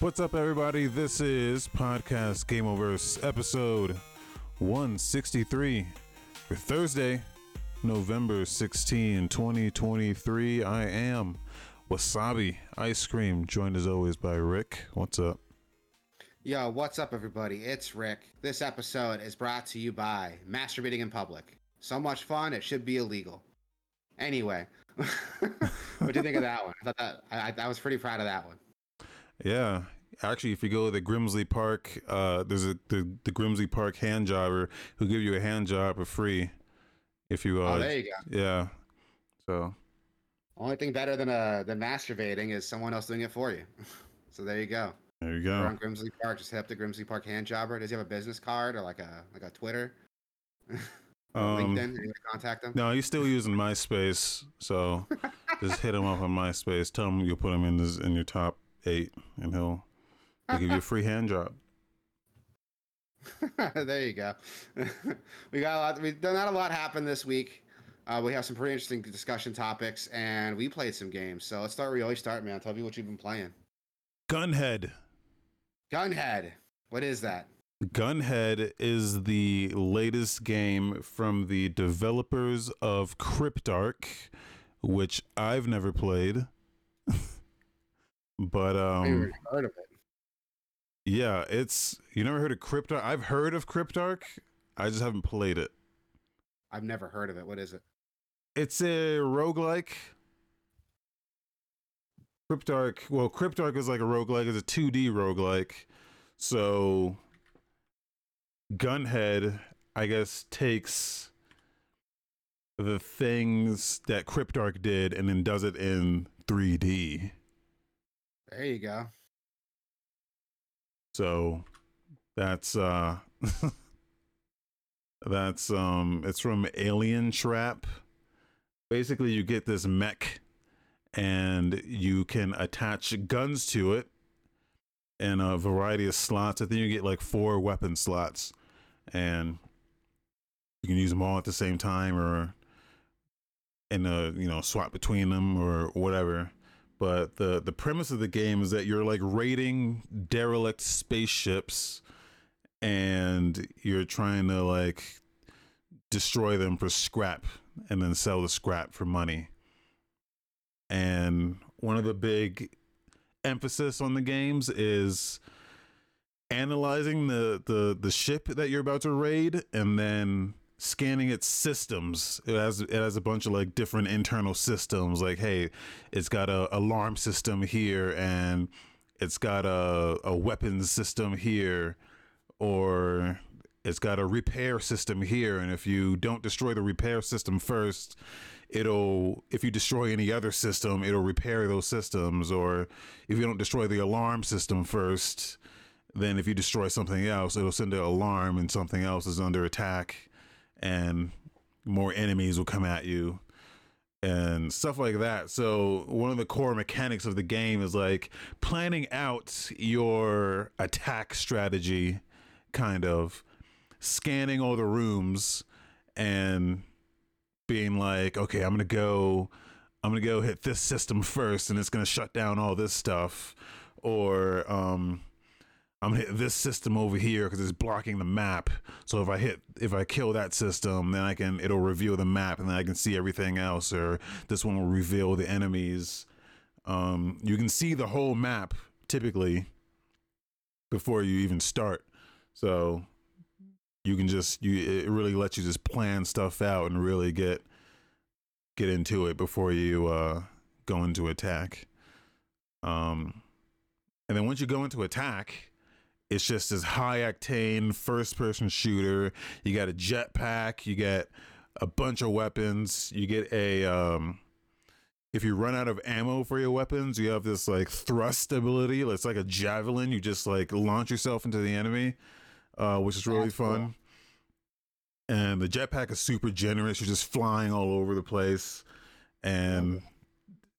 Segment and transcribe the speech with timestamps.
[0.00, 0.86] What's up, everybody?
[0.86, 3.94] This is Podcast Gameoverse episode
[4.58, 5.86] 163
[6.48, 7.20] for Thursday,
[7.82, 10.64] November 16, 2023.
[10.64, 11.36] I am
[11.90, 14.86] Wasabi Ice Cream, joined as always by Rick.
[14.94, 15.38] What's up?
[16.44, 17.56] Yo, what's up, everybody?
[17.56, 18.20] It's Rick.
[18.40, 21.58] This episode is brought to you by masturbating in public.
[21.80, 23.42] So much fun, it should be illegal.
[24.18, 26.72] Anyway, what do you think of that one?
[26.80, 28.56] I thought that I, I was pretty proud of that one.
[29.44, 29.82] Yeah.
[30.22, 33.96] Actually, if you go to the Grimsley Park, uh, there's a the, the Grimsley Park
[33.96, 36.50] hand jobber who give you a hand job for free.
[37.30, 38.38] If you uh, oh, there you go.
[38.38, 38.66] Yeah.
[39.46, 39.74] So
[40.58, 43.62] only thing better than uh than masturbating is someone else doing it for you.
[44.30, 44.92] so there you go.
[45.22, 45.60] There you go.
[45.60, 46.38] We're on Grimsley Park.
[46.38, 47.78] Just hit up the Grimsley Park hand jobber.
[47.78, 49.94] Does he have a business card or like a like a Twitter?
[51.32, 51.94] Um, LinkedIn.
[51.94, 52.72] You contact him.
[52.74, 54.42] No, he's still using MySpace.
[54.58, 55.06] So
[55.62, 56.90] just hit him up on MySpace.
[56.90, 59.84] Tell him you'll put him in this in your top eight, and he'll,
[60.48, 61.52] he'll give you a free hand job.
[63.74, 64.34] there you go.
[65.52, 66.00] we got a lot.
[66.00, 67.64] We've done not a lot happen this week.
[68.06, 71.44] Uh, we have some pretty interesting discussion topics, and we played some games.
[71.44, 72.58] So let's start where you always start, man.
[72.60, 73.52] Tell me what you've been playing.
[74.28, 74.90] Gunhead.
[75.92, 76.52] Gunhead.
[76.88, 77.46] What is that?
[77.84, 84.06] Gunhead is the latest game from the developers of Cryptark,
[84.82, 86.46] which I've never played.
[88.40, 89.86] But um heard of it.
[91.04, 93.02] Yeah, it's you never heard of Cryptark?
[93.02, 94.22] I've heard of Cryptark.
[94.76, 95.70] I just haven't played it.
[96.72, 97.46] I've never heard of it.
[97.46, 97.82] What is it?
[98.56, 99.92] It's a roguelike.
[102.50, 105.72] Cryptark, well, Cryptark is like a roguelike, it's a 2D roguelike.
[106.36, 107.16] So
[108.74, 109.60] Gunhead,
[109.94, 111.30] I guess, takes
[112.76, 117.30] the things that Cryptark did and then does it in 3D.
[118.50, 119.06] There you go.
[121.14, 121.64] So
[122.36, 123.18] that's uh
[125.26, 127.84] that's um it's from Alientrap.
[128.88, 130.40] Basically you get this mech
[131.14, 134.08] and you can attach guns to it
[135.18, 136.60] in a variety of slots.
[136.60, 138.52] I think you get like four weapon slots
[139.12, 139.58] and
[140.82, 142.54] you can use them all at the same time or
[143.90, 146.50] in a you know swap between them or whatever
[147.00, 152.02] but the the premise of the game is that you're like raiding derelict spaceships
[152.82, 155.02] and you're trying to like
[156.10, 157.46] destroy them for scrap
[157.88, 159.48] and then sell the scrap for money.
[160.90, 162.76] And one of the big
[163.44, 165.40] emphasis on the games is
[166.50, 172.40] analyzing the the the ship that you're about to raid and then scanning its systems.
[172.46, 175.20] It has it has a bunch of like different internal systems.
[175.20, 175.70] Like hey
[176.10, 178.68] it's got a alarm system here and
[179.20, 181.96] it's got a, a weapons system here
[182.58, 183.38] or
[183.84, 185.58] it's got a repair system here.
[185.58, 188.16] And if you don't destroy the repair system first
[188.70, 192.50] it'll if you destroy any other system it'll repair those systems.
[192.50, 192.88] Or
[193.28, 195.58] if you don't destroy the alarm system first
[196.14, 199.64] then if you destroy something else, it'll send an alarm and something else is under
[199.64, 200.29] attack
[200.80, 201.30] and
[201.84, 203.38] more enemies will come at you
[204.22, 205.50] and stuff like that.
[205.50, 208.30] So one of the core mechanics of the game is like
[208.60, 212.20] planning out your attack strategy,
[212.72, 213.42] kind of
[213.98, 215.64] scanning all the rooms
[216.16, 216.82] and
[217.66, 219.48] being like, okay, I'm gonna go,
[220.02, 223.54] I'm gonna go hit this system first, and it's gonna shut down all this stuff,
[224.02, 225.20] or um,
[226.02, 228.70] I'm gonna hit this system over here because it's blocking the map.
[229.04, 232.24] So if I hit, if I kill that system, then I can, it'll reveal the
[232.24, 233.92] map and then I can see everything else.
[233.92, 234.18] Or
[234.48, 236.24] this one will reveal the enemies.
[236.86, 238.72] Um, you can see the whole map
[239.08, 239.66] typically
[240.90, 242.04] before you even start.
[242.54, 243.04] So
[244.02, 247.62] you can just, you, it really lets you just plan stuff out and really get,
[248.76, 250.42] get into it before you, uh,
[250.86, 251.86] go into attack.
[252.82, 253.42] Um,
[254.30, 255.69] and then once you go into attack,
[256.30, 259.32] it's just this high octane first person shooter.
[259.64, 261.28] You got a jetpack, you get
[261.80, 264.38] a bunch of weapons, you get a um
[265.32, 269.02] if you run out of ammo for your weapons, you have this like thrust ability.
[269.02, 270.10] It's like a javelin.
[270.10, 272.14] You just like launch yourself into the enemy,
[272.78, 273.94] uh, which is really That's fun.
[275.28, 275.36] Cool.
[275.36, 277.00] And the jetpack is super generous.
[277.00, 278.82] You're just flying all over the place,
[279.44, 280.02] and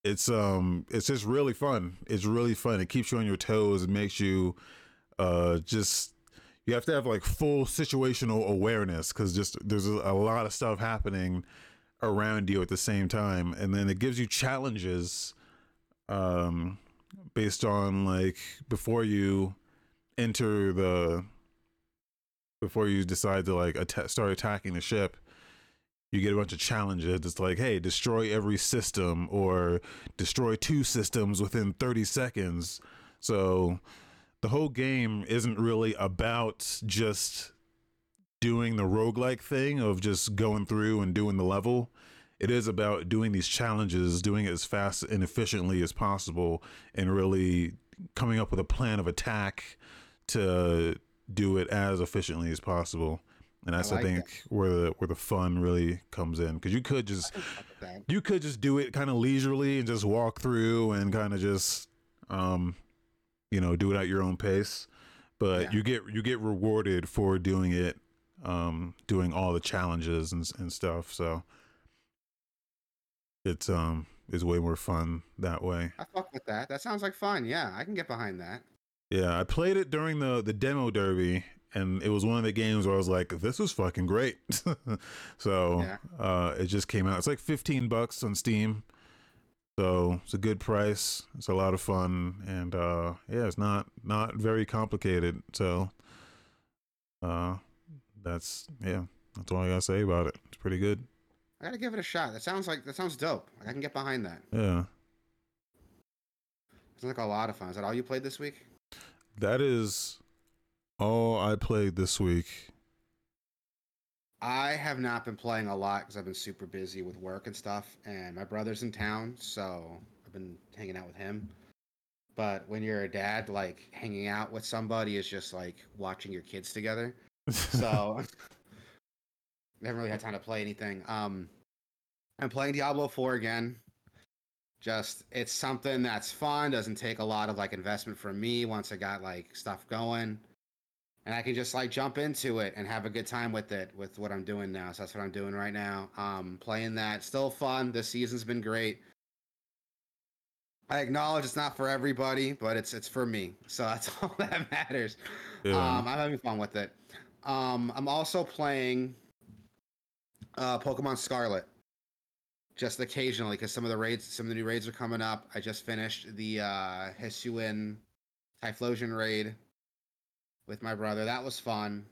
[0.03, 1.97] it's um it's just really fun.
[2.07, 2.81] It's really fun.
[2.81, 3.83] It keeps you on your toes.
[3.83, 4.55] It makes you
[5.21, 6.13] uh, just
[6.65, 10.79] you have to have like full situational awareness because just there's a, lot of stuff
[10.79, 11.45] happening
[12.01, 15.35] around you at the same time, and then it gives you challenges
[16.09, 16.79] um,
[17.35, 18.37] based on like
[18.67, 19.53] before you
[20.17, 21.23] enter the
[22.59, 25.17] before you decide to like atta- start attacking the ship
[26.11, 27.21] you get a bunch of challenges.
[27.23, 29.81] It's like hey destroy every system or
[30.17, 32.81] destroy two systems within 30 seconds.
[33.19, 33.79] So
[34.41, 37.51] the whole game isn't really about just
[38.39, 41.91] doing the roguelike thing of just going through and doing the level
[42.41, 46.63] it is about doing these challenges doing it as fast and efficiently as possible
[46.95, 47.73] and really
[48.15, 49.77] coming up with a plan of attack
[50.25, 50.95] to
[51.31, 53.21] do it as efficiently as possible.
[53.65, 54.51] And that's I, like I think that.
[54.51, 57.31] where the where the fun really comes in because you could just
[58.07, 61.39] you could just do it kind of leisurely and just walk through and kind of
[61.39, 61.89] just
[62.31, 62.75] um
[63.51, 64.87] you know do it at your own pace,
[65.39, 65.71] but yeah.
[65.71, 67.97] you get you get rewarded for doing it
[68.43, 71.13] um doing all the challenges and and stuff.
[71.13, 71.43] So
[73.45, 75.91] it's um is way more fun that way.
[75.99, 76.69] I fuck with that.
[76.69, 77.45] That sounds like fun.
[77.45, 78.61] Yeah, I can get behind that.
[79.09, 81.43] Yeah, I played it during the the demo derby,
[81.73, 84.37] and it was one of the games where I was like, "This was fucking great."
[85.37, 85.97] so yeah.
[86.19, 87.17] uh, it just came out.
[87.17, 88.83] It's like fifteen bucks on Steam,
[89.81, 91.23] so it's a good price.
[91.35, 95.41] It's a lot of fun, and uh, yeah, it's not not very complicated.
[95.53, 95.89] So
[97.23, 97.55] uh,
[98.21, 99.05] that's yeah,
[99.35, 100.35] that's all I gotta say about it.
[100.49, 101.03] It's pretty good.
[101.59, 102.31] I gotta give it a shot.
[102.33, 103.49] That sounds like that sounds dope.
[103.67, 104.43] I can get behind that.
[104.51, 104.83] Yeah.
[106.97, 107.69] Sounds like a lot of fun.
[107.69, 108.67] Is that all you played this week?
[109.39, 110.19] That is
[110.99, 112.70] all I played this week.
[114.41, 117.55] I have not been playing a lot because I've been super busy with work and
[117.55, 121.47] stuff, and my brother's in town, so I've been hanging out with him.
[122.35, 126.41] But when you're a dad, like hanging out with somebody is just like watching your
[126.41, 127.15] kids together.
[127.49, 128.19] So
[129.83, 131.03] I haven't really had time to play anything.
[131.07, 131.47] Um,
[132.39, 133.75] I'm playing Diablo 4 again
[134.81, 138.91] just it's something that's fun doesn't take a lot of like investment from me once
[138.91, 140.39] i got like stuff going
[141.25, 143.91] and i can just like jump into it and have a good time with it
[143.95, 144.91] with what i'm doing now.
[144.91, 146.09] So that's what i'm doing right now.
[146.17, 147.23] Um playing that.
[147.23, 147.91] Still fun.
[147.91, 148.99] This season's been great.
[150.89, 153.53] I acknowledge it's not for everybody but it's it's for me.
[153.67, 155.17] So that's all that matters.
[155.63, 155.73] Yeah.
[155.75, 156.91] um i'm having fun with it.
[157.43, 159.15] Um i'm also playing
[160.57, 161.65] uh pokemon scarlet.
[162.77, 165.47] Just occasionally because some of the raids, some of the new raids are coming up.
[165.53, 167.97] I just finished the uh, Hisuian
[168.63, 169.53] Typhlosion raid
[170.71, 171.25] with my brother.
[171.25, 172.05] That was fun.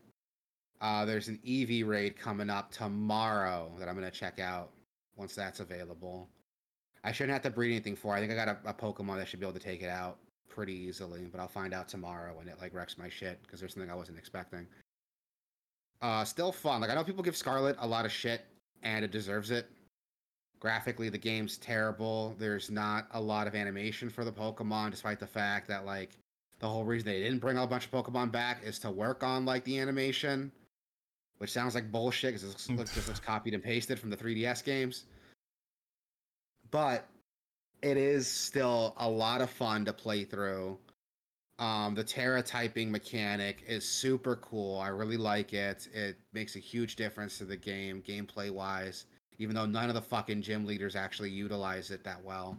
[0.82, 4.72] Uh, there's an EV raid coming up tomorrow that I'm gonna check out
[5.16, 6.28] once that's available.
[7.06, 8.14] I shouldn't have to breed anything for.
[8.14, 10.18] I think I got a, a Pokemon that should be able to take it out
[10.50, 13.74] pretty easily, but I'll find out tomorrow when it like wrecks my shit because there's
[13.74, 14.68] something I wasn't expecting.
[16.02, 16.82] Uh, still fun.
[16.82, 18.42] Like I know people give Scarlet a lot of shit,
[18.84, 19.70] and it deserves it
[20.60, 25.26] graphically the game's terrible there's not a lot of animation for the pokemon despite the
[25.26, 26.18] fact that like
[26.60, 29.46] the whole reason they didn't bring a bunch of pokemon back is to work on
[29.46, 30.52] like the animation
[31.38, 34.64] which sounds like bullshit because it looks, just looks copied and pasted from the 3ds
[34.64, 35.06] games
[36.72, 37.08] but
[37.82, 40.78] it is still a lot of fun to play through
[41.60, 44.80] um, the Tera typing mechanic is super cool.
[44.80, 45.90] I really like it.
[45.94, 49.08] It makes a huge difference to the game, gameplay wise
[49.40, 52.58] even though none of the fucking gym leaders actually utilize it that well.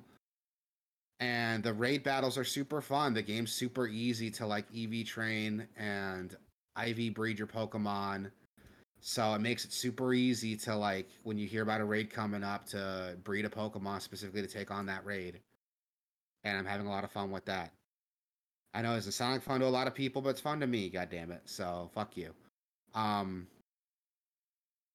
[1.20, 3.12] And the raid battles are super fun.
[3.12, 6.34] The game's super easy to like EV train and
[6.82, 8.30] IV breed your Pokemon.
[9.00, 12.42] So it makes it super easy to like when you hear about a raid coming
[12.42, 15.40] up to breed a Pokemon specifically to take on that raid.
[16.44, 17.72] And I'm having a lot of fun with that.
[18.72, 20.60] I know it doesn't sound like fun to a lot of people, but it's fun
[20.60, 21.42] to me, god damn it.
[21.44, 22.32] So fuck you.
[22.94, 23.46] Um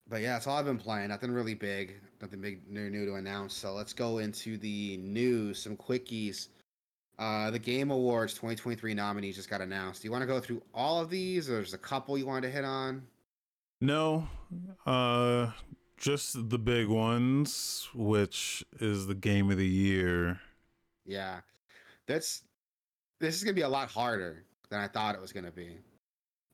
[0.08, 1.10] but yeah, that's all I've been playing.
[1.10, 3.54] Nothing really big, nothing big new new to announce.
[3.56, 6.50] So let's go into the news, some quickies.
[7.18, 10.02] Uh, the Game Awards 2023 nominees just got announced.
[10.02, 12.48] Do you want to go through all of these, or there's a couple you wanted
[12.48, 13.04] to hit on?
[13.82, 14.28] No,
[14.86, 15.52] uh,
[15.98, 20.40] just the big ones, which is the Game of the Year.
[21.06, 21.40] Yeah,
[22.06, 22.44] that's
[23.20, 25.78] this is gonna be a lot harder than I thought it was gonna be.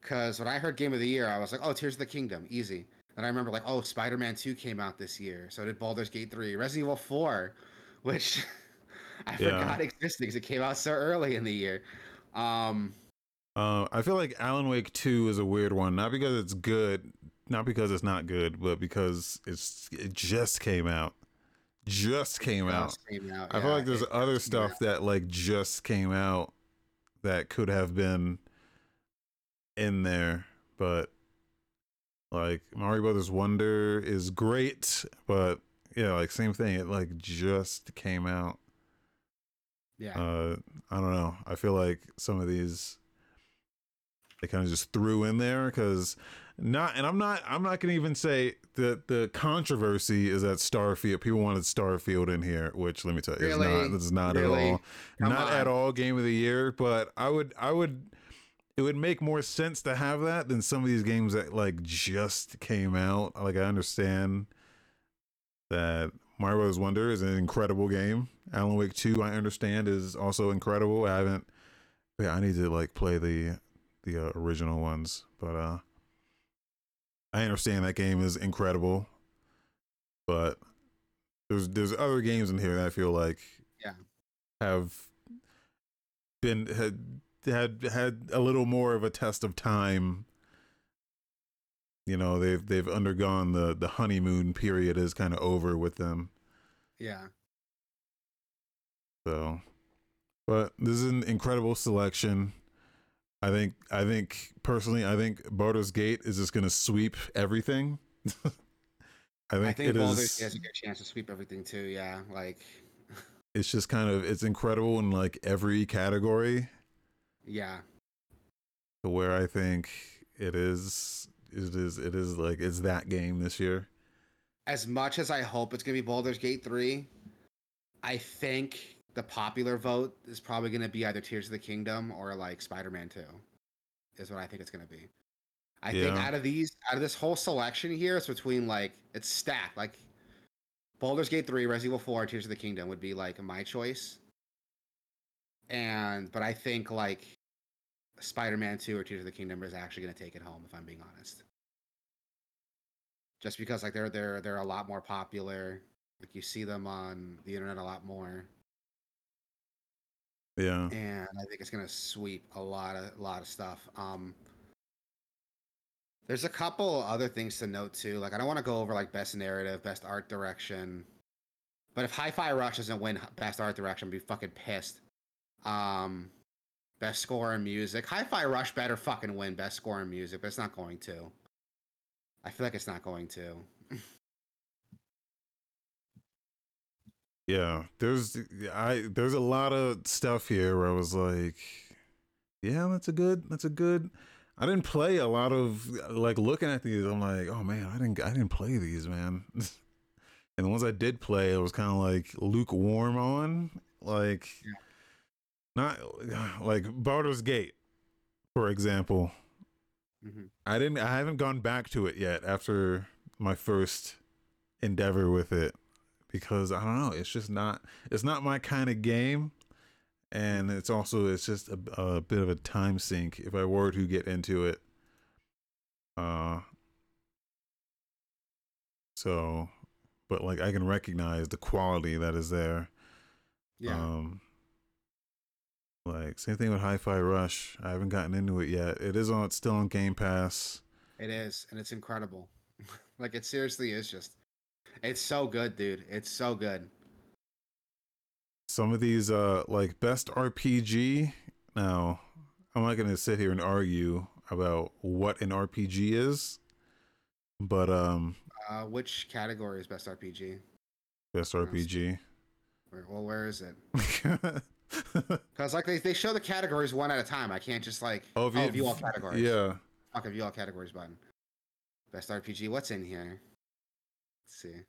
[0.01, 2.05] Because when I heard Game of the Year, I was like, "Oh, Tears of the
[2.05, 2.87] Kingdom, easy."
[3.21, 5.45] And I remember like, oh, Spider Man Two came out this year.
[5.51, 7.53] So did Baldur's Gate Three, Resident Evil Four,
[8.01, 8.43] which
[9.27, 9.59] I yeah.
[9.59, 11.83] forgot existed because it came out so early in the year.
[12.33, 12.95] Um,
[13.55, 17.13] uh, I feel like Alan Wake Two is a weird one, not because it's good,
[17.47, 21.13] not because it's not good, but because it's it just came out.
[21.85, 22.97] Just came out.
[23.07, 23.53] Came out.
[23.53, 26.53] I yeah, feel like there's other stuff that like just came out
[27.21, 28.39] that could have been
[29.77, 30.45] in there,
[30.79, 31.11] but
[32.31, 35.59] like Mario Brothers Wonder is great, but
[35.95, 36.75] yeah, like same thing.
[36.75, 38.57] It like just came out.
[39.99, 40.17] Yeah.
[40.19, 40.55] Uh,
[40.89, 41.35] I don't know.
[41.45, 42.97] I feel like some of these
[44.41, 46.15] they kind of just threw in there because
[46.57, 51.21] not, and I'm not, I'm not gonna even say that the controversy is that Starfield.
[51.21, 53.67] People wanted Starfield in here, which let me tell you, Really?
[53.67, 53.95] it's not.
[53.95, 54.67] It's not Really?
[54.67, 54.81] at all,
[55.21, 56.71] Come not at all game of the year.
[56.71, 58.01] But I would, I would.
[58.77, 61.81] It would make more sense to have that than some of these games that like
[61.83, 63.41] just came out.
[63.41, 64.47] Like I understand
[65.69, 66.79] that Mario Bros.
[66.79, 68.27] Wonder is an incredible game.
[68.53, 71.05] Alan Wake Two, I understand, is also incredible.
[71.05, 71.47] I haven't.
[72.19, 73.59] Yeah, I need to like play the
[74.03, 75.77] the uh, original ones, but uh,
[77.33, 79.05] I understand that game is incredible.
[80.27, 80.57] But
[81.49, 83.39] there's there's other games in here that I feel like
[83.83, 83.93] Yeah.
[84.59, 84.95] have
[86.41, 90.25] been had had had a little more of a test of time.
[92.05, 96.29] You know, they've they've undergone the the honeymoon period is kind of over with them.
[96.99, 97.27] yeah.
[99.27, 99.61] So,
[100.47, 102.53] but this is an incredible selection.
[103.41, 107.99] I think I think personally, I think Baldur's Gate is just going to sweep everything.
[109.51, 110.35] I think, I think it Baldur's is.
[110.37, 111.81] Gate has a good chance to sweep everything too.
[111.81, 112.21] Yeah.
[112.31, 112.65] Like,
[113.53, 116.69] It's just kind of it's incredible in like every category.
[117.45, 117.77] Yeah.
[119.03, 119.89] To where I think
[120.37, 123.87] it is, it is, it is like it's that game this year.
[124.67, 127.07] As much as I hope it's gonna be Baldur's Gate three,
[128.03, 132.35] I think the popular vote is probably gonna be either Tears of the Kingdom or
[132.35, 133.25] like Spider-Man Two.
[134.17, 135.07] Is what I think it's gonna be.
[135.83, 139.27] I think out of these, out of this whole selection here, it's between like it's
[139.27, 139.75] stacked.
[139.77, 139.97] Like
[140.99, 144.19] Baldur's Gate three, Resident Evil four, Tears of the Kingdom would be like my choice.
[145.71, 147.25] And but I think like
[148.19, 150.85] Spider-Man two or Tears of the Kingdom is actually gonna take it home if I'm
[150.85, 151.43] being honest.
[153.41, 155.81] Just because like they're they're they're a lot more popular.
[156.19, 158.45] Like you see them on the internet a lot more.
[160.57, 163.79] Yeah, and I think it's gonna sweep a lot of a lot of stuff.
[163.95, 164.35] Um,
[166.27, 168.19] there's a couple other things to note too.
[168.19, 171.05] Like I don't want to go over like best narrative, best art direction,
[171.95, 174.99] but if Hi-Fi Rush doesn't win best art direction, I'd be fucking pissed.
[175.65, 176.31] Um,
[176.99, 180.57] best score in music, Hi-Fi Rush better fucking win best score in music, but it's
[180.57, 181.31] not going to.
[182.43, 183.55] I feel like it's not going to.
[187.47, 187.83] yeah.
[187.99, 188.37] There's
[188.73, 191.57] I there's a lot of stuff here where I was like,
[192.61, 194.09] yeah, that's a good, that's a good.
[194.57, 197.03] I didn't play a lot of like looking at these.
[197.05, 199.43] I'm like, oh man, I didn't, I didn't play these, man.
[199.55, 199.65] and
[200.57, 204.73] the ones I did play, I was kind of like lukewarm on, like, Yeah.
[205.75, 205.99] Not
[206.61, 207.73] like Baldur's Gate,
[208.53, 209.31] for example.
[210.25, 210.49] Mhm.
[210.65, 213.07] I didn't, I haven't gone back to it yet after
[213.39, 214.15] my first
[214.83, 215.73] endeavor with it
[216.31, 219.51] because I don't know, it's just not, it's not my kind of game
[220.31, 223.91] and it's also it's just a, a bit of a time sink if i were
[223.91, 224.79] to get into it
[226.15, 226.59] uh
[229.15, 229.67] so
[230.29, 232.87] but like i can recognize the quality that is there
[233.79, 233.95] Yeah.
[233.95, 234.39] um
[236.05, 239.45] like same thing with hi-fi rush i haven't gotten into it yet it is on
[239.45, 240.81] it's still on game pass
[241.19, 242.47] It is, and it's incredible.
[243.19, 244.33] like it seriously is just
[245.03, 246.03] it's so good, dude.
[246.09, 246.89] It's so good.
[248.67, 251.31] some of these uh like best rpg
[251.75, 252.19] now
[252.75, 256.59] i'm not gonna sit here and argue about what an rpg is
[257.59, 258.35] but um
[258.69, 260.59] Uh which category is best RPG?
[261.33, 262.17] best rpg
[262.89, 263.75] Where, well, where is it?
[265.13, 267.51] Because like they, they show the categories one at a time.
[267.51, 269.41] I can't just like oh, oh, if you, view all categories.
[269.41, 269.73] yeah
[270.13, 271.15] Fuck a view all categories button.
[272.11, 272.67] Best RPG.
[272.69, 273.39] What's in here?
[274.45, 274.81] Let's see.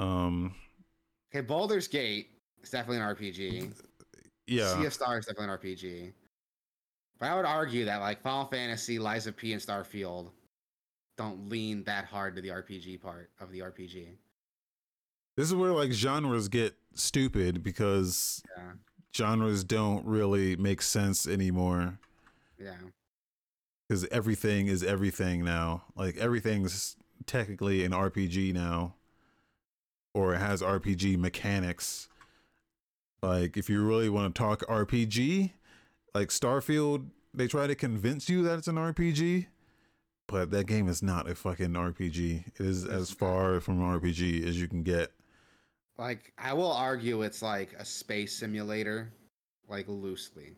[0.00, 0.54] um
[1.32, 2.30] Okay, Baldur's Gate
[2.62, 3.72] is definitely an RPG.
[4.46, 6.12] yeah Sea of Stars is definitely an RPG.
[7.18, 10.30] But I would argue that like Final Fantasy, Lies of P, and Starfield
[11.16, 14.08] don't lean that hard to the RPG part of the RPG.
[15.36, 18.72] this is where like genres get stupid because Yeah.
[19.14, 21.98] Genres don't really make sense anymore.
[22.58, 22.76] Yeah.
[23.86, 25.84] because everything is everything now.
[25.94, 26.96] Like everything's
[27.26, 28.94] technically an rpg now.
[30.14, 32.08] Or it has rpg mechanics.
[33.22, 35.50] Like if you really want to talk rpg
[36.14, 39.46] like starfield they try to convince you that it's an rpg
[40.26, 44.46] but that game is not a fucking rpg it is as far from an rpg
[44.46, 45.12] as you can get
[45.98, 49.12] Like I will argue it's like a space simulator,
[49.68, 50.56] like loosely.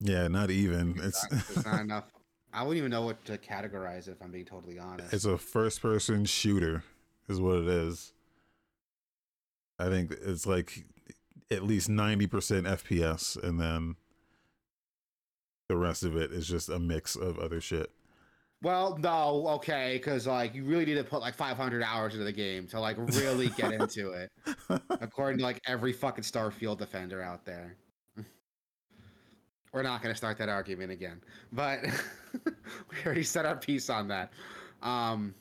[0.00, 2.04] yeah not even It's it's not, not enough.
[2.52, 5.12] I wouldn't even know what to categorize it if I'm being totally honest.
[5.12, 6.84] it's a first person shooter
[7.28, 8.12] is what it is
[9.78, 10.84] i think it's like
[11.50, 13.96] at least 90% FPS and then
[15.68, 17.90] the rest of it is just a mix of other shit.
[18.64, 22.32] Well, no, okay, because like you really need to put like 500 hours into the
[22.32, 24.32] game to like really get into it,
[24.88, 27.76] according to like every fucking Starfield defender out there.
[29.74, 31.20] We're not going to start that argument again,
[31.52, 31.80] but
[32.46, 34.32] we already set our piece on that.
[34.80, 35.34] Um,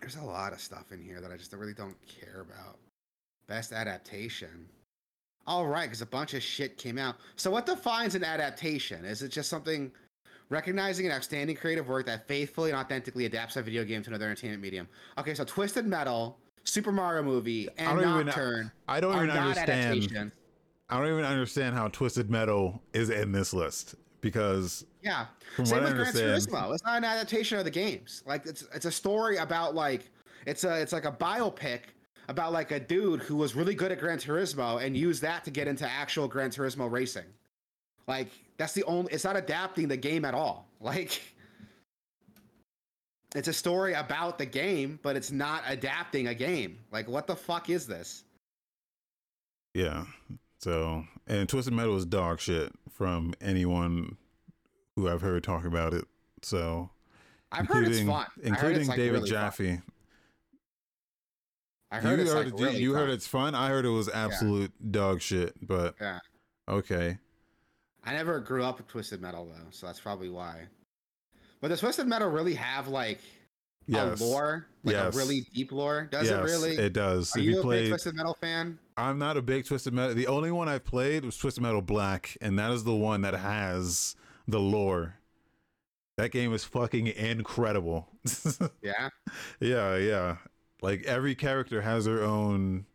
[0.00, 2.78] there's a lot of stuff in here that I just really don't care about.
[3.46, 4.68] Best adaptation.
[5.46, 7.16] All right, because a bunch of shit came out.
[7.36, 9.04] So, what defines an adaptation?
[9.04, 9.92] Is it just something
[10.50, 14.26] recognizing an outstanding creative work that faithfully and authentically adapts a video game to another
[14.26, 14.88] entertainment medium?
[15.18, 20.32] Okay, so Twisted Metal, Super Mario Movie, and I don't even- I don't even understand.
[20.90, 25.26] I don't even understand how Twisted Metal is in this list because Yeah.
[25.56, 26.74] from Same what I with Gran Turismo.
[26.74, 28.22] It's not an adaptation of the games.
[28.26, 30.10] Like it's it's a story about like
[30.46, 31.80] it's a it's like a biopic
[32.28, 35.50] about like a dude who was really good at Gran Turismo and used that to
[35.50, 37.24] get into actual Gran Turismo racing.
[38.06, 40.68] Like that's the only it's not adapting the game at all.
[40.80, 41.22] Like
[43.34, 46.78] it's a story about the game, but it's not adapting a game.
[46.92, 48.24] Like what the fuck is this?
[49.72, 50.04] yeah.
[50.60, 54.16] So and Twisted Metal is dog shit from anyone
[54.96, 56.04] who I've heard talk about it.
[56.42, 56.90] So
[57.50, 58.26] I've heard it's fun.
[58.42, 59.36] Including it's, like, David really fun.
[59.40, 59.80] Jaffe.
[61.90, 63.54] I heard you it's heard like really you heard it's fun.
[63.54, 65.54] I heard it was absolute dog shit.
[65.66, 66.18] But Yeah.
[66.68, 67.18] okay,
[68.04, 70.62] I never grew up with Twisted Metal though, so that's probably why.
[71.60, 73.20] But does Twisted Metal really have like
[73.86, 75.14] yes, a lore, like Yes.
[75.14, 76.08] a really deep lore?
[76.10, 76.76] Does yes, it really?
[76.76, 77.34] It does.
[77.34, 78.78] Are if you, you a big Twisted Metal fan?
[78.96, 80.14] I'm not a big Twisted Metal.
[80.14, 83.34] The only one I've played was Twisted Metal Black, and that is the one that
[83.34, 84.14] has
[84.46, 85.16] the lore.
[86.16, 88.08] That game is fucking incredible.
[88.82, 89.08] Yeah.
[89.60, 90.36] yeah, yeah.
[90.82, 92.86] Like every character has their own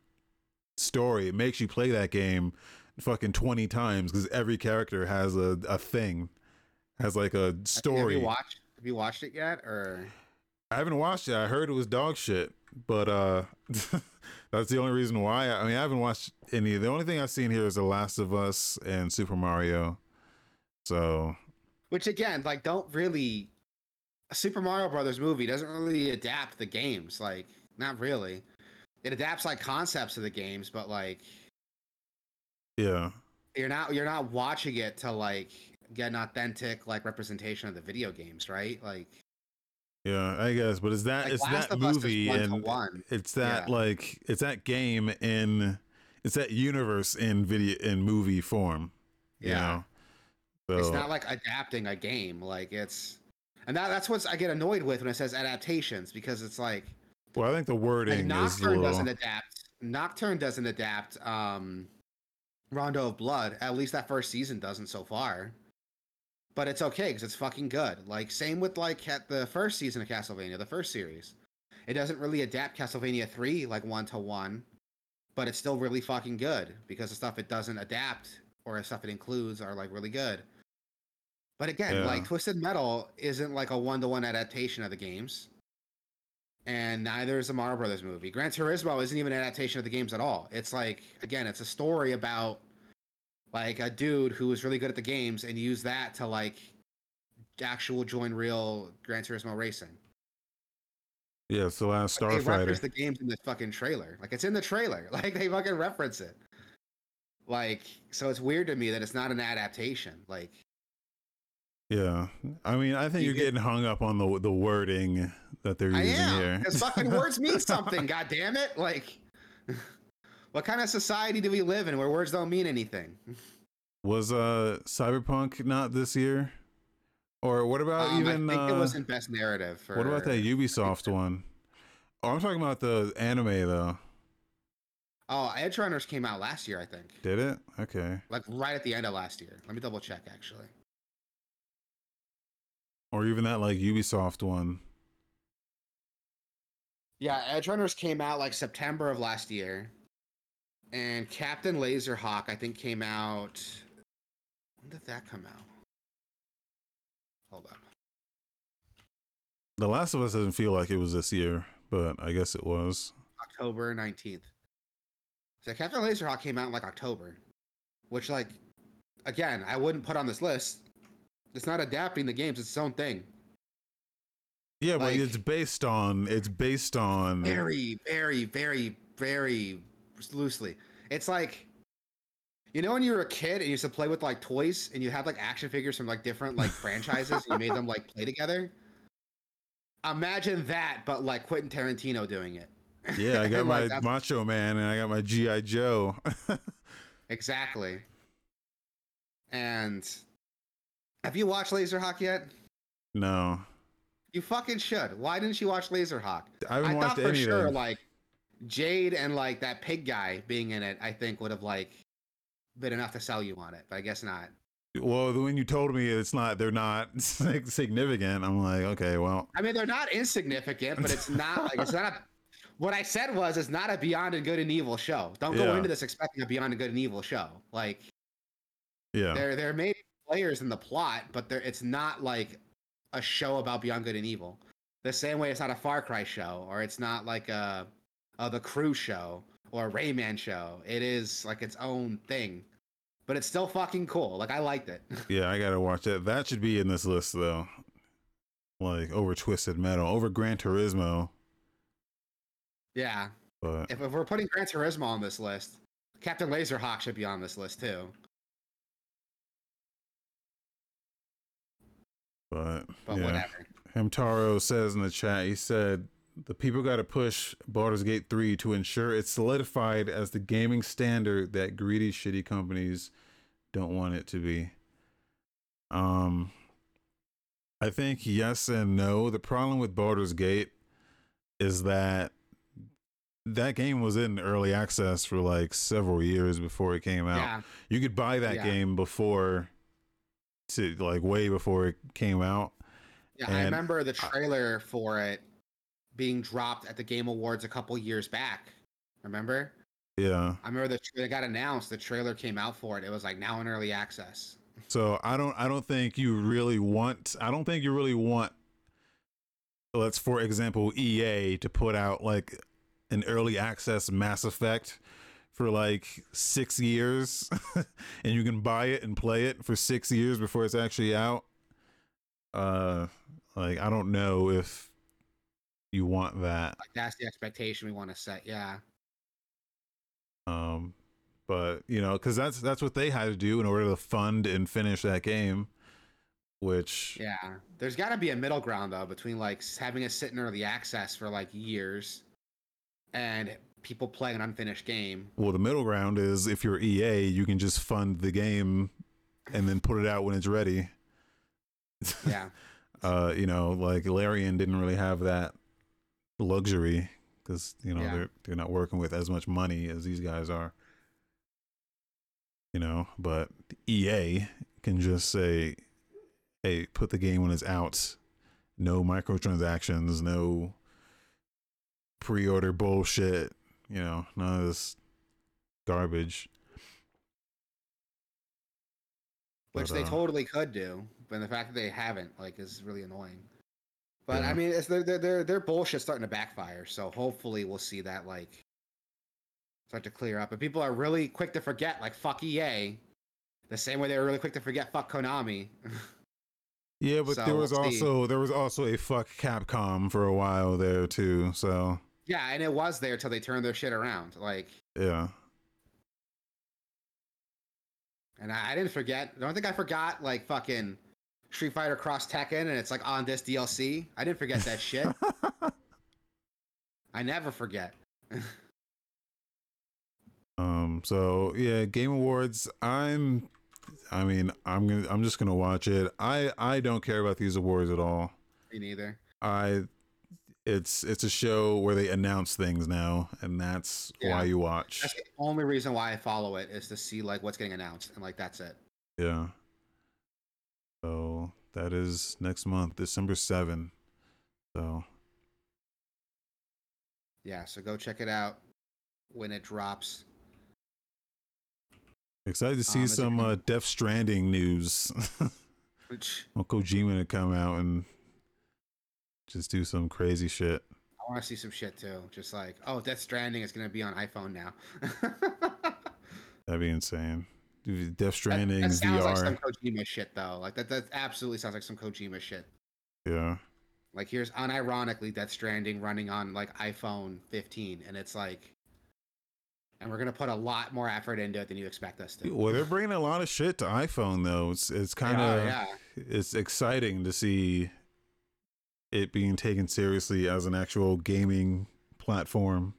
[0.78, 1.28] story.
[1.28, 2.54] It makes you play that game
[3.02, 6.30] fucking 20 times because every character has a, a thing,
[7.00, 8.16] has like a Have story.
[8.18, 8.60] you watched?
[8.78, 9.60] Have you watched it yet?
[9.60, 10.08] Or
[10.72, 11.36] I haven't watched it.
[11.36, 12.54] I heard it was dog shit,
[12.88, 13.44] but uh
[14.52, 15.50] that's the only reason why.
[15.50, 16.78] I mean, I haven't watched any.
[16.78, 19.98] The only thing I've seen here is The Last of Us and Super Mario.
[20.86, 21.36] So
[21.90, 23.50] which again, like, don't really.
[24.32, 27.20] A Super Mario Brothers movie doesn't really adapt the games.
[27.20, 27.48] Like,
[27.80, 28.44] not really.
[29.04, 31.20] It adapts like concepts of the games, but like
[32.80, 33.12] yeah,
[33.56, 35.52] you're not you're not watching it to like
[35.94, 38.82] get an authentic like representation of the video games, right?
[38.84, 39.08] Like,
[40.06, 40.80] yeah, I guess.
[40.80, 43.04] But it's that like it's Last that of Us is movie one and one.
[43.10, 43.76] it's that Yeah.
[43.76, 45.80] like it's that game in
[46.24, 48.92] it's that universe in video in movie form.
[49.40, 49.60] You Yeah.
[49.60, 49.84] know?
[50.70, 52.42] So, It's not like adapting a game.
[52.42, 53.18] Like it's,
[53.66, 56.84] and that that's what I get annoyed with when it says adaptations because it's like,
[57.36, 58.84] well, I think the like wording is a Nocturne little.
[58.84, 59.64] doesn't adapt.
[59.82, 61.18] Nocturne doesn't adapt.
[61.26, 61.88] Um,
[62.72, 63.58] Rondo of Blood.
[63.62, 65.52] At least that first season doesn't so far.
[66.56, 68.06] But it's okay because it's fucking good.
[68.08, 71.36] Like same with like Ca- the first season of Castlevania, the first series.
[71.88, 74.64] It doesn't really adapt Castlevania three like one to one,
[75.36, 79.04] but it's still really fucking good because the stuff it doesn't adapt or the stuff
[79.04, 80.42] it includes are like really good.
[81.60, 82.06] But again, Yeah.
[82.06, 85.48] like Twisted Metal isn't like a one to one adaptation of the games.
[86.70, 88.30] And neither is the Mario Brothers movie.
[88.30, 90.48] Gran Turismo isn't even an adaptation of the games at all.
[90.52, 92.60] It's like again, it's a story about
[93.52, 96.58] like a dude who was really good at the games and used that to like
[97.64, 99.90] actual join real Gran Turismo racing.
[101.50, 102.82] yeah, it's the last Like, they reference Starfighter.
[102.82, 104.20] the games in the fucking trailer.
[104.22, 105.08] Like it's in the trailer.
[105.12, 106.38] Like they fucking reference it.
[107.48, 110.14] Like so, it's weird to me that it's not an adaptation.
[110.28, 110.52] Like
[111.90, 112.28] Yeah,
[112.64, 115.32] I mean, I think You are get- getting hung up on the the wording
[115.64, 116.58] that they're I using am here.
[116.60, 118.06] because fucking words mean something.
[118.06, 118.78] God damn it!
[118.78, 119.18] Like,
[120.52, 123.18] what kind of society do we live in where words don't mean anything?
[124.04, 126.52] Was uh Cyberpunk not this year?
[127.42, 129.80] Or what about Um, even I think uh, it was in best narrative.
[129.82, 131.44] For, what about that Ubisoft one?
[132.22, 133.98] Oh, I'm talking about the anime though.
[135.30, 137.06] Oh, Edgerunners came out last year, I think.
[137.22, 137.58] Did it?
[137.80, 138.20] Okay.
[138.30, 139.62] Like right at the end of last year.
[139.68, 140.66] Let me double check actually.
[143.12, 144.80] Or even that like Ubisoft one.
[147.20, 149.92] Yeah, Edgerunners came out like September of last year.
[150.92, 153.64] And Captain Laserhawk, I think, came out.
[154.82, 155.66] When did that come out?
[157.52, 157.78] Hold up.
[159.78, 162.66] The Last of Us doesn't feel like it was this year, but I guess it
[162.66, 163.14] was.
[163.42, 164.42] October 19th.
[165.62, 167.38] So Captain Laserhawk came out in like October.
[168.10, 168.48] Which, like,
[169.26, 170.89] again, I wouldn't put on this list.
[171.54, 173.24] It's not adapting the games, it's its own thing.
[174.82, 179.82] Yeah, but Like- it's based on it's based on Very, very, very, very
[180.34, 180.78] loosely.
[181.10, 181.66] It's like
[182.74, 184.92] You know when you were a kid and you used to play with like toys
[184.94, 187.88] and you had like action figures from like different like franchises and you made them
[187.88, 188.72] like play together?
[190.10, 192.70] Imagine that, but like Quentin Tarantino doing it.
[193.18, 196.16] Yeah, I got my Like, that's- Macho Man and I got my GI Joe.
[197.32, 198.02] Exactly.
[199.52, 200.04] And
[201.24, 202.44] have you watched Laserhawk yet?
[203.16, 203.60] no,
[204.34, 205.20] You fucking should.
[205.20, 206.44] Why didn't you watch Laserhawk?
[206.70, 207.46] I haven't I watched thought for anything.
[207.46, 207.98] sure like
[208.68, 211.90] Jade and like that pig guy being in it, I think would have like
[212.80, 214.50] been enough to sell you on it, but I guess not.
[215.00, 218.44] Well, when you told me it's not, they're not significant.
[218.44, 222.14] I'm like, okay, well, I mean, they're not insignificant, but it's not like it's not
[222.14, 222.16] a.
[222.80, 225.34] What I said was, it's not a Beyond and Good and Evil show.
[225.40, 225.76] Don't go Yeah.
[225.78, 227.50] into this expecting a Beyond and Good and Evil show.
[227.72, 228.02] Like
[229.14, 229.96] yeah, they're they're made
[230.30, 232.60] players in the plot, but it's not like
[233.14, 234.60] a show about Beyond Good and Evil.
[235.04, 237.88] The same way it's not a Far Cry show, or it's not like a,
[238.38, 240.82] a the Crew show or a Rayman show.
[240.86, 242.64] It is like its own thing,
[243.26, 244.38] but it's still fucking cool.
[244.38, 245.02] Like I liked it.
[245.30, 246.26] yeah, I gotta watch that.
[246.26, 247.68] That should be in this list though.
[248.80, 251.30] Like over Twisted Metal, over Gran Turismo,
[252.96, 253.28] yeah.
[253.62, 255.78] but If, if we're putting Gran Turismo on this list,
[256.22, 258.10] Captain Laserhawk should be on this list too.
[262.52, 263.24] But, But yeah.
[263.26, 263.68] whatever.
[263.96, 266.08] Hamtaro says in the chat, he said
[266.46, 270.82] the people got to push Baldur's Gate 3 to ensure it's solidified as the gaming
[270.82, 273.12] standard that greedy, shitty companies
[273.74, 274.70] don't want it to be.
[275.92, 276.52] Um,
[277.82, 279.30] I think yes and no.
[279.30, 280.70] The problem with Baldur's Gate
[281.60, 282.32] is that
[283.46, 287.38] that game was in early access for like several years before it came out.
[287.38, 287.62] Yeah.
[287.90, 288.64] You could buy that Yeah.
[288.64, 289.70] game before
[290.70, 292.72] to like way before it came out.
[293.38, 295.42] Yeah, I remember the trailer for it
[296.16, 298.68] being dropped at the Game Awards a couple years back.
[299.24, 299.72] Remember?
[300.18, 300.56] Yeah.
[300.64, 301.90] I remember the tra- it got announced.
[301.90, 303.04] The trailer came out for it.
[303.04, 304.58] It was like now in early access.
[304.88, 308.52] So I don't I don't think you really want I don't think you really want
[309.94, 312.58] let's for example EA to put out like
[313.12, 315.00] an early access Mass Effect
[315.60, 320.40] for like 6 years and you can buy it and play it for 6 years
[320.40, 321.44] before it's actually out.
[322.54, 323.08] Uh
[323.58, 324.90] like I don't know if
[325.92, 326.78] you want that.
[326.80, 328.48] Like that's the expectation we want to set.
[328.48, 328.78] Yeah.
[330.48, 330.94] Um,
[331.46, 334.48] but you know, because that's that's what they had to do in order to fund
[334.48, 335.68] and finish that game.
[336.62, 337.56] Which Yeah.
[337.80, 340.64] There's got to be a middle ground though between like having it sit in early
[340.64, 342.24] access for like years
[343.14, 345.30] and people playing an unfinished game.
[345.38, 348.90] well, the middle ground is if you're EA, you can just fund the game
[349.54, 350.90] and then put it out when it's ready.
[352.28, 352.50] Yeah.
[353.04, 355.54] uh, you know, like Larian didn't really have that
[356.38, 357.10] luxury
[357.44, 358.14] because you know Yeah.
[358.16, 360.74] they're they're not working with as much money as these guys are.
[362.74, 363.50] You know, but
[363.88, 364.48] EA
[364.84, 365.76] can just say,
[366.62, 368.16] "Hey, put the game when it's out.
[368.78, 370.74] No microtransactions, no
[372.20, 373.54] pre-order bullshit.
[373.90, 374.96] You know, none of this
[375.88, 376.50] garbage."
[379.74, 382.82] which But, they uh, totally could do, but the fact that they haven't like is
[382.84, 383.40] really annoying.
[384.26, 384.50] But Yeah.
[384.50, 386.86] I mean, it's their their their bullshit starting to backfire.
[386.86, 388.66] So hopefully we'll see that like
[389.88, 390.50] start to clear up.
[390.52, 392.98] But people are really quick to forget, like fuck EA,
[393.70, 395.68] the same way they were really quick to forget fuck Konami.
[397.00, 398.02] Yeah, but So, there was we'll see.
[398.02, 401.54] also there was also a fuck Capcom for a while there too.
[401.54, 404.36] So yeah, and it was there till they turned their shit around.
[404.38, 405.28] Like, yeah.
[408.40, 409.34] and I, I didn't forget.
[409.36, 410.96] I don't think I forgot like fucking
[411.50, 414.06] Street Fighter Cross Tekken, and it's like on this DLC.
[414.16, 415.08] I didn't forget that shit.
[417.14, 417.94] I never forget.
[420.60, 421.02] Um.
[421.06, 422.68] So yeah, Game Awards.
[422.82, 423.48] I'm.
[424.12, 425.08] I mean, I'm gonna.
[425.10, 426.12] I'm just gonna watch it.
[426.20, 426.52] I.
[426.58, 428.34] I don't care about these awards at all.
[428.70, 429.18] Me neither.
[429.42, 429.84] I.
[430.70, 434.32] It's it's a show where they announce things now, and that's Yeah.
[434.38, 435.02] why you watch.
[435.02, 438.12] That's the only reason why I follow it is to see like what's getting announced,
[438.14, 438.76] and like that's it.
[439.18, 439.48] Yeah.
[441.04, 443.92] So that is next month, December seven.
[444.76, 445.04] So
[447.44, 448.60] Yeah, so go check it out
[449.32, 450.26] when it drops.
[452.46, 455.12] excited to see Um, some uh, Death Stranding news.
[456.08, 458.04] Which Want Kojima to come out and
[459.50, 460.84] just do some crazy shit.
[460.94, 462.24] I want to see some shit too.
[462.32, 464.74] Just like, oh, Death Stranding is gonna be on iPhone now.
[466.66, 467.46] That'd be insane.
[467.86, 469.26] Dude, Death that, Stranding that sounds VR.
[469.26, 470.60] like some Kojima shit though.
[470.60, 472.66] Like that, that absolutely sounds like some Kojima shit.
[473.26, 473.58] yeah.
[474.14, 478.74] Like here's unironically Death Stranding running on like iPhone 15, and it's like
[480.02, 482.50] and we're gonna put a lot more effort into it than you expect us to.
[482.52, 484.72] Well, they're bringing a lot of shit to iPhone though.
[484.72, 485.86] It's it's kind of yeah.
[486.16, 487.92] it's exciting to see
[489.12, 492.94] it being taken seriously as an actual gaming platform.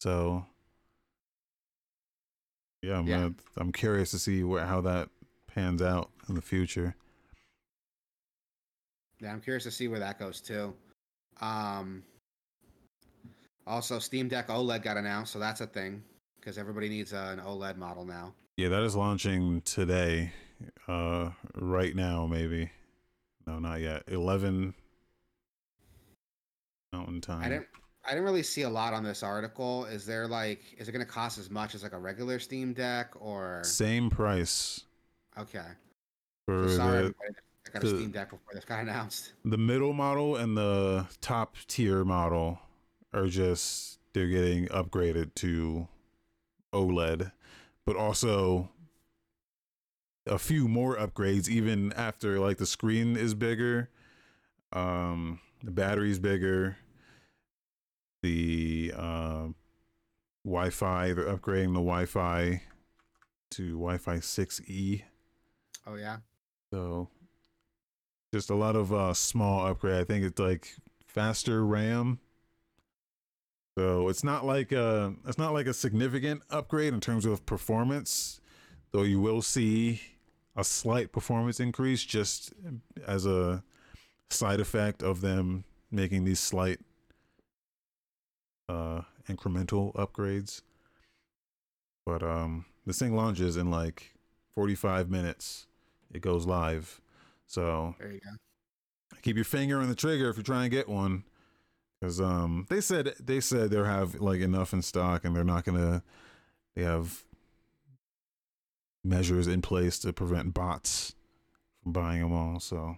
[0.00, 0.46] So
[2.82, 3.16] yeah, I'm Yeah.
[3.18, 5.08] Gonna, I'm curious to see where how that
[5.46, 6.94] pans out in the future.
[9.20, 10.74] Yeah, I'm curious to see where that goes too.
[11.40, 12.02] Um,
[13.66, 16.02] also, Steam Deck OLED got announced, so that's a thing
[16.40, 18.34] because everybody needs uh, an OLED model now.
[18.56, 20.32] Yeah, that is launching today.
[20.86, 22.70] Uh right now maybe.
[23.46, 24.04] No, not yet.
[24.06, 24.74] 11
[26.92, 27.42] Mountain Time.
[27.42, 27.66] I didn't.
[28.04, 29.84] I didn't really see a lot on this article.
[29.84, 32.72] Is there like, is it going to cost as much as like a regular Steam
[32.72, 33.60] Deck or?
[33.64, 34.82] Same price
[35.38, 35.62] Okay.
[36.46, 37.14] for So sorry, the
[37.64, 39.34] that got a the- Steam Deck before this got announced.
[39.44, 42.58] the middle model and the top tier model
[43.14, 45.86] are just they're getting upgraded to
[46.74, 47.30] OLED,
[47.86, 48.68] but also
[50.26, 53.90] a few more upgrades even after like the screen is bigger,
[54.72, 56.76] um, the battery's bigger,
[58.22, 59.48] the uh,
[60.44, 62.62] Wi-Fi they're upgrading the Wi-Fi
[63.52, 65.02] to Wi-Fi 6E.
[65.86, 66.18] Oh yeah.
[66.72, 67.08] So
[68.32, 70.00] just a lot of uh small upgrade.
[70.00, 70.74] I think it's like
[71.06, 72.18] faster RAM.
[73.78, 78.40] So it's not like a it's not like a significant upgrade in terms of performance,
[78.90, 80.00] though you will see
[80.56, 82.52] a slight performance increase just
[83.06, 83.62] as a
[84.30, 86.80] side effect of them making these slight
[88.72, 90.62] uh incremental upgrades.
[92.06, 94.14] But um this thing launches in like
[94.54, 95.66] 45 minutes.
[96.12, 97.00] It goes live.
[97.46, 99.18] So There you go.
[99.22, 101.24] keep your finger on the trigger if you're trying to get one
[102.00, 105.64] because um they said they said they'll have like enough in stock and they're not
[105.64, 106.02] gonna
[106.74, 107.22] they have
[109.04, 111.14] measures in place to prevent bots
[111.82, 112.96] from buying them all so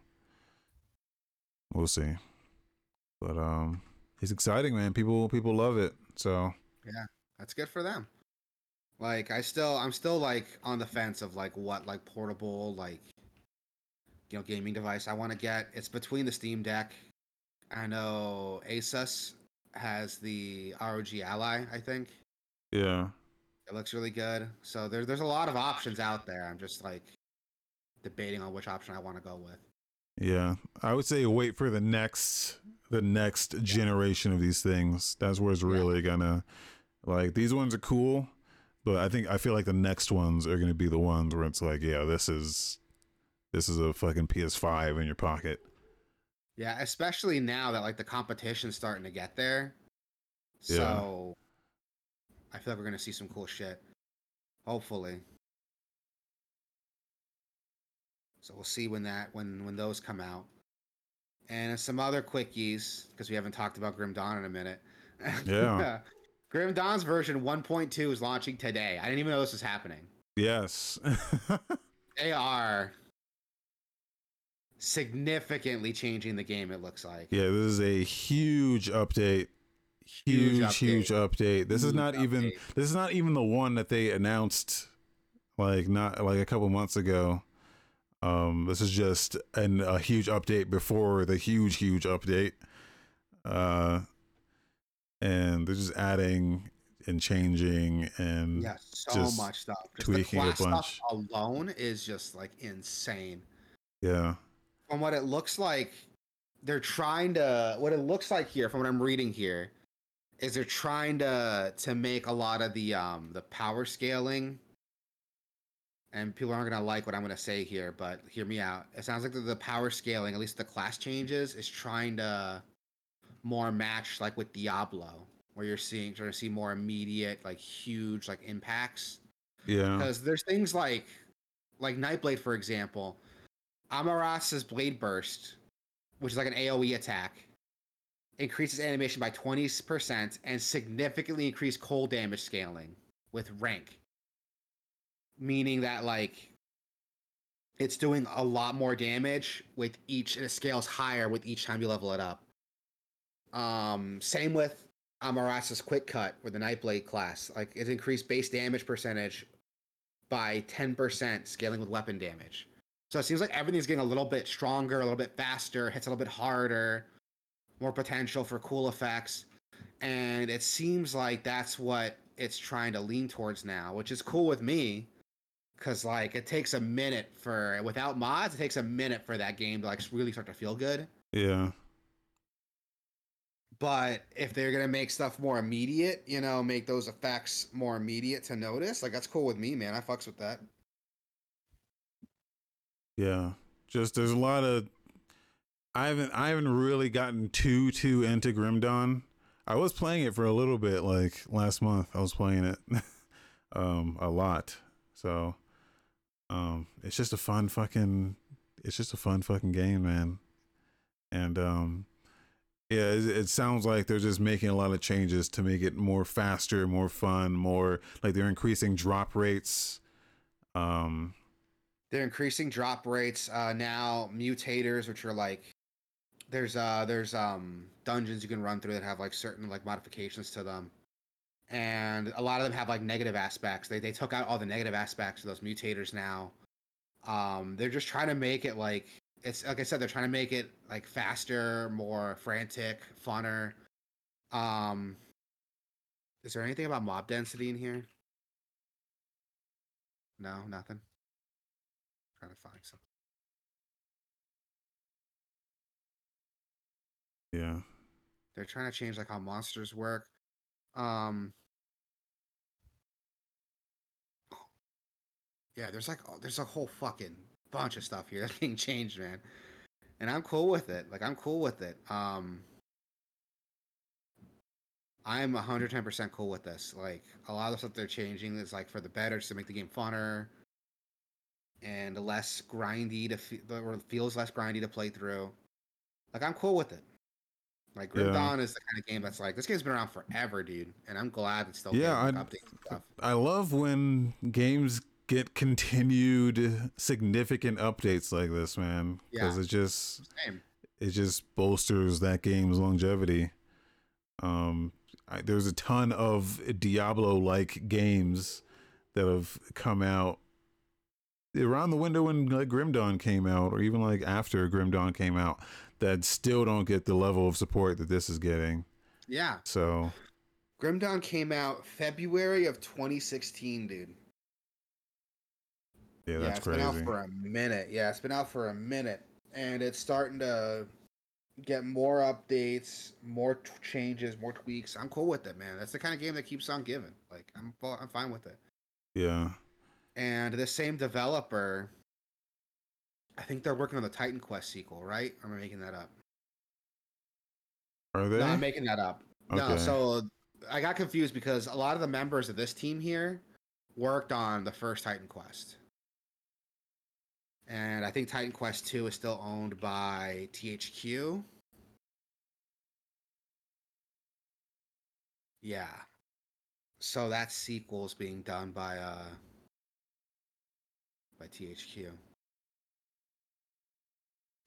[1.73, 2.15] we'll see
[3.21, 3.81] but um
[4.23, 6.53] it's exciting man people people love it so
[6.87, 7.07] yeah,
[7.39, 8.07] That's good for them.
[8.99, 13.01] Like I still I'm still like on the fence of like what like portable like
[14.31, 15.69] you know gaming device I want to get.
[15.75, 16.93] It's between the Steam Deck.
[17.75, 19.33] I know Asus
[19.73, 22.09] has the ROG Ally, I think.
[22.71, 23.09] yeah
[23.69, 24.49] It looks really good.
[24.63, 26.47] So there, there's a lot of options out there.
[26.49, 27.03] I'm just like
[28.05, 29.59] debating on which option I want to go with.
[30.21, 32.59] Yeah i would say wait for the next
[32.91, 35.69] the next generation of these things that's where it's Yeah.
[35.69, 36.45] really gonna
[37.05, 38.29] like these ones are cool
[38.85, 41.45] but i think i feel like the next ones are gonna be the ones where
[41.45, 42.79] it's like yeah this is
[43.53, 45.61] this is a fucking ps5 in your pocket
[46.57, 49.75] Yeah, especially now that like the competition's starting to get there.
[50.63, 50.77] Yeah.
[50.77, 51.35] So
[52.53, 53.83] I feel like we're gonna see some cool shit.
[54.67, 55.21] Hopefully.
[58.45, 60.45] So we'll see when that when when those come out.
[61.49, 64.81] And some other quickies, because we haven't talked about Grim Dawn in a minute.
[65.47, 66.01] Yeah.
[66.51, 68.99] Grim Dawn's version 1.2 is launching today.
[69.01, 70.07] I didn't even know this was happening.
[70.37, 70.99] yes
[72.19, 72.93] They are
[74.79, 77.29] significantly changing the game, it looks like.
[77.31, 79.49] yeah this is a huge update
[80.05, 83.75] Huge huge huge update, this is Huge not even this is not even the one
[83.77, 84.89] that they announced
[85.57, 87.43] like not like a couple months ago
[88.25, 92.53] um this is just an, a huge update before the huge huge update
[93.45, 94.01] uh
[95.21, 96.71] and they're just adding
[97.07, 99.77] and changing and Yeah, so just much stuff.
[99.97, 100.97] Just tweaking a the class bunch.
[100.97, 103.43] stuff alone is just like insane.
[104.01, 104.35] yeah
[104.89, 105.93] From what it looks like,
[106.63, 107.77] they're trying to.
[107.79, 109.71] What it looks like here, from what I'm reading here,
[110.39, 114.59] is they're trying to to make a lot of the um the power scaling.
[116.15, 118.87] And people aren't gonna like what I'm gonna say here, but hear me out.
[118.97, 122.63] It sounds like the, the power scaling, at least the class changes, is trying to
[123.43, 128.29] more match like with Diablo, where you're seeing trying to see more immediate, like huge,
[128.29, 129.19] like impacts
[129.67, 131.07] yeah because there's things like
[131.81, 133.17] like Nightblade, for example.
[133.91, 135.57] Amarasta's Blade Burst,
[136.21, 137.45] which is like an AoE attack,
[138.39, 142.95] increases animation by 20% and significantly increased cold damage scaling
[143.33, 143.99] with rank.
[145.39, 146.51] Meaning that like
[147.79, 151.83] it's doing a lot more damage with each and it scales higher with each time
[151.83, 152.43] you level it up.
[153.53, 154.85] Um same with
[155.23, 157.51] Amarasta's Quick Cut with the Nightblade class.
[157.57, 159.47] Like it's increased base damage percentage
[160.29, 162.69] by 10% scaling with weapon damage.
[163.11, 166.07] So it seems like everything's getting a little bit stronger, a little bit faster, hits
[166.07, 167.07] a little bit harder,
[167.81, 169.45] more potential for cool effects.
[170.01, 174.47] And it seems like that's what it's trying to lean towards now, which is cool
[174.47, 175.07] with me.
[175.81, 179.59] Cause like it takes a minute for without mods, it takes a minute for that
[179.59, 181.07] game to like really start to feel good.
[181.33, 181.73] Yeah.
[183.79, 188.45] But if they're gonna make stuff more immediate, you know, make those effects more immediate
[188.45, 189.95] to notice, like that's cool with me, man.
[189.95, 190.61] I fucks with that.
[193.17, 193.53] Yeah.
[193.87, 194.89] Just there's a lot of
[195.95, 199.23] I haven't I haven't really gotten too too into Grim Dawn.
[199.67, 202.09] I was playing it for a little bit like last month.
[202.15, 202.79] I was playing it
[203.73, 204.77] um a lot.
[205.15, 205.55] So
[206.51, 208.37] um it's just a fun fucking
[208.85, 210.39] it's just a fun fucking game, man.
[211.33, 212.07] And um
[212.91, 215.97] yeah, it, it sounds like they're just making a lot of changes to make it
[215.97, 220.01] more faster, more fun, more like they're increasing drop rates.
[220.75, 221.35] Um
[222.11, 224.31] They're increasing drop rates uh, now.
[224.33, 225.65] Mutators, which are like
[226.51, 230.51] there's uh there's um dungeons you can run through that have like certain like modifications
[230.51, 230.91] to them,
[231.71, 233.89] and a lot of them have like negative aspects.
[233.89, 236.53] They they took out all the negative aspects of those mutators now.
[237.27, 239.07] Um, they're just trying to make it like
[239.43, 243.73] it's like I said, they're trying to make it like faster, more frantic, funner.
[244.53, 245.17] Um,
[246.45, 248.07] is there anything about mob density in here?
[250.39, 251.01] No, nothing.
[252.39, 253.05] Trying to find something.
[257.55, 257.77] yeah.
[258.57, 260.27] They're trying to change like how monsters work.
[260.97, 261.53] Um
[265.77, 267.35] Yeah, there's like oh, there's a whole fucking
[267.71, 269.41] bunch of stuff here that's being changed, man.
[270.21, 271.11] And I'm cool with it.
[271.11, 271.97] Like I'm cool with it.
[272.09, 272.61] Um
[275.27, 276.95] I'm 110% cool with this.
[276.97, 279.67] Like a lot of stuff they're changing is like for the better just to make
[279.67, 280.47] the game funner
[281.83, 285.51] and less grindy to fe- or feels less grindy to play through.
[286.33, 287.03] Like I'm cool with it.
[287.97, 288.33] Like Grim Yeah.
[288.33, 291.17] Dawn is the kind of game that's like this game's been around forever, dude, and
[291.17, 293.03] I'm glad it's still Yeah, getting I- like, updates stuff.
[293.21, 299.21] I love when games get continued significant updates like this, man.
[299.31, 299.63] Because Yeah.
[299.63, 300.61] it just Same.
[301.01, 303.51] it just bolsters that game's longevity.
[304.43, 304.93] Um,
[305.29, 308.63] I, there's a ton of Diablo-like games
[309.15, 310.41] that have come out
[311.57, 315.13] around the window when like Grim Dawn came out, or even like after Grim Dawn
[315.13, 315.61] came out,
[316.05, 318.85] that still don't get the level of support that this is getting.
[319.27, 320.13] Yeah, So
[320.79, 324.15] Grim Dawn came out February of 2016, dude.
[326.27, 326.79] yeah, that's yeah, it's crazy.
[326.79, 327.89] been out for a minute.
[327.91, 329.23] Yeah, it's been out for a minute,
[329.55, 330.87] and it's starting to
[331.65, 334.97] get more updates, more t- changes, more tweaks.
[335.01, 335.79] I'm cool with it, man.
[335.79, 337.13] That's the kind of game that keeps on giving.
[337.31, 338.59] Like I'm, I'm fine with it.
[339.15, 339.49] yeah.
[340.17, 341.91] And the same developer,
[343.37, 345.33] I think they're working on the Titan Quest sequel, right?
[345.43, 346.11] Or am I making that up?
[348.15, 348.39] Are they?
[348.39, 349.23] No, I'm making that up.
[349.51, 350.23] No, so
[350.71, 353.43] I got confused because a lot of the members of this team here
[353.97, 355.77] worked on the first Titan Quest.
[357.67, 361.43] And I think Titan Quest 2 is still owned by THQ.
[365.63, 365.87] Yeah.
[367.01, 369.25] So that sequel is being done by uh
[371.39, 372.11] by THQ.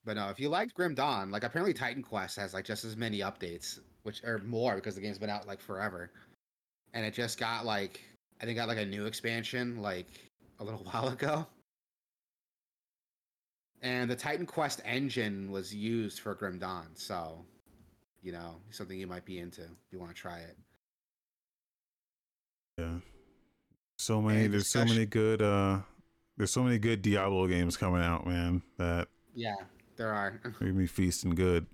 [0.08, 2.96] But no, if you liked Grim Dawn, like apparently Titan Quest has like just as
[2.96, 6.12] many updates, which are more because the game's been out like forever.
[6.93, 8.00] And it just got like
[8.41, 10.08] I think got like a new expansion like
[10.62, 11.46] a little while ago.
[13.82, 17.43] And the Titan Quest engine was used for Grim Dawn, so
[18.24, 20.58] you know, something you might be into if you want to try it.
[22.78, 23.00] Yeah.
[23.98, 25.80] So many And there's so many good uh
[26.38, 29.56] there's so many good Diablo games coming out, man, that Yeah,
[29.97, 30.39] there are.
[30.62, 31.65] made me feasting good.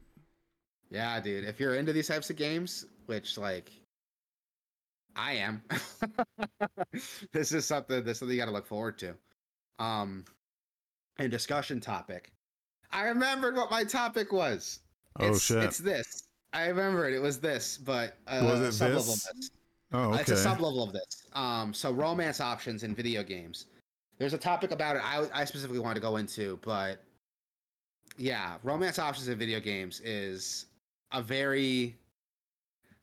[0.90, 1.44] Yeah, dude.
[1.46, 3.72] If you're into these types of games, which like
[5.16, 5.62] I am,
[7.32, 9.16] this is something this is something you got to look forward to.
[9.80, 10.26] Um,
[11.18, 12.32] and discussion topic.
[12.92, 14.80] I remembered what my topic was.
[15.20, 15.64] Oh it's, shit.
[15.64, 16.24] It's this.
[16.54, 19.06] I remembered it was this, but uh, Was it this?
[19.06, 19.50] this.
[19.92, 21.28] oh, It's a sub level of this.
[21.34, 23.66] Um, so romance options in video games.
[24.20, 27.04] There's a topic about it I, I specifically wanted to go into, but
[28.18, 30.66] yeah, romance options in video games is
[31.12, 31.96] a very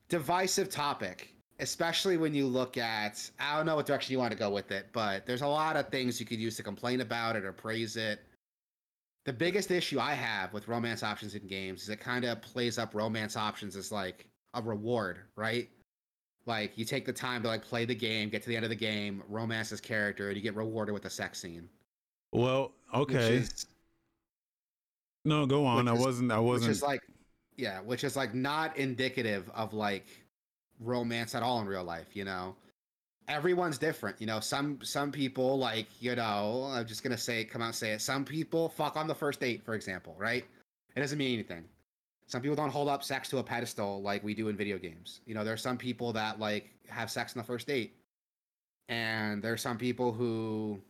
[0.09, 4.39] divisive topic, especially when you look at I don't know what direction you want to
[4.39, 7.37] go with it, but there's a lot of things you could use to complain about
[7.37, 8.21] it or praise it.
[9.27, 12.79] The biggest issue I have with romance options in games is it kind of plays
[12.79, 15.69] up romance options as like a reward, right?
[16.47, 18.71] Like you take the time to like play the game, get to the end of
[18.71, 21.69] the game, romance this character, and you get rewarded with a sex scene.
[22.33, 23.37] well, okay.
[23.37, 23.67] is-
[25.25, 25.89] no, go on.
[25.89, 27.03] I is- wasn't I wasn't is like
[27.57, 30.07] yeah which is like not indicative of like
[30.79, 32.57] romance at all in real life you know
[33.31, 34.21] everyone's different.
[34.21, 37.75] You know, some some people like you know I'm just gonna say come out and
[37.75, 38.03] say it.
[38.03, 40.45] Some people fuck on the first date, for example, right?
[40.97, 41.65] It doesn't mean anything.
[42.27, 45.21] Some people don't hold up sex to a pedestal like we do in video games.
[45.27, 47.95] You know, there are some people that like have sex on the first date,
[48.89, 50.81] and there are some people who,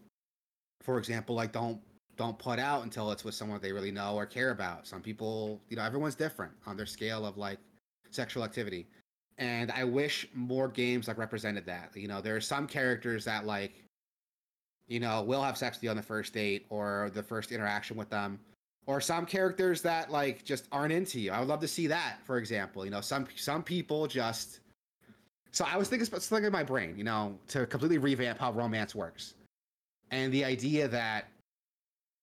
[0.82, 1.80] for example, like don't
[2.20, 4.86] don't put out until it's with someone they really know or care about.
[4.86, 7.58] Some people, you know, everyone's different on their scale of like
[8.10, 8.86] sexual activity
[9.40, 11.90] and I wish more games like represented that.
[11.94, 13.72] You know, there are some characters that like,
[14.86, 17.96] you know, will have sex with you on the first date or the first interaction
[17.96, 18.38] with them,
[18.86, 21.32] or some characters that like just aren't into you.
[21.32, 22.84] I would love to see that, for example.
[22.84, 24.60] You know, some some people just.
[25.52, 28.52] So I was thinking, about something in my brain, you know, to completely revamp how
[28.52, 29.34] romance works,
[30.10, 31.28] and the idea that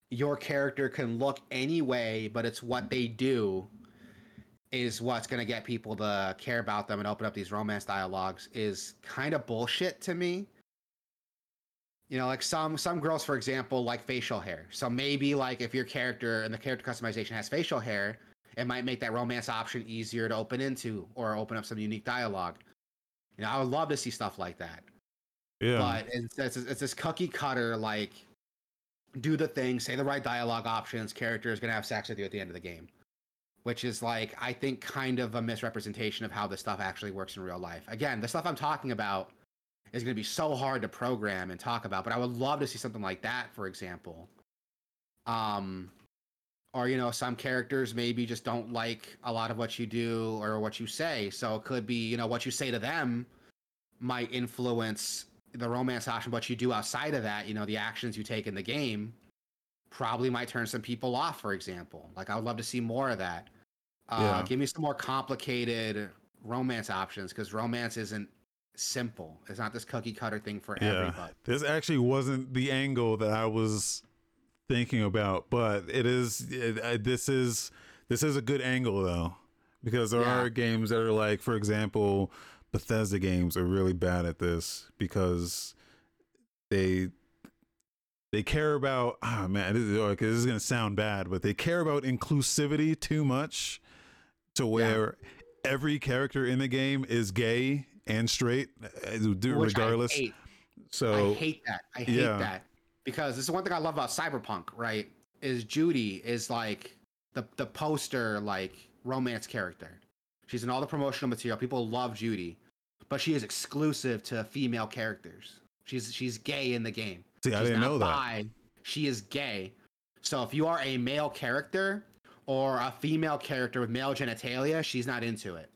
[0.09, 3.67] your character can look any way, but it's what they do
[4.71, 7.85] is what's going to get people to care about them and open up these romance
[7.85, 10.47] dialogues is kind of bullshit to me.
[12.09, 14.67] You know, like some some girls, for example, like facial hair.
[14.69, 18.19] So maybe like if your character and the character customization has facial hair,
[18.55, 22.05] it might make that romance option easier to open into or open up some unique
[22.05, 22.55] dialogue.
[23.37, 24.83] You know, I would love to see stuff like that.
[25.59, 25.79] Yeah.
[25.79, 28.13] But it's, it's, it's this cookie cutter like
[29.21, 32.25] do the thing, say the right dialogue options, character is gonna have sex with you
[32.25, 32.87] at the end of the game
[33.67, 37.35] which is like I think kind of a misrepresentation of how this stuff actually works
[37.35, 37.83] in real life.
[37.89, 39.31] Again, the stuff I'm talking about
[39.91, 42.61] is going to be so hard to program and talk about, but I would love
[42.61, 44.29] to see something like that, for example.
[45.25, 45.91] Um,
[46.73, 50.39] or you know, some characters maybe just don't like a lot of what you do
[50.41, 53.25] or what you say, so it could be you know what you say to them
[53.99, 55.25] might influence
[55.57, 56.31] the romance option.
[56.31, 59.13] but you do outside of that, you know, the actions you take in the game
[59.89, 62.09] probably might turn some people off, for example.
[62.15, 63.49] Like I would love to see more of that.
[64.09, 64.45] Uh, yeah.
[64.47, 66.09] Give me some more complicated
[66.43, 68.29] romance options because romance isn't
[68.75, 69.39] simple.
[69.49, 70.99] It's not this cookie cutter thing for yeah.
[70.99, 71.33] everybody.
[71.43, 74.03] This actually wasn't the angle that I was
[74.69, 76.47] thinking about, but it is.
[76.51, 77.71] It, uh, this is
[78.07, 79.35] this is a good angle though,
[79.83, 80.41] because there yeah.
[80.41, 82.31] are games that are like, for example,
[82.71, 85.73] Bethesda games are really bad at this because
[86.69, 87.09] they
[88.31, 91.79] they care about oh man this is, this is gonna sound bad but they care
[91.79, 93.81] about inclusivity too much
[94.57, 95.15] to where
[95.63, 95.71] yeah.
[95.71, 100.13] every character in the game is gay and straight, uh, Which regardless.
[100.17, 100.33] I
[100.89, 101.81] so I hate that.
[101.95, 102.37] I hate yeah.
[102.37, 102.63] that
[103.03, 104.65] because this is one thing I love about Cyberpunk.
[104.75, 105.09] Right?
[105.41, 106.97] Is Judy is like
[107.33, 109.99] the the poster like romance character.
[110.47, 111.57] She's in all the promotional material.
[111.57, 112.57] People love Judy,
[113.09, 115.59] but she is exclusive to female characters.
[115.85, 117.23] She's she's gay in the game.
[117.43, 118.49] See, she's I didn't know bi, that.
[118.83, 119.73] She is gay.
[120.21, 122.03] So if you are a male character,
[122.47, 125.69] or a female character with male genitalia, she's not into it.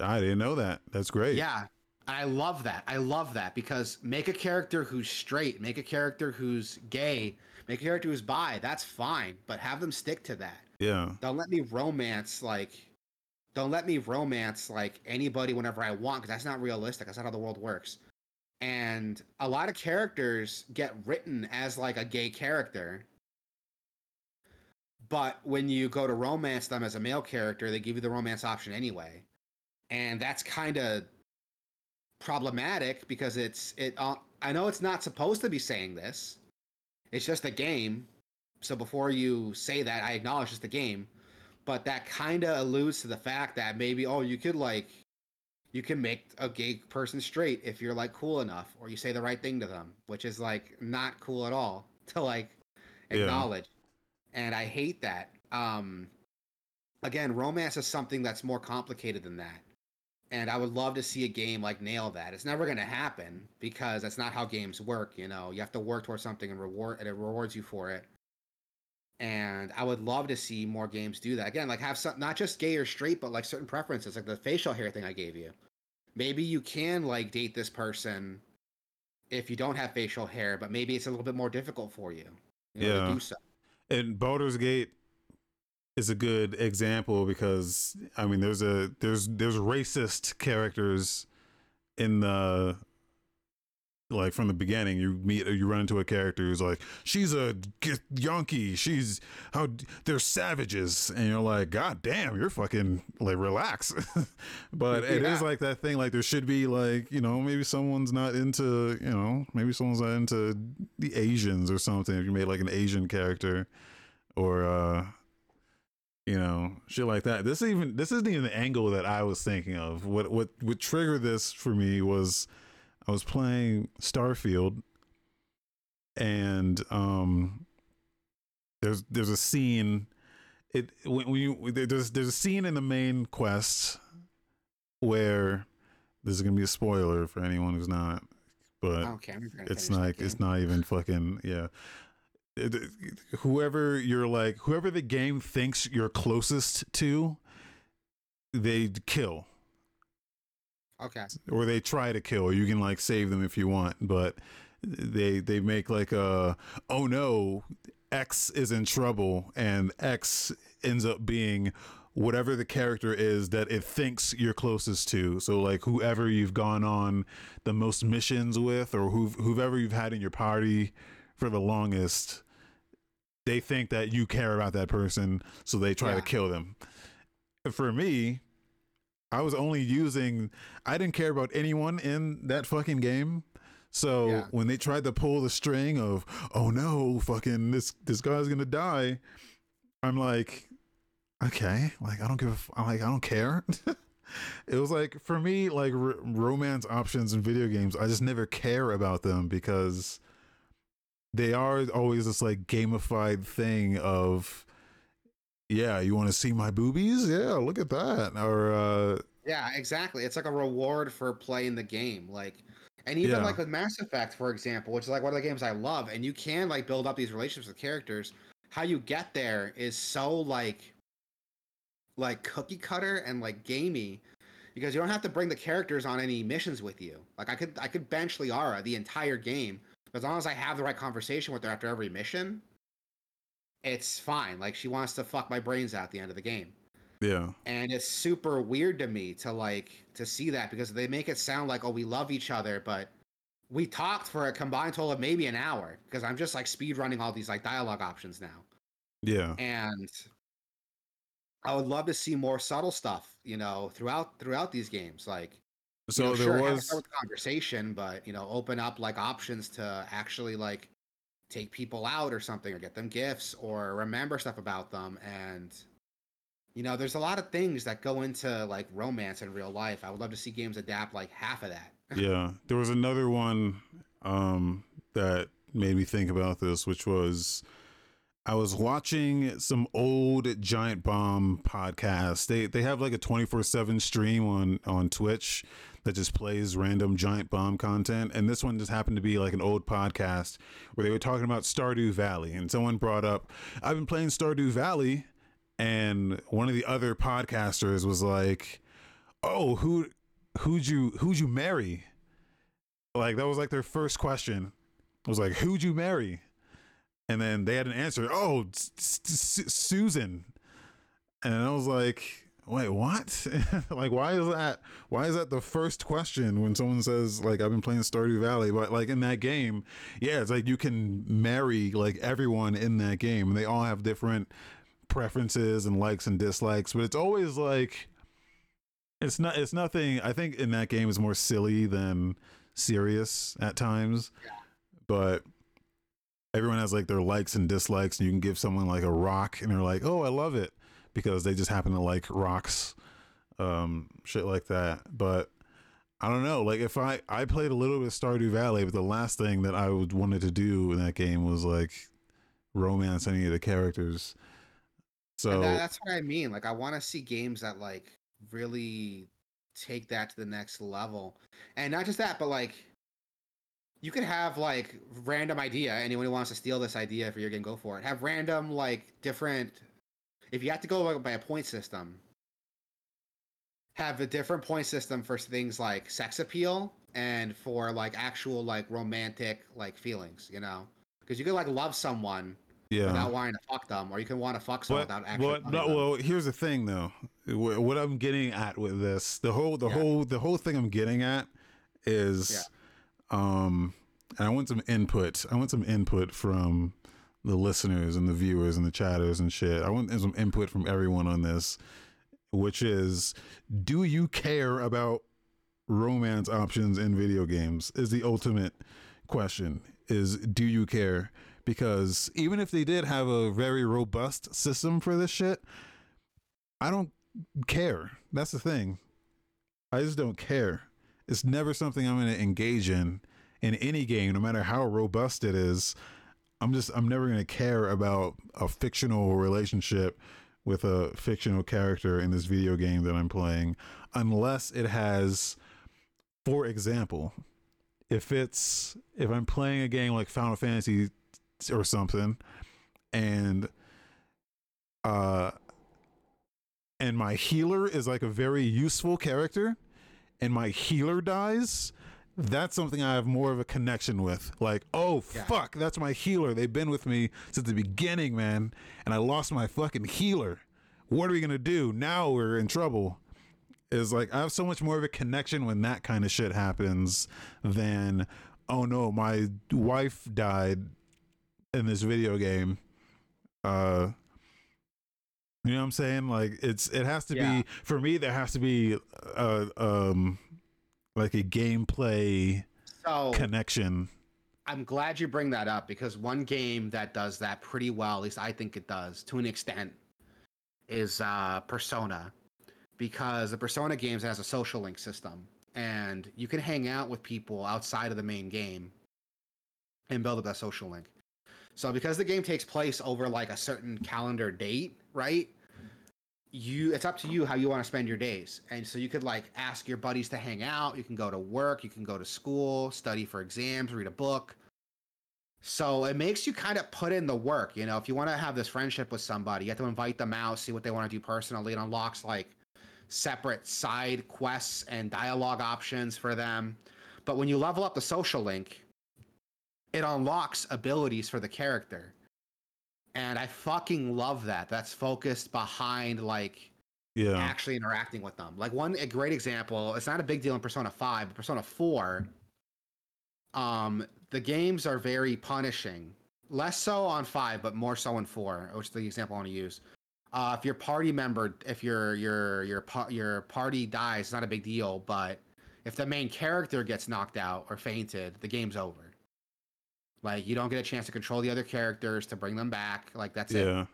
[0.00, 0.80] I didn't know that.
[0.90, 1.36] That's great.
[1.36, 1.64] Yeah.
[2.08, 2.84] I love that.
[2.88, 7.36] I love that because make a character who's straight, make a character who's gay,
[7.68, 8.58] make a character who's bi.
[8.62, 10.56] That's fine, but have them stick to that.
[10.78, 11.10] Yeah.
[11.20, 12.70] Don't let me romance like
[13.58, 17.06] don't let me romance like anybody whenever I want because that's not realistic.
[17.06, 17.98] That's not how the world works.
[18.60, 23.04] And a lot of characters get written as like a gay character
[25.08, 28.10] but when you go to romance them as a male character, they give you the
[28.10, 29.22] romance option anyway,
[29.90, 31.04] and that's kind of
[32.20, 33.94] problematic because it's it.
[33.96, 36.38] Uh, I know it's not supposed to be saying this.
[37.10, 38.06] It's just a game.
[38.60, 41.06] So before you say that, I acknowledge it's the game,
[41.68, 44.88] but that kind of alludes to the fact that maybe oh you could like
[45.72, 49.12] you can make a gay person straight if you're like cool enough or you say
[49.12, 52.48] the right thing to them, which is like not cool at all to like
[53.10, 53.66] acknowledge.
[53.66, 53.78] Yeah
[54.34, 55.30] and I hate that.
[55.52, 56.08] Um,
[57.02, 59.60] again, romance is something that's more complicated than that,
[60.30, 62.34] and I would love to see a game like nail that.
[62.34, 65.12] It's never going to happen because that's not how games work.
[65.16, 67.90] You know, you have to work towards something and reward, and it rewards you for
[67.90, 68.04] it.
[69.20, 71.48] And I would love to see more games do that.
[71.48, 74.36] Again, like have some not just gay or straight, but like certain preferences, like the
[74.36, 75.52] facial hair thing I gave you.
[76.14, 78.40] Maybe you can like date this person
[79.30, 82.12] if you don't have facial hair, but maybe it's a little bit more difficult for
[82.12, 82.24] you.
[82.74, 83.08] you know, yeah.
[83.08, 83.34] To do so
[83.90, 84.90] and Baldur's Gate
[85.96, 91.26] is a good example because I mean there's a there's there's racist characters
[91.96, 92.76] in the
[94.10, 97.54] like from the beginning you meet you run into a character who's like she's a
[98.14, 99.20] Yankee she's
[99.52, 99.68] how
[100.04, 101.10] they're savages.
[101.14, 103.92] And you're like god damn you're fucking like relax.
[104.72, 105.10] But yeah.
[105.10, 108.34] it is like that thing like there should be like you know maybe someone's not
[108.34, 110.56] into you know maybe someone's not into
[110.98, 112.14] the Asians or something.
[112.14, 113.66] If you made like an Asian character
[114.36, 115.06] or uh
[116.28, 117.44] you know shit like that.
[117.44, 120.04] This even this isn't even the angle that I was thinking of.
[120.04, 122.46] What what what triggered this for me was
[123.08, 124.82] I was playing Starfield,
[126.16, 127.64] and um,
[128.82, 130.06] there's there's a scene.
[130.74, 133.98] It when, you there's there's a scene in the main quest
[135.00, 135.64] where
[136.22, 138.22] this is gonna be a spoiler for anyone who's not,
[138.82, 139.36] but Okay,
[139.70, 141.68] it's not it's not even fucking yeah.
[142.56, 142.90] It- it-
[143.38, 147.36] whoever you're like whoever the game thinks you're closest to
[148.52, 149.46] they kill
[151.00, 151.24] Okay.
[151.50, 154.36] or they try to kill you can like save them if you want but
[154.82, 156.56] they they make like a
[156.90, 157.64] oh no
[158.10, 160.50] x is in trouble and x
[160.82, 161.72] ends up being
[162.14, 166.82] whatever the character is that it thinks you're closest to so like whoever you've gone
[166.82, 167.24] on
[167.64, 170.92] the most missions with or who whoever you've had in your party
[171.36, 172.42] for the longest
[173.46, 176.16] they think that you care about that person so they try Yeah.
[176.16, 176.74] to kill them
[177.70, 178.40] for me
[179.30, 180.50] I was only using
[180.86, 183.42] I didn't care about anyone in that fucking game.
[183.90, 184.46] So Yeah.
[184.50, 186.24] when they tried to pull the string of
[186.54, 189.18] oh no, fucking this this guy's gonna die,
[190.02, 190.68] I'm like,
[191.44, 193.64] okay, like I don't give a f- I'm like I don't care.
[194.66, 198.46] it was like for me like r- romance options in video games, I just never
[198.46, 200.20] care about them because
[201.34, 204.64] they are always this like gamified thing of
[205.68, 207.28] yeah, you want to see my boobies?
[207.28, 208.32] Yeah, look at that.
[208.36, 210.24] Or uh Yeah, exactly.
[210.24, 212.28] It's like a reward for playing the game.
[212.28, 212.54] Like,
[213.06, 213.42] and even Yeah.
[213.42, 216.08] like with Mass Effect, for example, which is like one of the games I love,
[216.08, 218.32] and you can like build up these relationships with characters.
[218.70, 220.92] How you get there is so like,
[222.18, 224.20] like cookie cutter and like gamey,
[224.74, 227.18] because you don't have to bring the characters on any missions with you.
[227.38, 229.80] Like I could I could bench Liara the entire game,
[230.14, 232.60] as long as I have the right conversation with her after every mission,
[233.92, 234.58] it's fine.
[234.58, 236.72] Like she wants to fuck my brains out at the end of the game
[237.20, 237.48] yeah.
[237.66, 241.38] and it's super weird to me to like to see that because they make it
[241.38, 243.10] sound like oh we love each other but
[243.70, 246.96] we talked for a combined total of maybe an hour because i'm just like speed
[246.96, 248.64] running all these like dialogue options now
[249.22, 249.54] Yeah.
[249.58, 250.08] and
[251.64, 255.58] i would love to see more subtle stuff you know throughout throughout these games like
[256.06, 260.06] you So know, there sure, was conversation but you know open up like options to
[260.10, 260.88] actually like
[261.48, 265.74] take people out or something or get them gifts or remember stuff about them and
[266.74, 270.00] you know there's a lot of things that go into like romance in real life
[270.04, 272.52] i would love to see games adapt like half of that yeah.
[272.66, 273.80] There was another one
[274.22, 274.84] um
[275.14, 277.62] that made me think about this, which was
[278.46, 282.46] I was watching some old Giant Bomb podcast.
[282.46, 285.64] They they have like a 24/7 stream on on Twitch
[286.04, 289.52] that just plays random Giant Bomb content and this one just happened to be like
[289.52, 290.58] an old podcast
[290.94, 293.50] where they were talking about Stardew Valley and someone brought up
[293.82, 295.24] I've been playing Stardew Valley
[295.78, 298.80] and one of the other podcasters was like,
[299.42, 300.10] "Oh, who
[300.58, 302.04] who'd you who'd you marry?"
[303.14, 304.72] Like that was like their first question.
[305.24, 306.40] It was like, "Who'd you marry?"
[307.28, 308.28] And then they had an answer.
[308.30, 310.44] Oh, Susan.
[311.44, 313.46] And I was like, "Wait, what?
[313.90, 314.80] like, why is that?
[315.08, 318.70] Why is that the first question when someone says like I've been playing Stardew Valley?"
[318.70, 319.84] But like in that game,
[320.20, 324.02] yeah, it's like you can marry like everyone in that game, and they all have
[324.02, 324.52] different
[325.08, 326.92] preferences and likes and dislikes.
[326.92, 328.08] But it's always like
[329.20, 329.56] it's not.
[329.56, 330.20] It's nothing.
[330.20, 332.36] I think in that game is more silly than
[332.74, 334.30] serious at times.
[335.06, 335.42] But
[336.54, 339.60] everyone has like their likes and dislikes, and you can give someone like a rock,
[339.60, 340.72] and they're like, "Oh, I love it,"
[341.14, 342.94] because they just happen to like rocks,
[343.58, 345.00] um, shit like that.
[345.10, 345.50] But
[346.20, 346.62] I don't know.
[346.62, 349.62] Like if I I played a little bit of Stardew Valley, but the last thing
[349.62, 351.92] that I would wanted to do in that game was like
[352.74, 354.34] romance any of the characters.
[355.38, 358.10] So that, that's what i mean like i want to see games that like
[358.50, 359.28] really
[359.76, 361.36] take that to the next level
[361.76, 362.74] and not just that but like
[364.00, 367.50] you could have like random idea anyone who wants to steal this idea for your
[367.50, 369.72] game go for it have random like different
[370.52, 372.18] if you have to go by a point system
[373.94, 378.86] have a different point system for things like sex appeal and for like actual like
[378.90, 380.86] romantic like feelings you know
[381.20, 382.56] because you could like love someone
[382.90, 383.06] yeah.
[383.06, 385.60] without wanting to fuck them or you can want to fuck someone But, without actually
[385.60, 385.96] but no, them.
[385.96, 387.12] well, here's the thing though.
[387.46, 389.94] What I'm getting at with this, the whole, the Yeah.
[389.94, 391.46] whole, the whole thing I'm getting at
[392.06, 392.68] is,
[393.30, 393.94] um,
[394.38, 395.44] and I want some input.
[395.50, 396.92] I want some input from
[397.44, 399.82] the listeners and the viewers and the chatters and shit.
[399.82, 401.78] I want some input from everyone on this,
[402.50, 403.34] which is,
[403.84, 405.22] do you care about
[405.86, 407.92] romance options in video games?
[407.94, 408.74] Is the ultimate
[409.26, 409.80] question.
[410.08, 411.30] Is do you care?
[411.68, 415.62] because even if they did have a very robust system for this shit,
[416.80, 417.10] I don't
[417.66, 418.12] care.
[418.32, 418.98] That's the thing.
[419.92, 420.84] I just don't care.
[421.28, 423.20] it's never something I'm going to engage in
[423.60, 425.94] in any game, no matter how robust it is.
[426.60, 430.18] I'm just I'm never to care about a fictional relationship
[430.64, 433.76] with a fictional character in this video game that I'm playing
[434.14, 435.56] unless it has
[436.44, 437.34] for example,
[438.08, 441.10] if it's if I'm playing a game like Final Fantasy
[441.70, 442.38] or something
[443.12, 443.68] and
[445.04, 445.50] uh
[447.00, 449.76] and my healer is like a very useful character
[450.40, 451.92] and my healer dies
[452.38, 454.52] that's something I have more of a connection with.
[454.60, 455.44] Like, oh Yeah.
[455.44, 456.54] fuck, that's my healer.
[456.54, 458.72] They've been with me since the beginning, man,
[459.04, 460.60] and I lost my fucking healer.
[461.08, 461.92] What are we gonna do?
[461.92, 463.18] Now we're in trouble.
[463.90, 466.52] Is like I have so much more of a connection when that kind of shit
[466.52, 467.26] happens
[467.64, 468.26] than
[468.68, 470.80] oh no, my wife died
[471.74, 472.78] in this video game.
[473.64, 474.10] Uh
[475.64, 476.28] you know what I'm saying?
[476.28, 477.60] Like it's it has to Yeah.
[477.62, 478.96] be for me there has to be
[479.36, 480.38] uh um
[481.18, 482.64] like a gameplay
[483.04, 484.08] So connection.
[484.66, 488.22] I'm glad you bring that up because one game that does that pretty well, at
[488.22, 489.92] least I think it does to an extent,
[490.88, 492.32] is uh, Persona.
[492.98, 495.46] Because the Persona games has a social link system,
[495.76, 498.90] and you can hang out with people outside of the main game
[500.10, 501.06] and build up that social link.
[501.76, 505.48] So because the game takes place over like a certain calendar date, right?
[506.50, 508.62] You it's up to you how you want to spend your days.
[508.70, 511.38] And so you could like ask your buddies to hang out, you can go to
[511.38, 514.56] work, you can go to school, study for exams, read a book.
[515.60, 518.30] So it makes you kind of put in the work, you know, if you want
[518.30, 520.90] to have this friendship with somebody, you have to invite them out, see what they
[520.90, 521.72] want to do personally.
[521.72, 522.50] It unlocks like
[523.08, 526.76] separate side quests and dialogue options for them.
[527.24, 528.80] But when you level up the social link,
[529.92, 532.14] it unlocks abilities for the character.
[533.14, 534.68] And I fucking love that.
[534.68, 536.70] That's focused behind like
[537.14, 537.36] Yeah.
[537.38, 538.54] actually interacting with them.
[538.56, 541.62] Like one a great example, it's not a big deal in Persona 5, but Persona
[541.62, 542.26] 4,
[543.54, 546.14] um, the games are very punishing.
[546.50, 549.48] Less so on 5, but more so in 4, which is the example I want
[549.48, 549.80] to use.
[550.32, 554.46] Uh, if your party member, if your your your your party dies, it's not a
[554.46, 554.98] big deal.
[555.00, 555.40] But
[555.86, 559.07] if the main character gets knocked out or fainted, the game's over.
[560.22, 563.10] Like you don't get a chance to control the other characters to bring them back.
[563.14, 563.86] Like that's it Yeah.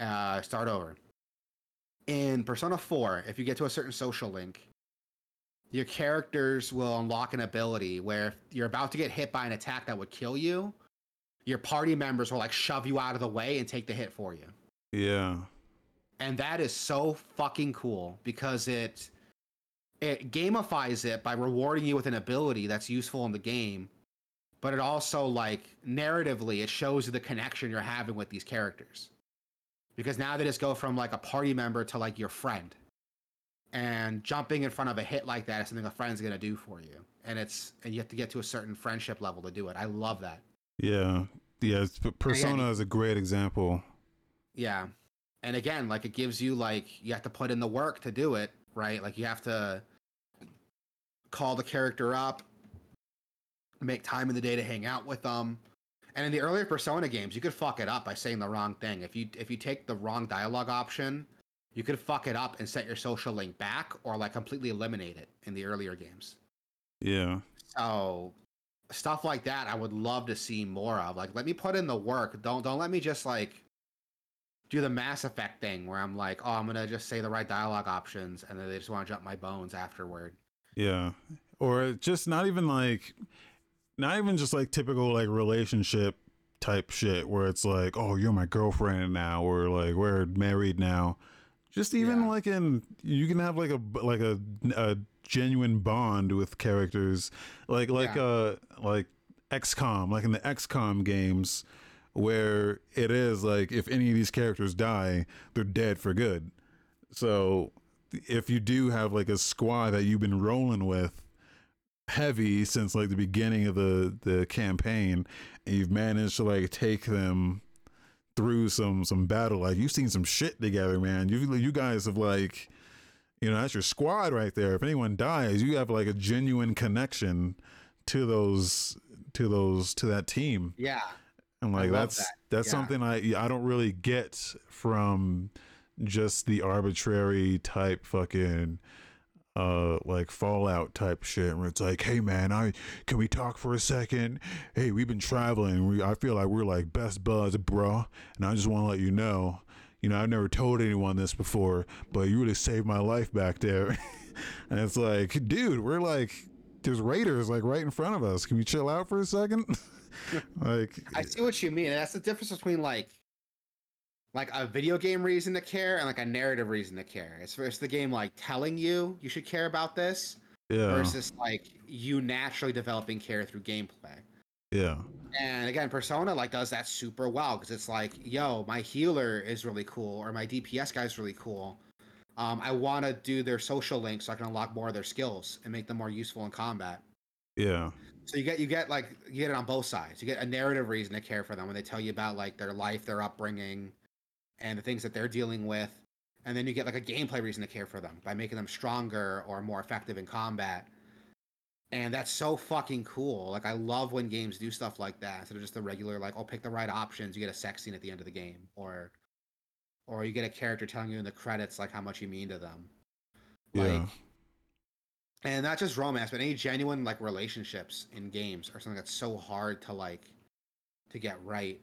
[0.00, 0.94] uh, start over.
[2.06, 4.60] In Persona 4, if you get to a certain social link,
[5.70, 9.52] your characters will unlock an ability where if you're about to get hit by an
[9.52, 10.72] attack that would kill you,
[11.46, 14.12] your party members will like shove you out of the way and take the hit
[14.12, 14.44] for you.
[14.92, 15.36] Yeah.
[16.20, 19.10] And that is so fucking cool because it
[20.00, 23.88] it gamifies it by rewarding you with an ability that's useful in the game,
[24.64, 29.10] but it also like narratively it shows you the connection you're having with these characters.
[29.94, 32.74] Because now they just go from like a party member to like your friend.
[33.74, 36.56] And jumping in front of a hit like that is something a friend's gonna do
[36.56, 37.04] for you.
[37.26, 39.76] And it's and you have to get to a certain friendship level to do it.
[39.76, 40.40] I love that.
[40.78, 41.26] Yeah.
[41.60, 41.84] Yeah.
[42.18, 43.82] Persona is a great example.
[44.54, 44.86] Yeah.
[45.42, 48.10] And again, like it gives you like you have to put in the work to
[48.10, 49.02] do it, right?
[49.02, 49.82] Like you have to
[51.30, 52.42] call the character up,
[53.80, 55.58] make time in the day to hang out with them.
[56.16, 58.74] And in the earlier Persona games, you could fuck it up by saying the wrong
[58.76, 59.02] thing.
[59.02, 61.26] If you if you take the wrong dialogue option,
[61.74, 65.16] you could fuck it up and set your social link back or like completely eliminate
[65.16, 66.36] it in the earlier games.
[67.00, 67.40] Yeah.
[67.76, 68.32] So
[68.90, 71.16] stuff like that I would love to see more of.
[71.16, 72.40] Like let me put in the work.
[72.42, 73.64] Don't don't let me just like
[74.70, 77.48] do the Mass Effect thing where I'm like, oh, I'm gonna just say the right
[77.48, 80.34] dialogue options and then they just want to jump my bones afterward.
[80.76, 81.10] Yeah.
[81.58, 83.14] Or just not even like
[83.98, 86.16] not even just like typical like relationship
[86.60, 91.16] type shit where it's like, "Oh, you're my girlfriend now," or like we're married now.
[91.70, 92.28] Just even Yeah.
[92.28, 94.38] like in you can have like a like a,
[94.76, 97.30] a genuine bond with characters
[97.68, 98.22] like like Yeah.
[98.22, 99.06] uh like
[99.50, 101.64] XCOM, like in the XCOM games
[102.12, 106.50] where it is like if any of these characters die, they're dead for good.
[107.10, 107.72] So
[108.28, 111.12] if you do have like a squad that you've been rolling with
[112.08, 115.26] heavy since like the beginning of the the campaign
[115.66, 117.62] and you've managed to like take them
[118.36, 122.18] through some some battle like you've seen some shit together man you you guys have
[122.18, 122.68] like
[123.40, 126.74] you know that's your squad right there if anyone dies you have like a genuine
[126.74, 127.54] connection
[128.06, 128.98] to those
[129.32, 131.00] to those to that team Yeah.
[131.62, 132.26] and like that's that.
[132.50, 132.72] that's Yeah.
[132.72, 135.48] something I I don't really get from
[136.02, 138.78] just the arbitrary type fucking
[139.56, 142.72] uh like fallout type shit where it's like hey man i
[143.06, 144.40] can we talk for a second
[144.74, 148.04] hey we've been traveling we i feel like we're like best buds bro
[148.36, 149.60] and i just want to let you know
[150.00, 153.60] you know i've never told anyone this before but you really saved my life back
[153.60, 153.96] there
[154.70, 156.32] and it's like, dude, we're like,
[156.82, 158.46] there's raiders like right in front of us.
[158.46, 159.64] Can we chill out for a second?
[160.60, 161.90] like, I see what you mean.
[161.90, 163.08] That's the difference between like
[164.34, 167.38] like a video game reason to care and like a narrative reason to care.
[167.40, 170.36] It's it's the game like telling you you should care about this
[170.68, 174.18] yeah, versus like you naturally developing care through gameplay.
[174.72, 174.96] yeah,
[175.40, 179.64] And again, Persona like does that super well because it's like, yo, my healer is
[179.64, 181.78] really cool or my DPS guy is really cool.
[182.36, 185.04] Um, I want to do their social links so I can unlock more of their
[185.04, 187.00] skills and make them more useful in combat.
[187.56, 187.92] yeah,
[188.24, 190.20] So you get you get like you get it on both sides.
[190.20, 192.56] You get a narrative reason to care for them when they tell you about like
[192.56, 193.92] their life, their upbringing,
[194.60, 195.90] and the things that they're dealing with,
[196.44, 198.68] and then you get like a gameplay reason to care for them by making them
[198.68, 200.88] stronger or more effective in combat.
[201.92, 203.50] And that's so fucking cool.
[203.50, 206.34] Like I love when games do stuff like that instead of just the regular like,
[206.36, 207.36] oh, pick the right options.
[207.36, 209.10] You get a sex scene at the end of the game, or
[210.06, 212.48] or you get a character telling you in the credits like how much you mean
[212.48, 212.84] to them.
[213.74, 214.06] Like, yeah,
[215.44, 219.36] and not just romance, but any genuine like relationships in games are something that's so
[219.36, 220.30] hard to like
[221.10, 221.78] to get right.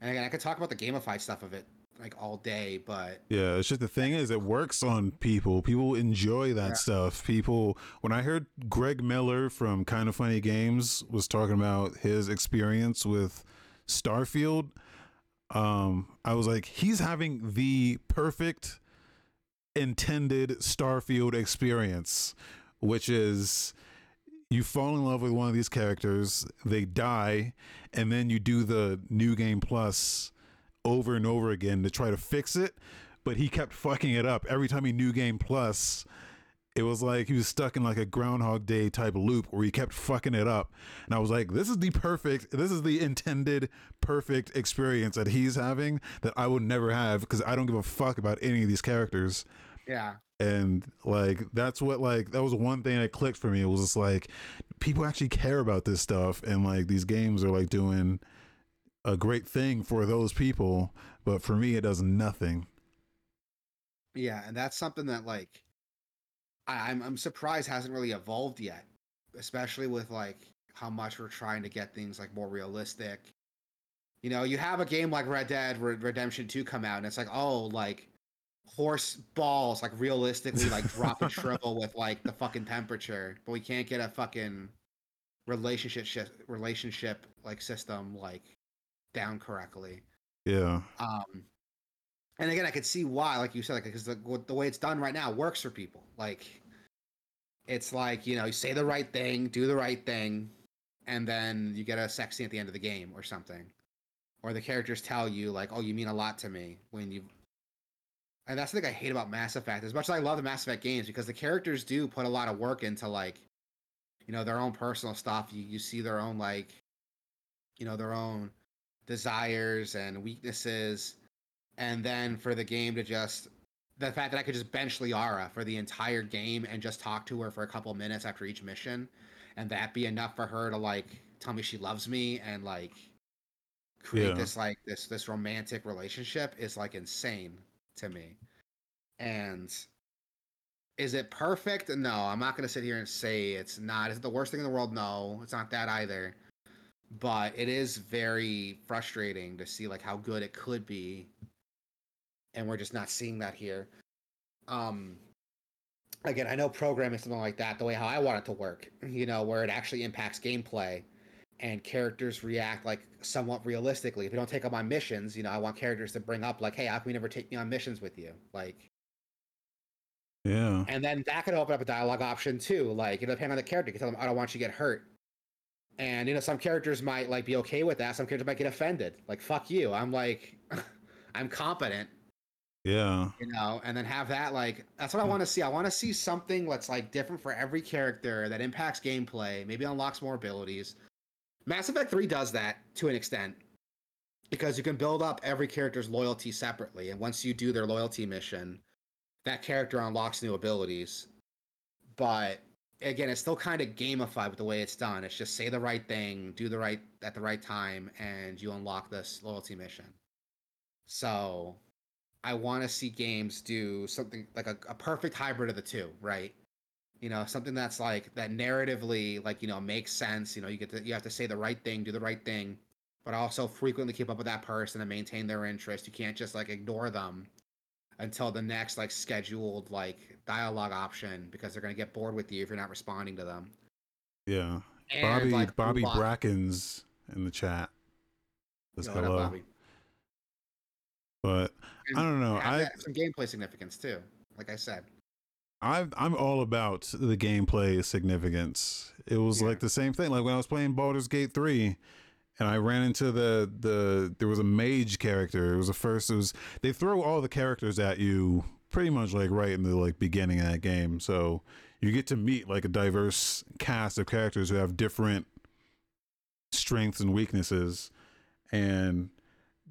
[0.00, 1.66] And again, I could talk about the gamified stuff of it
[2.00, 3.56] like all day, but yeah.
[3.56, 5.62] It's just the thing is, it works on people.
[5.62, 6.74] People enjoy that Yeah.
[6.74, 7.24] stuff.
[7.26, 12.28] People, when I heard Greg Miller from Kind of Funny Games was talking about his
[12.28, 13.44] experience with
[13.86, 14.70] Starfield,
[15.50, 18.80] um, I was like, he's having the perfect
[19.74, 22.34] intended Starfield experience,
[22.80, 23.74] which is
[24.50, 27.52] you fall in love with one of these characters, they die,
[27.92, 30.32] and then you do the new game plus
[30.86, 32.74] over and over again to try to fix it.
[33.24, 36.04] But he kept fucking it up every time he new game plus.
[36.76, 39.70] It was like he was stuck in like a Groundhog Day type loop where he
[39.70, 40.72] kept fucking it up.
[41.06, 43.70] And I was like, this is the perfect, this is the intended
[44.00, 47.82] perfect experience that he's having that I would never have because I don't give a
[47.82, 49.44] fuck about any of these characters
[49.86, 53.66] yeah, and like that's what like that was one thing that clicked for me it
[53.66, 54.28] was just like
[54.80, 58.18] people actually care about this stuff and like these games are like doing
[59.06, 60.92] a great thing for those people
[61.24, 62.66] but for me it does nothing
[64.16, 65.62] yeah, and that's something that like
[66.66, 68.84] I, I'm I'm surprised hasn't really evolved yet,
[69.38, 70.38] especially with like
[70.74, 73.34] how much we're trying to get things like more realistic.
[74.22, 77.06] You know, you have a game like Red Dead Red- Redemption 2 come out, and
[77.06, 78.08] it's like, oh, like
[78.66, 83.60] horse balls, like realistically, like drop and shrivel with like the fucking temperature, but we
[83.60, 84.68] can't get a fucking
[85.46, 88.55] relationship relationship like system like
[89.16, 90.02] down correctly.
[90.44, 91.42] yeah Um,
[92.38, 94.78] and again, I could see why, like you said, like because the the way it's
[94.78, 96.04] done right now works for people.
[96.18, 96.46] Like,
[97.66, 100.50] it's like you know, you say the right thing, do the right thing,
[101.06, 103.64] and then you get a sex scene at the end of the game or something,
[104.42, 107.24] or the characters tell you like, "Oh, you mean a lot to me," when you.
[108.48, 109.82] And that's the thing I hate about Mass Effect.
[109.82, 112.28] As much as I love the Mass Effect games, because the characters do put a
[112.28, 113.40] lot of work into like,
[114.26, 115.48] you know, their own personal stuff.
[115.52, 116.68] You you see their own like,
[117.78, 118.50] you know, their own
[119.06, 121.14] desires and weaknesses
[121.78, 123.48] and then for the game to just
[123.98, 127.24] the fact that I could just bench Liara for the entire game and just talk
[127.26, 129.08] to her for a couple minutes after each mission,
[129.56, 131.06] and that be enough for her to like
[131.40, 132.92] tell me she loves me and like
[134.02, 134.34] create Yeah.
[134.34, 137.56] this like this this romantic relationship is like insane
[137.96, 138.36] to me.
[139.18, 139.74] And
[140.98, 141.88] is it perfect?
[141.88, 144.10] No, I'm not gonna sit here and say it's not.
[144.10, 144.92] Is it the worst thing in the world?
[144.92, 146.34] No, it's not that either.
[147.18, 151.28] But it is very frustrating to see like how good it could be
[152.56, 153.88] and we're just not seeing that here.
[154.66, 155.16] Um,
[156.24, 158.90] again, I know programming something like that the way how I want it to work,
[159.06, 161.04] you know, where it actually impacts gameplay
[161.60, 164.26] and characters react like somewhat realistically.
[164.26, 166.60] If you don't take up on missions, you know, I want characters to bring up
[166.60, 168.88] like, "Hey, how come you never take me on missions with you?" Like,
[170.44, 172.92] yeah and then that could open up a dialogue option too.
[172.92, 173.90] Like, it depends on the character.
[173.90, 175.04] You can tell them, "I don't want you to get hurt."
[175.98, 178.16] And you know, some characters might like be okay with that.
[178.16, 179.14] Some characters might get offended.
[179.28, 180.56] Like, "Fuck you." I'm like,
[181.34, 182.08] I'm competent
[182.86, 185.60] yeah you know, and then have that like that's what I want to see.
[185.60, 189.84] I want to see something that's like different for every character that impacts gameplay, maybe
[189.84, 190.94] unlocks more abilities.
[191.66, 193.56] Mass Effect 3 does that to an extent
[194.50, 198.24] because you can build up every character's loyalty separately, and once you do their loyalty
[198.24, 198.78] mission,
[199.46, 201.26] that character unlocks new abilities.
[202.16, 202.60] But
[203.02, 205.24] again, it's still kind of gamified with the way it's done.
[205.24, 208.72] It's just say the right thing, do the right at the right time, and you
[208.72, 210.06] unlock this loyalty mission.
[211.06, 211.76] So
[212.42, 216.10] I want to see games do something like a, a perfect hybrid of the two,
[216.20, 216.54] right?
[217.20, 220.56] You know, something that's like that narratively, like you know, makes sense.
[220.56, 222.44] You know, you get to you have to say the right thing, do the right
[222.44, 222.78] thing,
[223.24, 226.06] but also frequently keep up with that person and maintain their interest.
[226.06, 227.46] You can't just like ignore them
[228.18, 232.62] until the next like scheduled like dialogue option because they're gonna get bored with you
[232.62, 233.70] if you're not responding to them.
[234.46, 234.80] Yeah.
[235.10, 237.04] And, Bobby like, Bobby Brackens
[237.34, 237.90] in the chat.
[238.96, 239.42] Says Yo, what up, hello.
[239.44, 239.62] Bobby?
[241.42, 241.72] But
[242.08, 242.56] And I don't know.
[242.56, 244.18] I some gameplay significance too.
[244.56, 245.04] Like I said,
[245.82, 249.12] I I'm all about the gameplay significance.
[249.26, 249.68] It was Yeah.
[249.68, 250.30] like the same thing.
[250.30, 251.96] Like when I was playing Baldur's Gate 3
[252.58, 255.74] and I ran into the the there was a mage character.
[255.74, 259.32] It was the first it was they throw all the characters at you pretty much
[259.32, 261.20] like right in the like beginning of that game.
[261.20, 261.62] So
[262.00, 265.46] you get to meet like a diverse cast of characters who have different
[266.72, 268.10] strengths and weaknesses.
[268.72, 269.30] And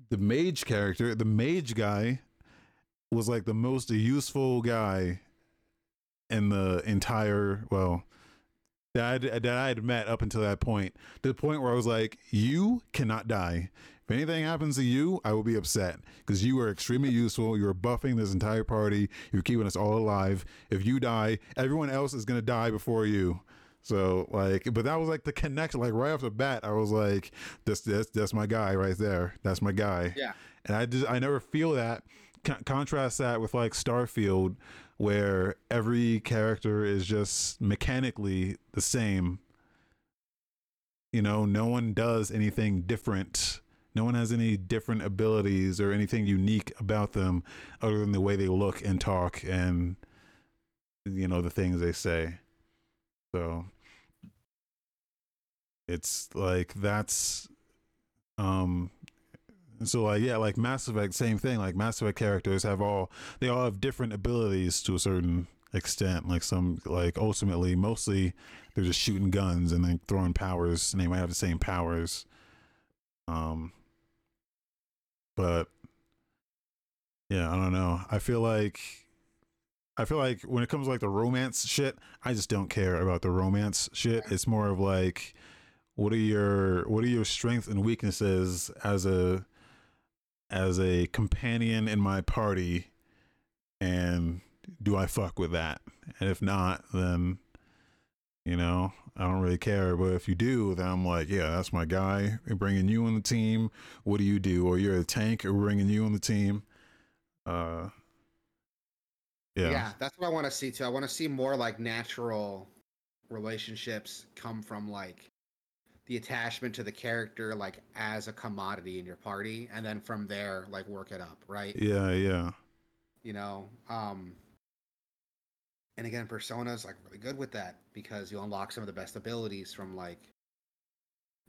[0.09, 2.21] the mage character, the mage guy
[3.11, 5.21] was like the most useful guy
[6.29, 8.03] in the entire well
[8.95, 11.75] that I, that I had met up until that point to the point where I
[11.75, 13.69] was like you cannot die.
[14.03, 17.57] If anything happens to you I will be upset because you are extremely useful.
[17.57, 19.09] You're buffing this entire party.
[19.31, 20.45] You're keeping us all alive.
[20.69, 23.41] If you die everyone else is going to die before you.
[23.81, 25.81] So like but that was like the connection.
[25.81, 27.31] Like right off the bat I was like
[27.65, 29.35] this this that's my guy right there.
[29.43, 30.13] That's my guy.
[30.15, 30.31] Yeah.
[30.65, 32.03] and I just I never feel that.
[32.45, 34.55] Con- contrast that with like Starfield
[34.97, 39.39] where every character is just mechanically the same.
[41.11, 43.61] You know, no one does anything different.
[43.93, 47.43] No one has any different abilities or anything unique about them
[47.81, 49.95] other than the way they look and talk and
[51.05, 52.39] you know the things they say.
[53.33, 53.65] So
[55.87, 57.47] it's like that's
[58.37, 58.89] um
[59.83, 61.57] so like yeah, like Mass Effect, same thing.
[61.57, 66.27] Like Mass Effect characters have all they all have different abilities to a certain extent.
[66.27, 68.33] Like some like ultimately mostly
[68.73, 72.25] they're just shooting guns and then throwing powers and they might have the same powers.
[73.27, 73.73] Um
[75.35, 75.67] but
[77.29, 78.01] yeah, I don't know.
[78.09, 78.79] I feel like
[79.97, 83.01] I feel like when it comes to like the romance shit, I just don't care
[83.01, 84.23] about the romance shit.
[84.29, 85.33] It's more of like
[85.95, 89.45] what are your what are your strengths and weaknesses as a
[90.49, 92.87] as a companion in my party
[93.81, 94.41] and
[94.81, 95.81] do I fuck with that?
[96.19, 97.39] And if not, then
[98.45, 99.97] you know, I don't really care.
[99.97, 102.39] But if you do, then I'm like, yeah, that's my guy.
[102.47, 103.71] We're bringing you on the team.
[104.03, 104.67] What do you do?
[104.67, 106.63] Or you're a tank, we're bringing you on the team.
[107.45, 107.89] Uh,
[109.55, 110.83] yeah, yeah, that's what I want to see too.
[110.83, 112.67] I want to see more like natural
[113.29, 115.31] relationships come from like
[116.07, 120.27] the attachment to the character like as a commodity in your party and then from
[120.27, 121.75] there like work it up right?
[121.77, 122.51] Yeah, yeah,
[123.23, 124.33] you know um
[125.97, 129.15] and again persona's like really good with that because you unlock some of the best
[129.15, 130.19] abilities from like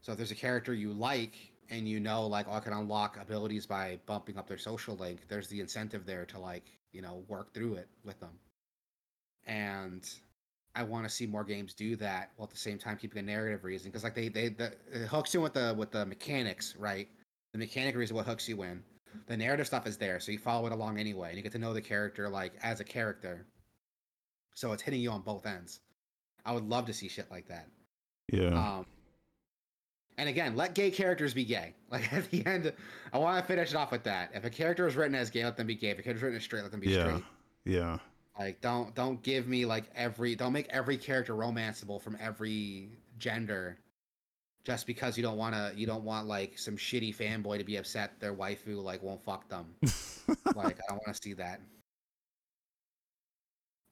[0.03, 1.35] so if there's a character you like
[1.69, 5.21] and you know like oh, i can unlock abilities by bumping up their social link
[5.29, 6.65] there's the incentive there to like
[6.97, 8.39] you know work through it with them.
[9.47, 10.09] And
[10.77, 13.23] i want to see more games do that while at the same time keeping a
[13.23, 16.75] narrative reason because like they they the, it hooks you with the with the mechanics
[16.79, 17.09] right?
[17.53, 18.83] The mechanic reason what hooks you in.
[19.27, 21.59] The narrative stuff is there so you follow it along anyway and you get to
[21.59, 23.47] know the character like as a character.
[24.55, 25.81] So it's hitting you on both ends.
[26.45, 27.67] I would love to see shit like that.
[28.31, 28.49] Yeah.
[28.49, 28.87] um
[30.19, 31.75] and again let gay characters be gay.
[31.91, 32.73] Like at the end
[33.13, 34.31] i want to finish it off with that.
[34.35, 35.91] If a character is written as gay let them be gay.
[35.91, 37.25] If a character is written as straight let them be yeah, straight.
[37.65, 37.99] Yeah,
[38.39, 43.79] like don't don't give me like every don't make every character romanceable from every gender
[44.65, 47.77] just because you don't want to you don't want like some shitty fanboy to be
[47.77, 49.67] upset their waifu like won't fuck them
[50.55, 51.61] like I don't want to see that.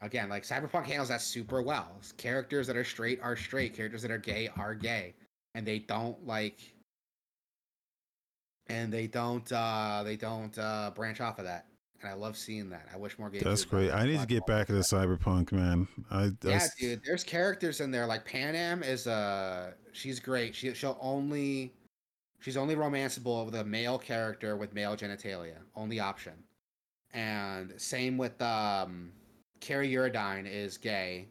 [0.01, 2.01] Again, like Cyberpunk handles that super well.
[2.17, 3.75] Characters that are straight are straight.
[3.75, 5.15] Characters that are gay are gay,
[5.55, 6.59] and they don't like,
[8.67, 11.67] and they don't uh they don't uh branch off of that.
[12.05, 12.87] And I love seeing that.
[12.93, 13.45] I wish more games.
[13.45, 13.91] That's great.
[13.91, 15.89] I need to get back into Cyberpunk, man.
[16.11, 17.01] I, I Yeah, s- dude.
[17.03, 20.55] There's characters in there like Panam is uh she's great.
[20.55, 21.73] She she'll only
[22.41, 25.57] she's only romanceable with a male character with male genitalia.
[25.75, 26.35] Only option.
[27.15, 29.11] And same with um
[29.61, 31.29] Kerry Eurodyne is gay.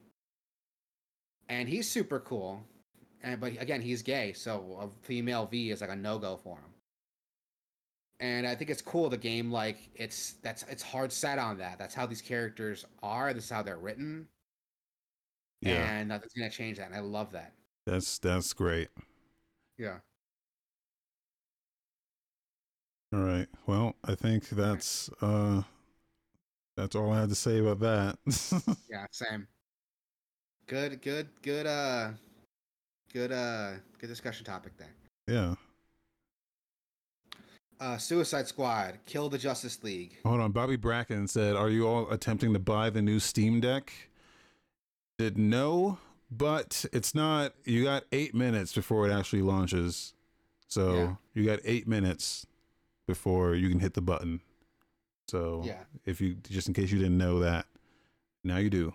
[1.49, 2.63] And he's super cool.
[3.21, 6.72] And but again, he's gay, so a female V is like a no-go for him.
[8.19, 11.77] And I think it's cool the game like it's that's it's hard set on that.
[11.77, 14.27] That's how these characters are, this is how they're written
[15.63, 16.87] yeah, and nothing's gonna change that.
[16.87, 17.53] And I love that.
[17.85, 18.89] that's that's great.
[19.77, 19.99] Yeah.
[23.13, 23.47] All right.
[23.65, 25.61] Well, I think that's uh
[26.75, 28.17] that's all I had to say about that.
[28.89, 29.05] Yeah.
[29.11, 29.47] Same.
[30.67, 31.01] Good.
[31.01, 31.29] Good.
[31.41, 31.65] Good.
[31.67, 32.09] Uh.
[33.13, 33.31] Good.
[33.31, 33.73] Uh.
[33.99, 34.93] Good discussion topic there.
[35.27, 35.55] yeah.
[37.79, 40.17] Uh, Suicide Squad, Kill the Justice League.
[40.25, 40.51] Hold on.
[40.51, 43.91] Bobby Bracken said, Are you all attempting to buy the new Steam Deck?
[45.17, 45.97] Did no,
[46.31, 47.53] but it's not.
[47.65, 50.13] You got eight minutes before it actually launches.
[50.67, 51.15] So Yeah.
[51.33, 52.45] you got eight minutes
[53.05, 54.41] before you can hit the button.
[55.27, 55.83] So Yeah.
[56.05, 57.65] if you, just in case you didn't know that,
[58.43, 58.93] now you do,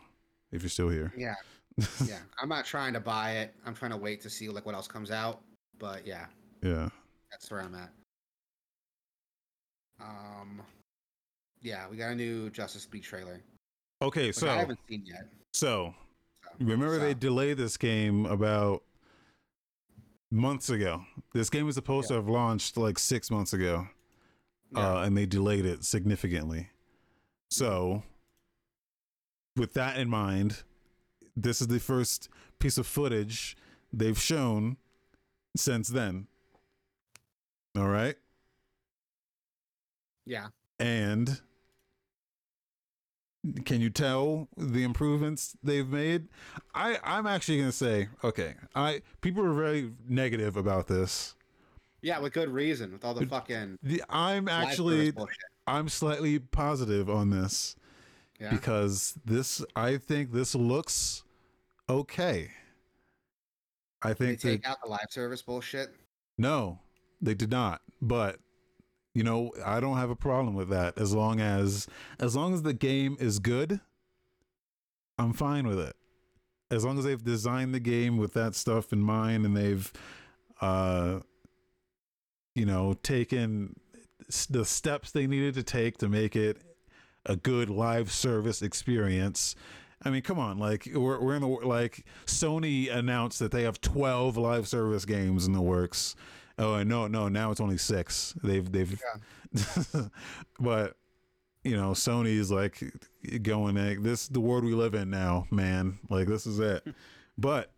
[0.50, 1.12] if you're still here.
[1.16, 1.34] Yeah,
[2.06, 2.18] yeah.
[2.40, 3.54] I'm not trying to buy it.
[3.64, 5.42] I'm trying to wait to see like what else comes out.
[5.78, 6.26] But yeah,
[6.62, 6.88] yeah.
[7.30, 7.90] that's where I'm at.
[10.00, 10.62] Um,
[11.60, 13.42] yeah, we got a new Justice League trailer,
[14.00, 14.32] Okay.
[14.32, 15.28] So, I haven't seen yet.
[15.52, 15.94] so
[16.42, 18.82] So, Remember, they delayed this game about
[20.30, 21.04] months ago.
[21.32, 23.88] This game was supposed to have launched like six months ago,
[24.72, 24.94] yeah.
[24.94, 26.70] uh, and they delayed it significantly.
[27.50, 28.02] So,
[29.56, 30.62] with that in mind,
[31.36, 32.28] this is the first
[32.58, 33.56] piece of footage
[33.92, 34.76] they've shown
[35.56, 36.26] since then.
[37.76, 38.16] All right.
[40.28, 40.48] Yeah.
[40.78, 41.40] And
[43.64, 46.28] can you tell the improvements they've made?
[46.74, 48.54] I I'm actually gonna say okay.
[48.74, 51.34] I people are very negative about this.
[52.02, 55.12] Yeah, with good reason, with all the fucking The, I'm actually.
[55.66, 57.76] I'm slightly positive on this
[58.40, 58.50] Yeah.
[58.50, 61.24] because this I think this looks
[61.90, 62.50] okay.
[64.00, 65.90] I they think take that out the live service bullshit.
[66.38, 66.78] no,
[67.20, 67.82] they did not.
[68.00, 68.38] But
[69.18, 71.88] you know, I don't have a problem with that as long as
[72.20, 73.80] as long as the game is good.
[75.18, 75.96] I'm fine with it.
[76.70, 79.92] As long as they've designed the game with that stuff in mind and they've
[80.60, 81.18] uh
[82.54, 83.74] you know, taken
[84.50, 86.58] the steps they needed to take to make it
[87.26, 89.56] a good live service experience.
[90.00, 93.80] I mean, come on, like we're we're in the like Sony announced that they have
[93.80, 96.14] 12 live service games in the works.
[96.58, 98.34] Oh, no, no, now it's only 6.
[98.42, 99.00] They've they've
[100.60, 100.96] but
[101.64, 102.82] you know, Sony's like
[103.42, 105.98] going like this the world we live in now, man.
[106.08, 106.86] Like this is it.
[107.38, 107.72] but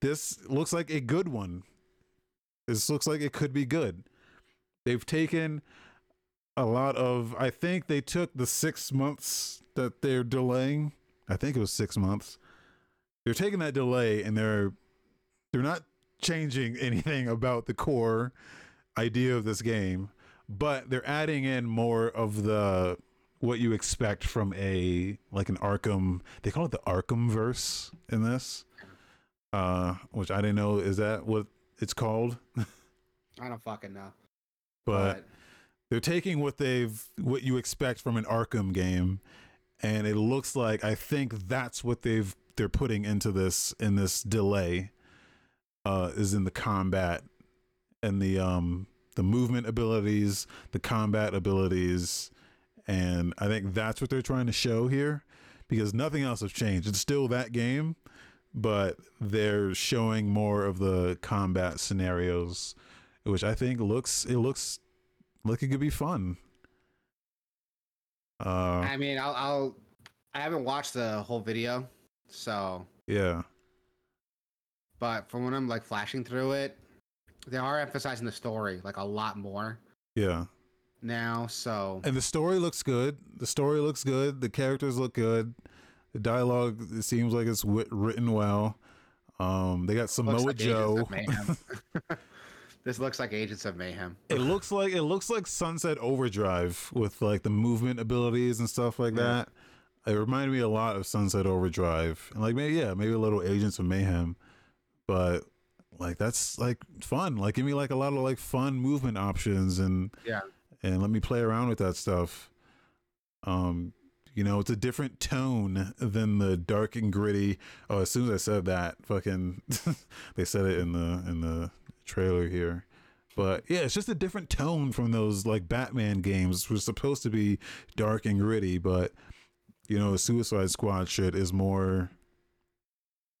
[0.00, 1.62] this looks like a good one.
[2.66, 4.04] This looks like it could be good.
[4.84, 5.62] They've taken
[6.56, 10.92] a lot of I think they took the 6 months that they're delaying.
[11.28, 12.38] I think it was 6 months.
[13.24, 14.72] They're taking that delay and they're
[15.52, 15.82] they're not
[16.22, 18.32] changing anything about the core
[18.96, 20.10] idea of this game,
[20.48, 22.96] but they're adding in more of the
[23.40, 26.20] what you expect from a like an Arkham.
[26.42, 28.64] They call it the Arkham verse in this,
[29.52, 31.46] uh, which I didn't know is that what
[31.78, 32.38] it's called.
[32.56, 34.12] I don't fucking know.
[34.86, 35.24] but
[35.90, 39.20] they're taking what they've what you expect from an Arkham game,
[39.82, 44.22] and it looks like I think that's what they've they're putting into this in this
[44.22, 44.90] delay,
[45.84, 47.22] uh, is in the combat
[48.02, 52.30] and the um the movement abilities, the combat abilities,
[52.86, 55.24] and I think that's what they're trying to show here,
[55.68, 56.88] because nothing else has changed.
[56.88, 57.96] It's still that game,
[58.54, 62.74] but they're showing more of the combat scenarios,
[63.24, 64.78] which I think looks it looks
[65.44, 66.38] like it could be fun.
[68.44, 69.76] Uh, I mean, I'll, I'll
[70.34, 71.86] I haven't watched the whole video,
[72.28, 73.42] so yeah,
[75.02, 76.78] but from when I'm like flashing through it,
[77.48, 79.80] they are emphasizing the story like a lot more
[80.14, 80.44] yeah.
[81.02, 81.48] now.
[81.48, 83.18] So And the story looks good.
[83.36, 84.40] The story looks good.
[84.40, 85.54] The characters look good.
[86.12, 88.78] The dialogue it seems like it's wit- written well.
[89.40, 91.02] Um, they got Samoa like Joe.
[92.84, 94.16] this looks like Agents of Mayhem.
[94.28, 99.00] it looks like it looks like Sunset Overdrive with like the movement abilities and stuff
[99.00, 99.44] like Yeah.
[100.04, 100.12] that.
[100.12, 103.42] It reminded me a lot of Sunset Overdrive, and like maybe yeah, maybe a little
[103.42, 104.36] Agents of Mayhem,
[105.06, 105.44] but
[105.98, 107.36] like that's like fun.
[107.36, 110.40] Like give me like a lot of like fun movement options and Yeah.
[110.82, 112.50] and let me play around with that stuff.
[113.44, 113.92] Um,
[114.34, 117.58] you know, it's a different tone than the dark and gritty.
[117.90, 119.60] Oh, as soon as I said that, fucking,
[120.36, 121.70] they said it in the in the
[122.04, 122.86] trailer here.
[123.36, 126.64] But yeah, it's just a different tone from those like Batman games.
[126.68, 127.58] Which was supposed to be
[127.96, 129.12] dark and gritty, but
[129.88, 132.10] you know, Suicide Squad shit is more.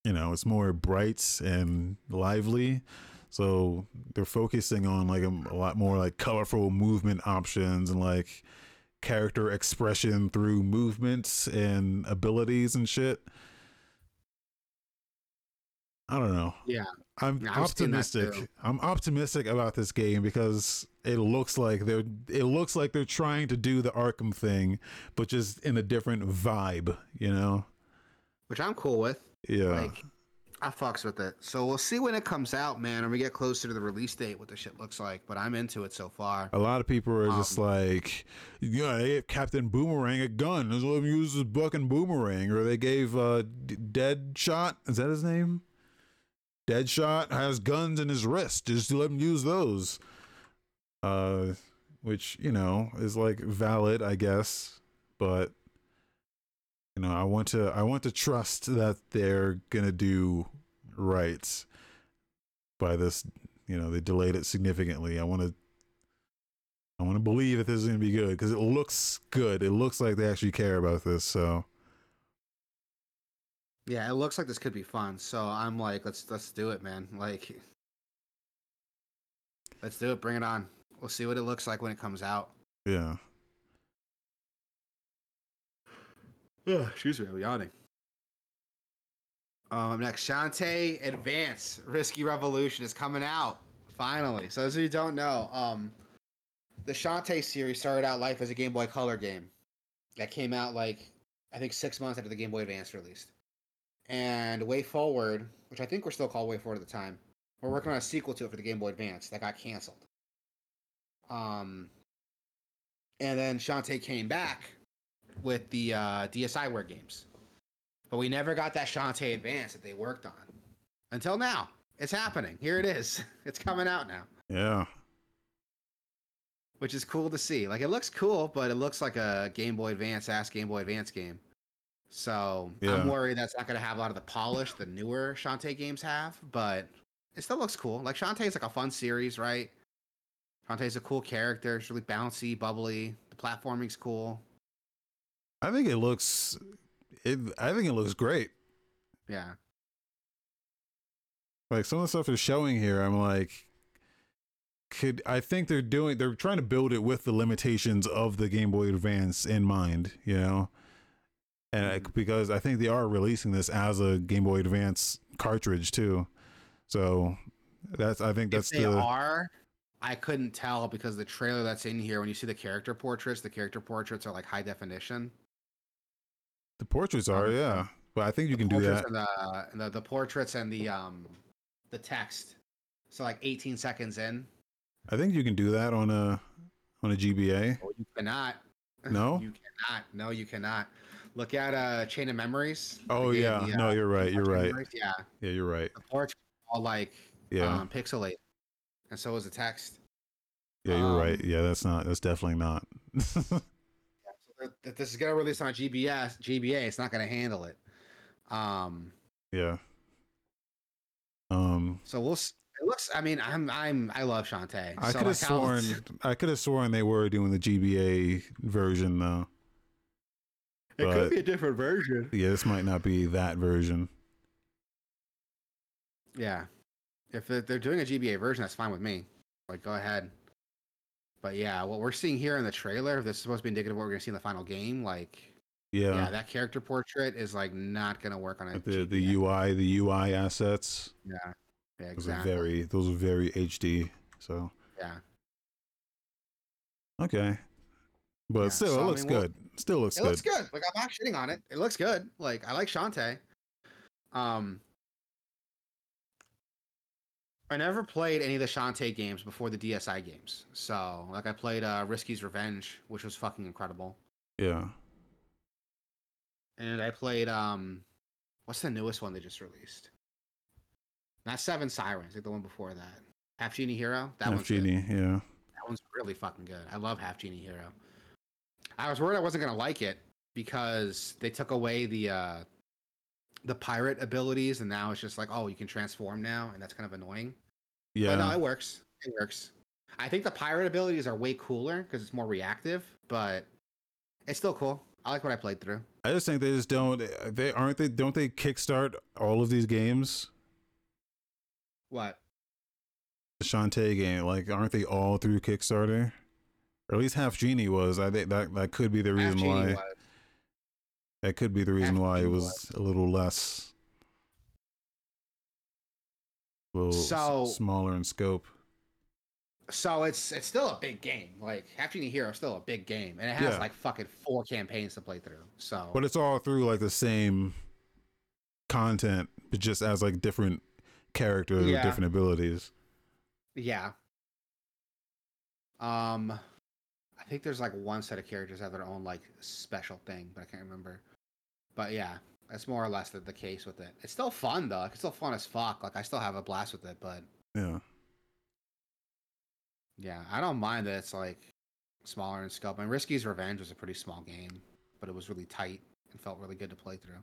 [0.04, 2.82] You know, it's more bright and lively.
[3.30, 8.42] So they're focusing on like a, a lot more like colorful movement options and like
[9.00, 13.20] character expression through movements and abilities and shit.
[16.08, 16.54] I don't know.
[16.66, 16.84] Yeah.
[17.20, 18.48] I'm I've optimistic.
[18.62, 23.48] I'm optimistic about this game because it looks like they're it looks like they're trying
[23.48, 24.78] to do the Arkham thing,
[25.16, 27.64] but just in a different vibe, you know?
[28.48, 29.20] Which I'm cool with.
[29.48, 29.66] Yeah.
[29.66, 30.02] Like
[30.60, 31.34] I fucks with it.
[31.40, 34.14] So we'll see when it comes out, man, and we get closer to the release
[34.14, 35.22] date what the shit looks like.
[35.26, 36.50] But I'm into it so far.
[36.52, 38.24] A lot of people are just Um, like,
[38.60, 40.70] yeah, they gave Captain Boomerang a gun.
[40.70, 42.52] Let's let him use his fucking boomerang.
[42.52, 45.62] Or they gave uh, D- Deadshot, is that his name?
[46.68, 48.66] Deadshot has guns in his wrist.
[48.66, 49.98] Just let him use those.
[51.02, 51.54] Uh,
[52.02, 54.80] which you know is like valid, I guess,
[55.18, 55.50] but
[56.96, 60.46] you know, I want to I want to trust that they're gonna do
[60.96, 61.64] right
[62.78, 63.24] by this.
[63.66, 65.18] You know, they delayed it significantly.
[65.18, 65.54] I want to
[67.02, 69.62] I want to believe that this is going to be good because it looks good.
[69.64, 71.24] It looks like they actually care about this.
[71.24, 71.64] So
[73.86, 75.18] Yeah, it looks like this could be fun.
[75.18, 77.08] So I'm like, let's let's do it, man.
[77.16, 77.58] Like,
[79.82, 80.20] let's do it.
[80.20, 80.68] Bring it on.
[81.00, 82.50] We'll see what it looks like when it comes out.
[82.86, 83.16] yeah,
[86.66, 87.70] Ugh, excuse me, I'm yawning.
[89.70, 93.58] Um, next, Shantae Advance Risky Revolution is coming out
[93.96, 94.48] finally.
[94.50, 95.90] So, as you don't know, um,
[96.84, 99.48] the Shantae series started out life as a Game Boy Color game
[100.18, 101.10] that came out like
[101.54, 103.32] I think six months after the Game Boy Advance released.
[104.08, 107.18] And Way Forward, which I think we're still called Way Forward at the time,
[107.60, 110.04] we're working on a sequel to it for the Game Boy Advance that got canceled.
[111.30, 111.88] Um,
[113.20, 114.64] and then Shantae came back
[115.42, 117.26] with the uh, DSiWare games.
[118.10, 120.32] But we never got that Shantae Advance that they worked on.
[121.12, 121.68] Until now.
[121.98, 122.58] It's happening.
[122.60, 123.22] Here it is.
[123.44, 124.22] It's coming out now.
[124.48, 124.84] yeah,
[126.78, 127.66] Which is cool to see.
[127.68, 130.80] Like it looks cool, but it looks like a Game Boy Advance ass Game Boy
[130.80, 131.38] Advance game.
[132.10, 132.94] So Yeah.
[132.96, 136.02] I'm worried that's not gonna have a lot of the polish the newer Shantae games
[136.02, 136.86] have, but
[137.36, 138.00] it still looks cool.
[138.00, 139.70] Like Shantae's like a fun series, right?
[140.68, 141.76] Shantae's a cool character.
[141.76, 143.14] It's really bouncy, bubbly.
[143.30, 144.40] The platforming's cool.
[145.62, 146.58] I think it looks.
[147.24, 148.50] It I think it looks great.
[149.28, 149.52] Yeah.
[151.70, 153.66] Like some of the stuff they're showing here, I'm like,
[154.90, 156.18] could I think they're doing?
[156.18, 160.12] They're trying to build it with the limitations of the Game Boy Advance in mind,
[160.24, 160.68] you know.
[161.72, 162.12] And I, Mhm.
[162.12, 166.26] because I think they are releasing this as a Game Boy Advance cartridge too,
[166.88, 167.38] so
[167.88, 169.50] that's I think that's if they the are,
[170.02, 173.40] I couldn't tell because the trailer that's in here, when you see the character portraits,
[173.40, 175.32] the character portraits are like high definition.
[176.82, 179.06] The portraits are um, yeah, but I think you can do that.
[179.06, 179.26] And the,
[179.70, 181.24] and the the portraits and the um
[181.90, 182.56] the text.
[183.08, 184.44] So like 18 seconds in.
[185.10, 186.40] I think you can do that on a
[187.04, 187.78] on a GBA.
[187.84, 188.56] Oh, you cannot.
[189.08, 189.38] No?
[189.42, 190.04] you cannot.
[190.12, 190.88] No, you cannot.
[191.36, 192.98] Look at uh Chain of Memories.
[193.08, 194.32] Oh game- yeah, the, no, uh, you're right.
[194.32, 194.66] You're right.
[194.66, 195.94] Memories, Yeah, Yeah, you're right.
[195.94, 196.34] the portraits
[196.68, 197.12] all like
[197.50, 198.38] Yeah, um, pixelated,
[199.10, 200.00] and so is the text.
[200.84, 201.40] yeah, you're right.
[201.40, 202.06] um, Yeah, that's not.
[202.06, 202.84] That's definitely not.
[204.62, 207.76] So they're- if this is gonna release on GBS, GBA, it's not gonna handle it.
[208.48, 209.12] Um,
[209.52, 209.78] yeah.
[211.50, 212.32] Um, so we'll.
[212.32, 213.10] s- It looks.
[213.14, 213.70] I mean, I'm.
[213.70, 214.10] I'm.
[214.14, 214.94] I love Shantae.
[214.98, 215.84] I so could have sworn.
[216.22, 219.46] I could have sworn they were doing the GBA version though.
[220.98, 222.28] it but- could be a different version.
[222.32, 224.08] Yeah, this might not be that version.
[226.36, 226.66] Yeah,
[227.32, 229.24] if they're they're doing a GBA version, that's fine with me.
[229.68, 230.30] Like, go ahead.
[231.42, 233.68] But yeah, what we're seeing here in the trailer, if this is supposed to be
[233.68, 235.02] indicative of what we're gonna see in the final game.
[235.02, 235.38] Like,
[235.90, 239.34] Yeah, yeah, that character portrait is like not gonna work on a Like the the
[239.34, 241.10] UI the UI assets.
[241.24, 241.34] Yeah,
[242.00, 244.08] yeah, Those are very those are very HD.
[244.38, 245.16] So yeah.
[247.20, 247.58] okay,
[248.48, 249.54] but Yeah, still, so, it I looks mean, we'll- good.
[249.78, 250.28] Still looks It good.
[250.28, 250.68] looks good.
[250.72, 251.60] Like I'm not shitting on it.
[251.70, 252.28] It looks good.
[252.38, 253.38] Like I like Shantae.
[254.32, 254.80] Um
[257.72, 260.66] I never played any of the Shantae games before the DSi games.
[260.72, 264.16] So like I played uh Risky's Revenge, which was fucking incredible.
[264.58, 264.84] Yeah,
[266.78, 268.02] And I played um
[268.66, 270.10] what's the newest one they just released?
[271.46, 273.20] Not Seven Sirens, like the one before that.
[273.58, 274.32] Half Genie Hero?
[274.38, 274.84] That Half one's good.
[274.84, 275.04] Genie.
[275.08, 276.86] Yeah, That one's really fucking good.
[276.92, 277.92] I love Half Genie Hero.
[278.98, 280.18] I was worried I wasn't gonna like it
[280.54, 282.56] because they took away the uh
[283.64, 286.92] the pirate abilities and now it's just like, oh, you can transform now, and that's
[286.92, 287.54] kind of annoying.
[288.14, 288.36] Yeah.
[288.36, 289.02] But no, it works.
[289.24, 289.72] It works.
[290.18, 293.64] I think the pirate abilities are way cooler because it's more reactive, but
[294.46, 295.02] it's still cool.
[295.24, 296.00] I like what I played through.
[296.24, 297.22] I just think they just don't.
[297.54, 298.08] They aren't they.
[298.08, 300.50] Don't they kickstart all of these games?
[302.10, 302.38] What?
[303.60, 306.32] The Shantae game, like, aren't they all through Kickstarter?
[307.08, 308.18] Or at least Half Genie was.
[308.18, 309.86] I think that that could be the reason why.
[309.92, 309.98] was.
[311.42, 313.91] That could be the reason Half why it Genie was a little less,
[316.94, 318.66] a little s- So- smaller in scope.
[319.90, 321.50] So it's it's still a big game.
[321.60, 323.78] Like Half Genie Hero is still a big game, and it has Yeah.
[323.80, 325.64] like fucking four campaigns to play through.
[325.78, 327.74] So But it's all through like the same
[328.88, 330.82] content but just as like different
[331.34, 331.94] characters Yeah.
[331.96, 332.92] with different abilities.
[333.74, 334.12] Yeah.
[335.98, 336.50] Um,
[337.38, 340.50] I think there's like one set of characters that have their own like special thing,
[340.54, 341.20] but I can't remember.
[341.94, 342.38] But yeah,
[342.70, 344.10] that's more or less the, the case with it.
[344.22, 345.04] It's still fun though.
[345.04, 346.02] It's still fun as fuck.
[346.02, 347.42] Like I still have a blast with it, but
[347.74, 347.98] Yeah.
[350.18, 351.72] yeah, I don't mind that it's like
[352.24, 352.98] smaller in scope.
[352.98, 354.80] And Risky's Revenge was a pretty small game,
[355.20, 357.40] but it was really tight and felt really good to play through.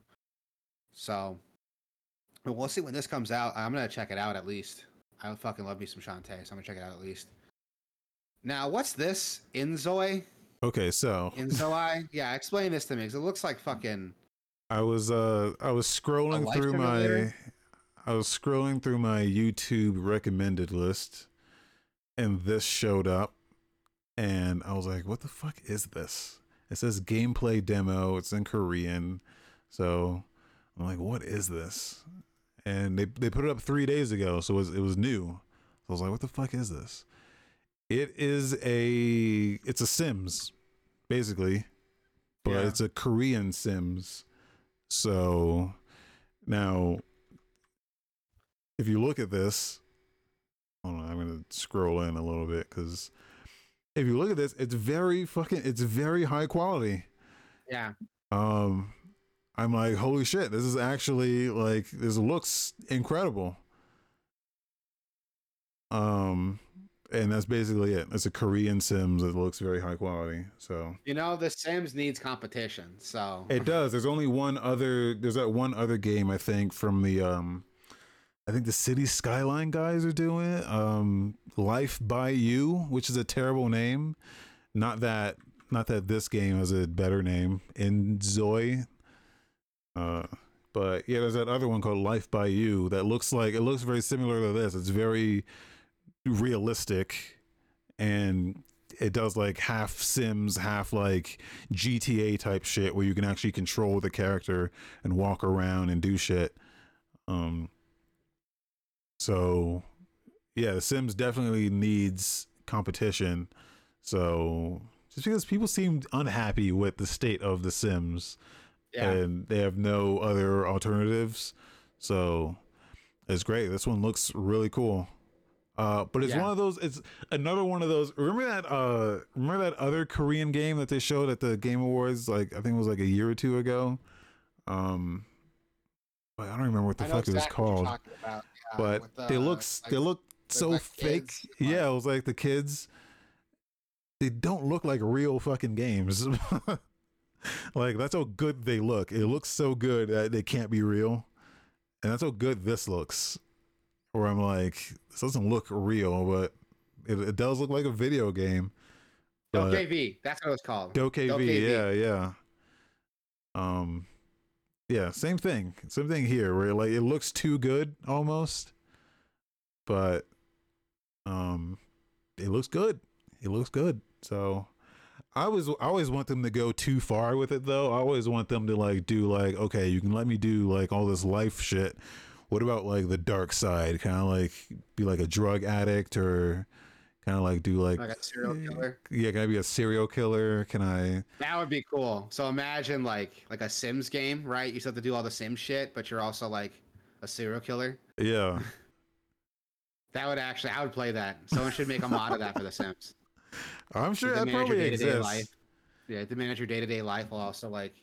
[0.94, 1.38] So,
[2.44, 3.54] but we'll see when this comes out.
[3.56, 4.86] I'm gonna check it out at least.
[5.22, 7.28] I would fucking love me some Shantae, so I'm gonna check it out at least.
[8.44, 9.42] Now, what's this?
[9.54, 10.24] Inzoi?
[10.64, 12.08] Okay, so Inzoi?
[12.14, 14.14] yeah, explain this to me, because it looks like fucking.
[14.70, 17.34] I was uh I was scrolling through my?
[18.06, 21.28] I was scrolling through my YouTube recommended list
[22.18, 23.34] and this showed up
[24.18, 26.40] and I was like, what the fuck is this?
[26.72, 29.22] It says gameplay demo, it's in Korean.
[29.70, 30.24] So
[30.78, 32.04] I'm like, what is this?
[32.66, 35.40] And they they put it up 3 days ago, so it was it was new.
[35.88, 37.06] So I was like, what the fuck is this?
[37.90, 40.52] It is a it's a Sims
[41.10, 41.66] basically.
[42.44, 42.68] But Yeah.
[42.68, 44.26] it's a Korean Sims.
[44.90, 45.74] So
[46.48, 47.00] now,
[48.78, 49.80] if you look at this,
[50.84, 53.12] hold on, I'm gonna scroll in a little bit because
[53.96, 57.06] if you look at this, it's very fucking, it's very high quality.
[57.70, 57.94] Yeah.
[58.32, 58.94] Um,
[59.56, 63.58] I'm like, holy shit, this is actually like this looks incredible.
[65.92, 66.60] Um,
[67.12, 68.08] and that's basically it.
[68.12, 70.46] It's a Korean Sims that looks very high quality.
[70.58, 73.46] So You know, The Sims needs competition, so.
[73.50, 73.92] it does.
[73.92, 75.14] There's only one other.
[75.16, 77.64] There's that one other game I think from the um,
[78.48, 80.66] I think the City Skyline guys are doing it.
[80.68, 84.16] Um, Life by You, which is a terrible name.
[84.74, 85.36] Not that.
[85.72, 87.62] Not that this game has a better name.
[87.76, 88.88] Inzoi.
[89.96, 90.24] Uh,
[90.74, 93.84] but yeah, there's that other one called Life by You that looks like it looks
[93.84, 94.74] very similar to this.
[94.74, 95.44] It's very
[96.30, 97.38] realistic,
[97.98, 98.64] and
[99.00, 101.42] it does like half Sims, half like
[101.74, 104.72] GTA type shit where you can actually control the character
[105.04, 106.56] and walk around and do shit.
[107.28, 107.70] Um
[109.20, 109.84] so
[110.56, 113.48] yeah, The Sims definitely needs competition.
[114.02, 114.82] So
[115.14, 118.38] just because people seem unhappy with the state of The Sims
[118.94, 119.12] yeah.
[119.12, 121.54] and they have no other alternatives.
[122.00, 122.58] So
[123.28, 123.68] it's great.
[123.68, 125.08] This one looks really cool.
[125.80, 126.42] Uh, but it's Yeah.
[126.42, 126.78] one of those.
[126.80, 127.02] It's
[127.32, 128.12] another one of those.
[128.18, 128.66] Remember that?
[128.70, 132.28] Uh, remember that other Korean game that they showed at the Game Awards?
[132.28, 133.98] Like I think it was like a year or two ago.
[134.68, 135.24] Um,
[136.38, 138.00] but I don't remember what the I know fuck it was exactly what you're called.
[138.24, 141.28] about, yeah, but with they look like, they look so like, fake.
[141.28, 142.88] kids, yeah, it was like the kids.
[144.20, 146.28] They don't look like real fucking games.
[147.74, 149.14] like that's how good they look.
[149.14, 151.26] It looks so good that they can't be real,
[152.04, 153.40] and that's how good this looks.
[154.12, 154.76] Where I'm like,
[155.12, 156.54] this doesn't look real, but
[157.06, 158.72] it, it does look like a video game.
[159.52, 160.94] But- KV, that's what it's called.
[160.94, 161.70] DokeV, DokeV.
[161.70, 162.32] yeah, yeah.
[163.56, 164.06] Um,
[164.88, 166.56] yeah, same thing, same thing here.
[166.56, 168.74] Where like it looks too good almost,
[169.86, 170.26] but
[171.26, 171.78] um,
[172.38, 173.00] it looks good.
[173.42, 174.02] It looks good.
[174.22, 174.68] So
[175.36, 177.94] I always, I always want them to go too far with it though.
[177.94, 180.92] I always want them to like do like, okay, you can let me do like
[180.92, 181.98] all this life shit.
[182.50, 184.00] What about like the dark side?
[184.02, 184.52] Kind of like
[184.96, 186.66] be like a drug addict or
[187.26, 189.00] kind of like do like Like a serial eh, killer.
[189.12, 190.66] yeah, can I be a serial killer?
[190.66, 191.24] Can I?
[191.40, 192.28] That would be cool.
[192.32, 194.74] So imagine like like a Sims game, right?
[194.74, 196.72] You still have to do all the Sim shit, but you're also like
[197.22, 197.98] a serial killer.
[198.18, 198.60] Yeah,
[200.14, 201.38] That would actually, I would play that.
[201.46, 203.14] Someone should make a mod of that for The Sims.
[203.94, 205.22] I'm sure that probably exists.
[205.24, 205.48] life.
[206.08, 207.94] Yeah, to manage your day to day life while also like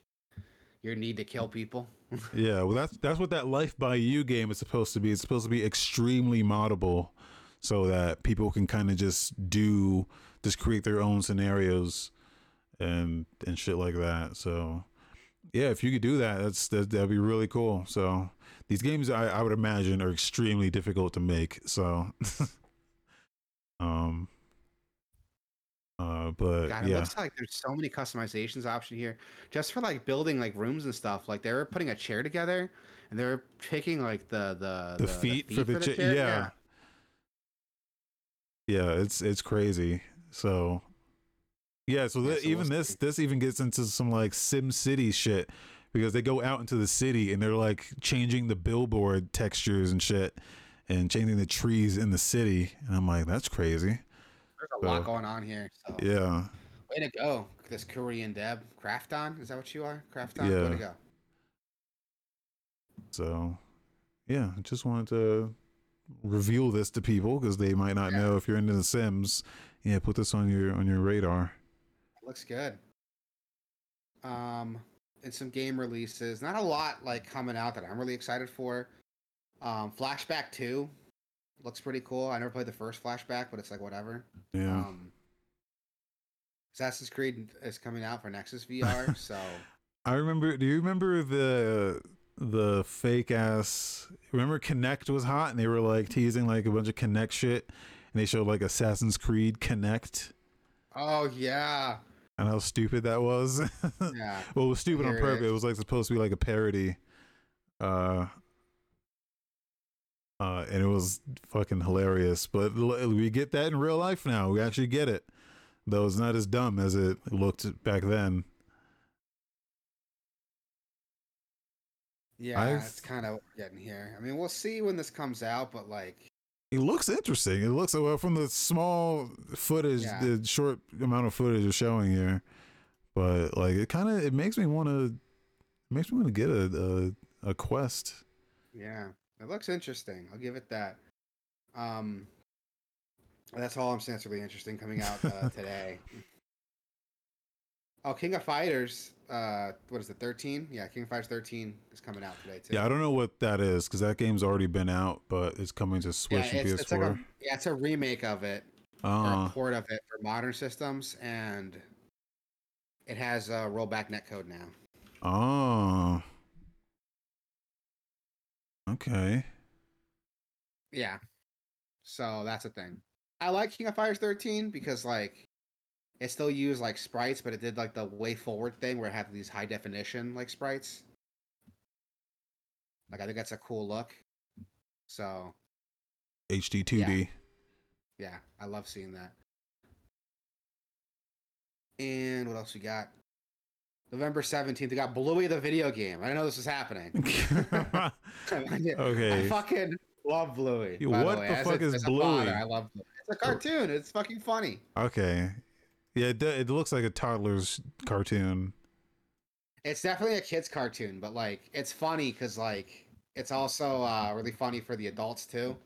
[0.83, 1.89] your need to kill people.
[2.35, 5.11] Yeah, well, that's that's what that Life by You game is supposed to be.
[5.11, 7.09] It's supposed to be extremely moddable,
[7.61, 10.07] so that people can kind of just do,
[10.43, 12.13] just create their own scenarios,
[12.79, 14.37] and and shit like that.
[14.37, 14.85] So,
[15.53, 17.85] yeah, if you could do that, that's that, that'd be really cool.
[17.89, 18.31] So,
[18.69, 21.61] these games, I, I would imagine, are extremely difficult to make.
[21.67, 22.13] So,
[23.81, 24.29] um,
[25.99, 29.19] uh, but God, it yeah, looks like there's so many customizations option here,
[29.51, 31.29] just for like building like rooms and stuff.
[31.29, 32.71] Like they were putting a chair together,
[33.11, 36.51] and they were picking like the the The feet for the cha- yeah.
[38.67, 40.83] yeah it's it's crazy so
[41.87, 42.97] yeah so, Yeah, th- so even this see.
[43.01, 45.51] this even gets into some like sim city shit
[45.93, 50.03] because they go out into the city and they're like changing the billboard textures and
[50.03, 50.37] shit
[50.89, 54.01] and changing the trees in the city and i'm like that's crazy
[54.71, 55.71] There's a lot going on here.
[55.87, 56.45] So yeah
[56.91, 58.63] way to go, this Korean Deb.
[58.83, 60.05] Krafton, is that what you are?
[60.15, 60.91] Krafton, way to go.
[63.11, 63.57] so
[64.29, 65.55] yeah, I just wanted to
[66.23, 68.19] reveal this to people because they might not Yeah.
[68.19, 69.43] know if you're into The Sims.
[69.83, 71.53] Yeah, put this on your on your radar.
[72.25, 72.79] Looks good.
[74.25, 74.81] Um,
[75.23, 76.43] and some game releases.
[76.43, 78.89] Not a lot like coming out that I'm really excited for.
[79.63, 80.91] Um, Flashback Two
[81.67, 82.31] looks pretty cool.
[82.31, 84.25] I never played the first Flashback, but it's like whatever.
[84.55, 84.71] Yeah.
[84.71, 85.13] Um,
[86.73, 89.37] Assassin's Creed is coming out for Nexus VR, so
[90.07, 90.57] I remember.
[90.57, 92.01] Do you remember the
[92.39, 94.07] the fake ass?
[94.33, 97.69] Remember Kinect was hot, and they were like teasing like a bunch of Kinect shit,
[98.13, 100.33] and they showed like Assassin's Creed Kinect,
[100.95, 101.97] oh yeah,
[102.39, 103.59] and how stupid that was.
[104.15, 104.41] yeah.
[104.55, 105.43] well, it was stupid on purpose.
[105.43, 105.49] it.
[105.49, 106.97] It, was like supposed to be like a parody.
[107.81, 108.27] Uh.
[110.39, 112.47] Uh, and it was fucking hilarious.
[112.47, 114.51] But we get that in real life now.
[114.51, 115.25] We actually get it,
[115.87, 118.45] though it's not as dumb as it looked back then.
[122.39, 124.15] Yeah, I've- it's kind of getting here.
[124.17, 126.31] I mean, we'll see when this comes out, but like,
[126.73, 127.63] It looks interesting.
[127.63, 130.21] It looks well from the small footage, Yeah.
[130.21, 132.43] the short amount of footage you're showing here.
[133.15, 135.17] But like, it kind of it makes me want to,
[135.91, 137.15] makes me want to get a,
[137.45, 138.13] a a quest.
[138.75, 140.27] yeah, it looks interesting.
[140.33, 140.97] I'll give it that.
[141.75, 142.27] Um,
[143.57, 144.17] that's all I'm saying.
[144.17, 145.99] It's really interesting coming out uh, today.
[148.05, 149.11] Oh, King of Fighters.
[149.29, 150.17] Uh, what is it?
[150.21, 150.69] 13?
[150.71, 152.75] Yeah, King of Fighters 13 is coming out today too.
[152.75, 155.73] Yeah, I don't know what that is because that game's already been out, but it's
[155.73, 157.25] coming to Yeah, Switch and it's, it's like a PS4.
[157.41, 158.65] yeah, it's a remake of it
[159.03, 161.81] or a Oh, port of it for modern systems, and
[163.07, 164.67] it has a rollback netcode now.
[165.23, 166.23] oh,
[168.91, 169.45] okay.
[170.93, 171.19] Yeah.
[172.03, 172.99] So that's a thing.
[173.41, 175.49] I like King of Fighters 13 because like
[176.21, 179.13] it still used like sprites, but it did like the way forward thing where it
[179.13, 181.03] had these high definition like sprites.
[183.11, 184.15] Like I think that's a cool look.
[185.07, 185.55] So
[186.51, 187.29] HD 2D.
[188.19, 189.33] yeah, I love seeing that.
[191.99, 193.09] And what else we got?
[194.13, 196.21] November 17th, we got Bluey the video game.
[196.21, 197.11] I didn't know this was happening.
[198.53, 199.47] okay.
[199.47, 200.99] I fucking love Bluey.
[201.05, 201.49] What the, way.
[201.49, 202.23] the fuck a- is Bluey?
[202.23, 203.05] father, I love Bluey.
[203.29, 203.91] It's a cartoon.
[203.91, 204.79] It's fucking funny.
[204.97, 205.51] Okay.
[206.15, 208.73] Yeah, it, it looks like a toddler's cartoon.
[209.85, 214.51] It's definitely a kids cartoon, but like it's funny because like it's also uh, really
[214.51, 215.77] funny for the adults too.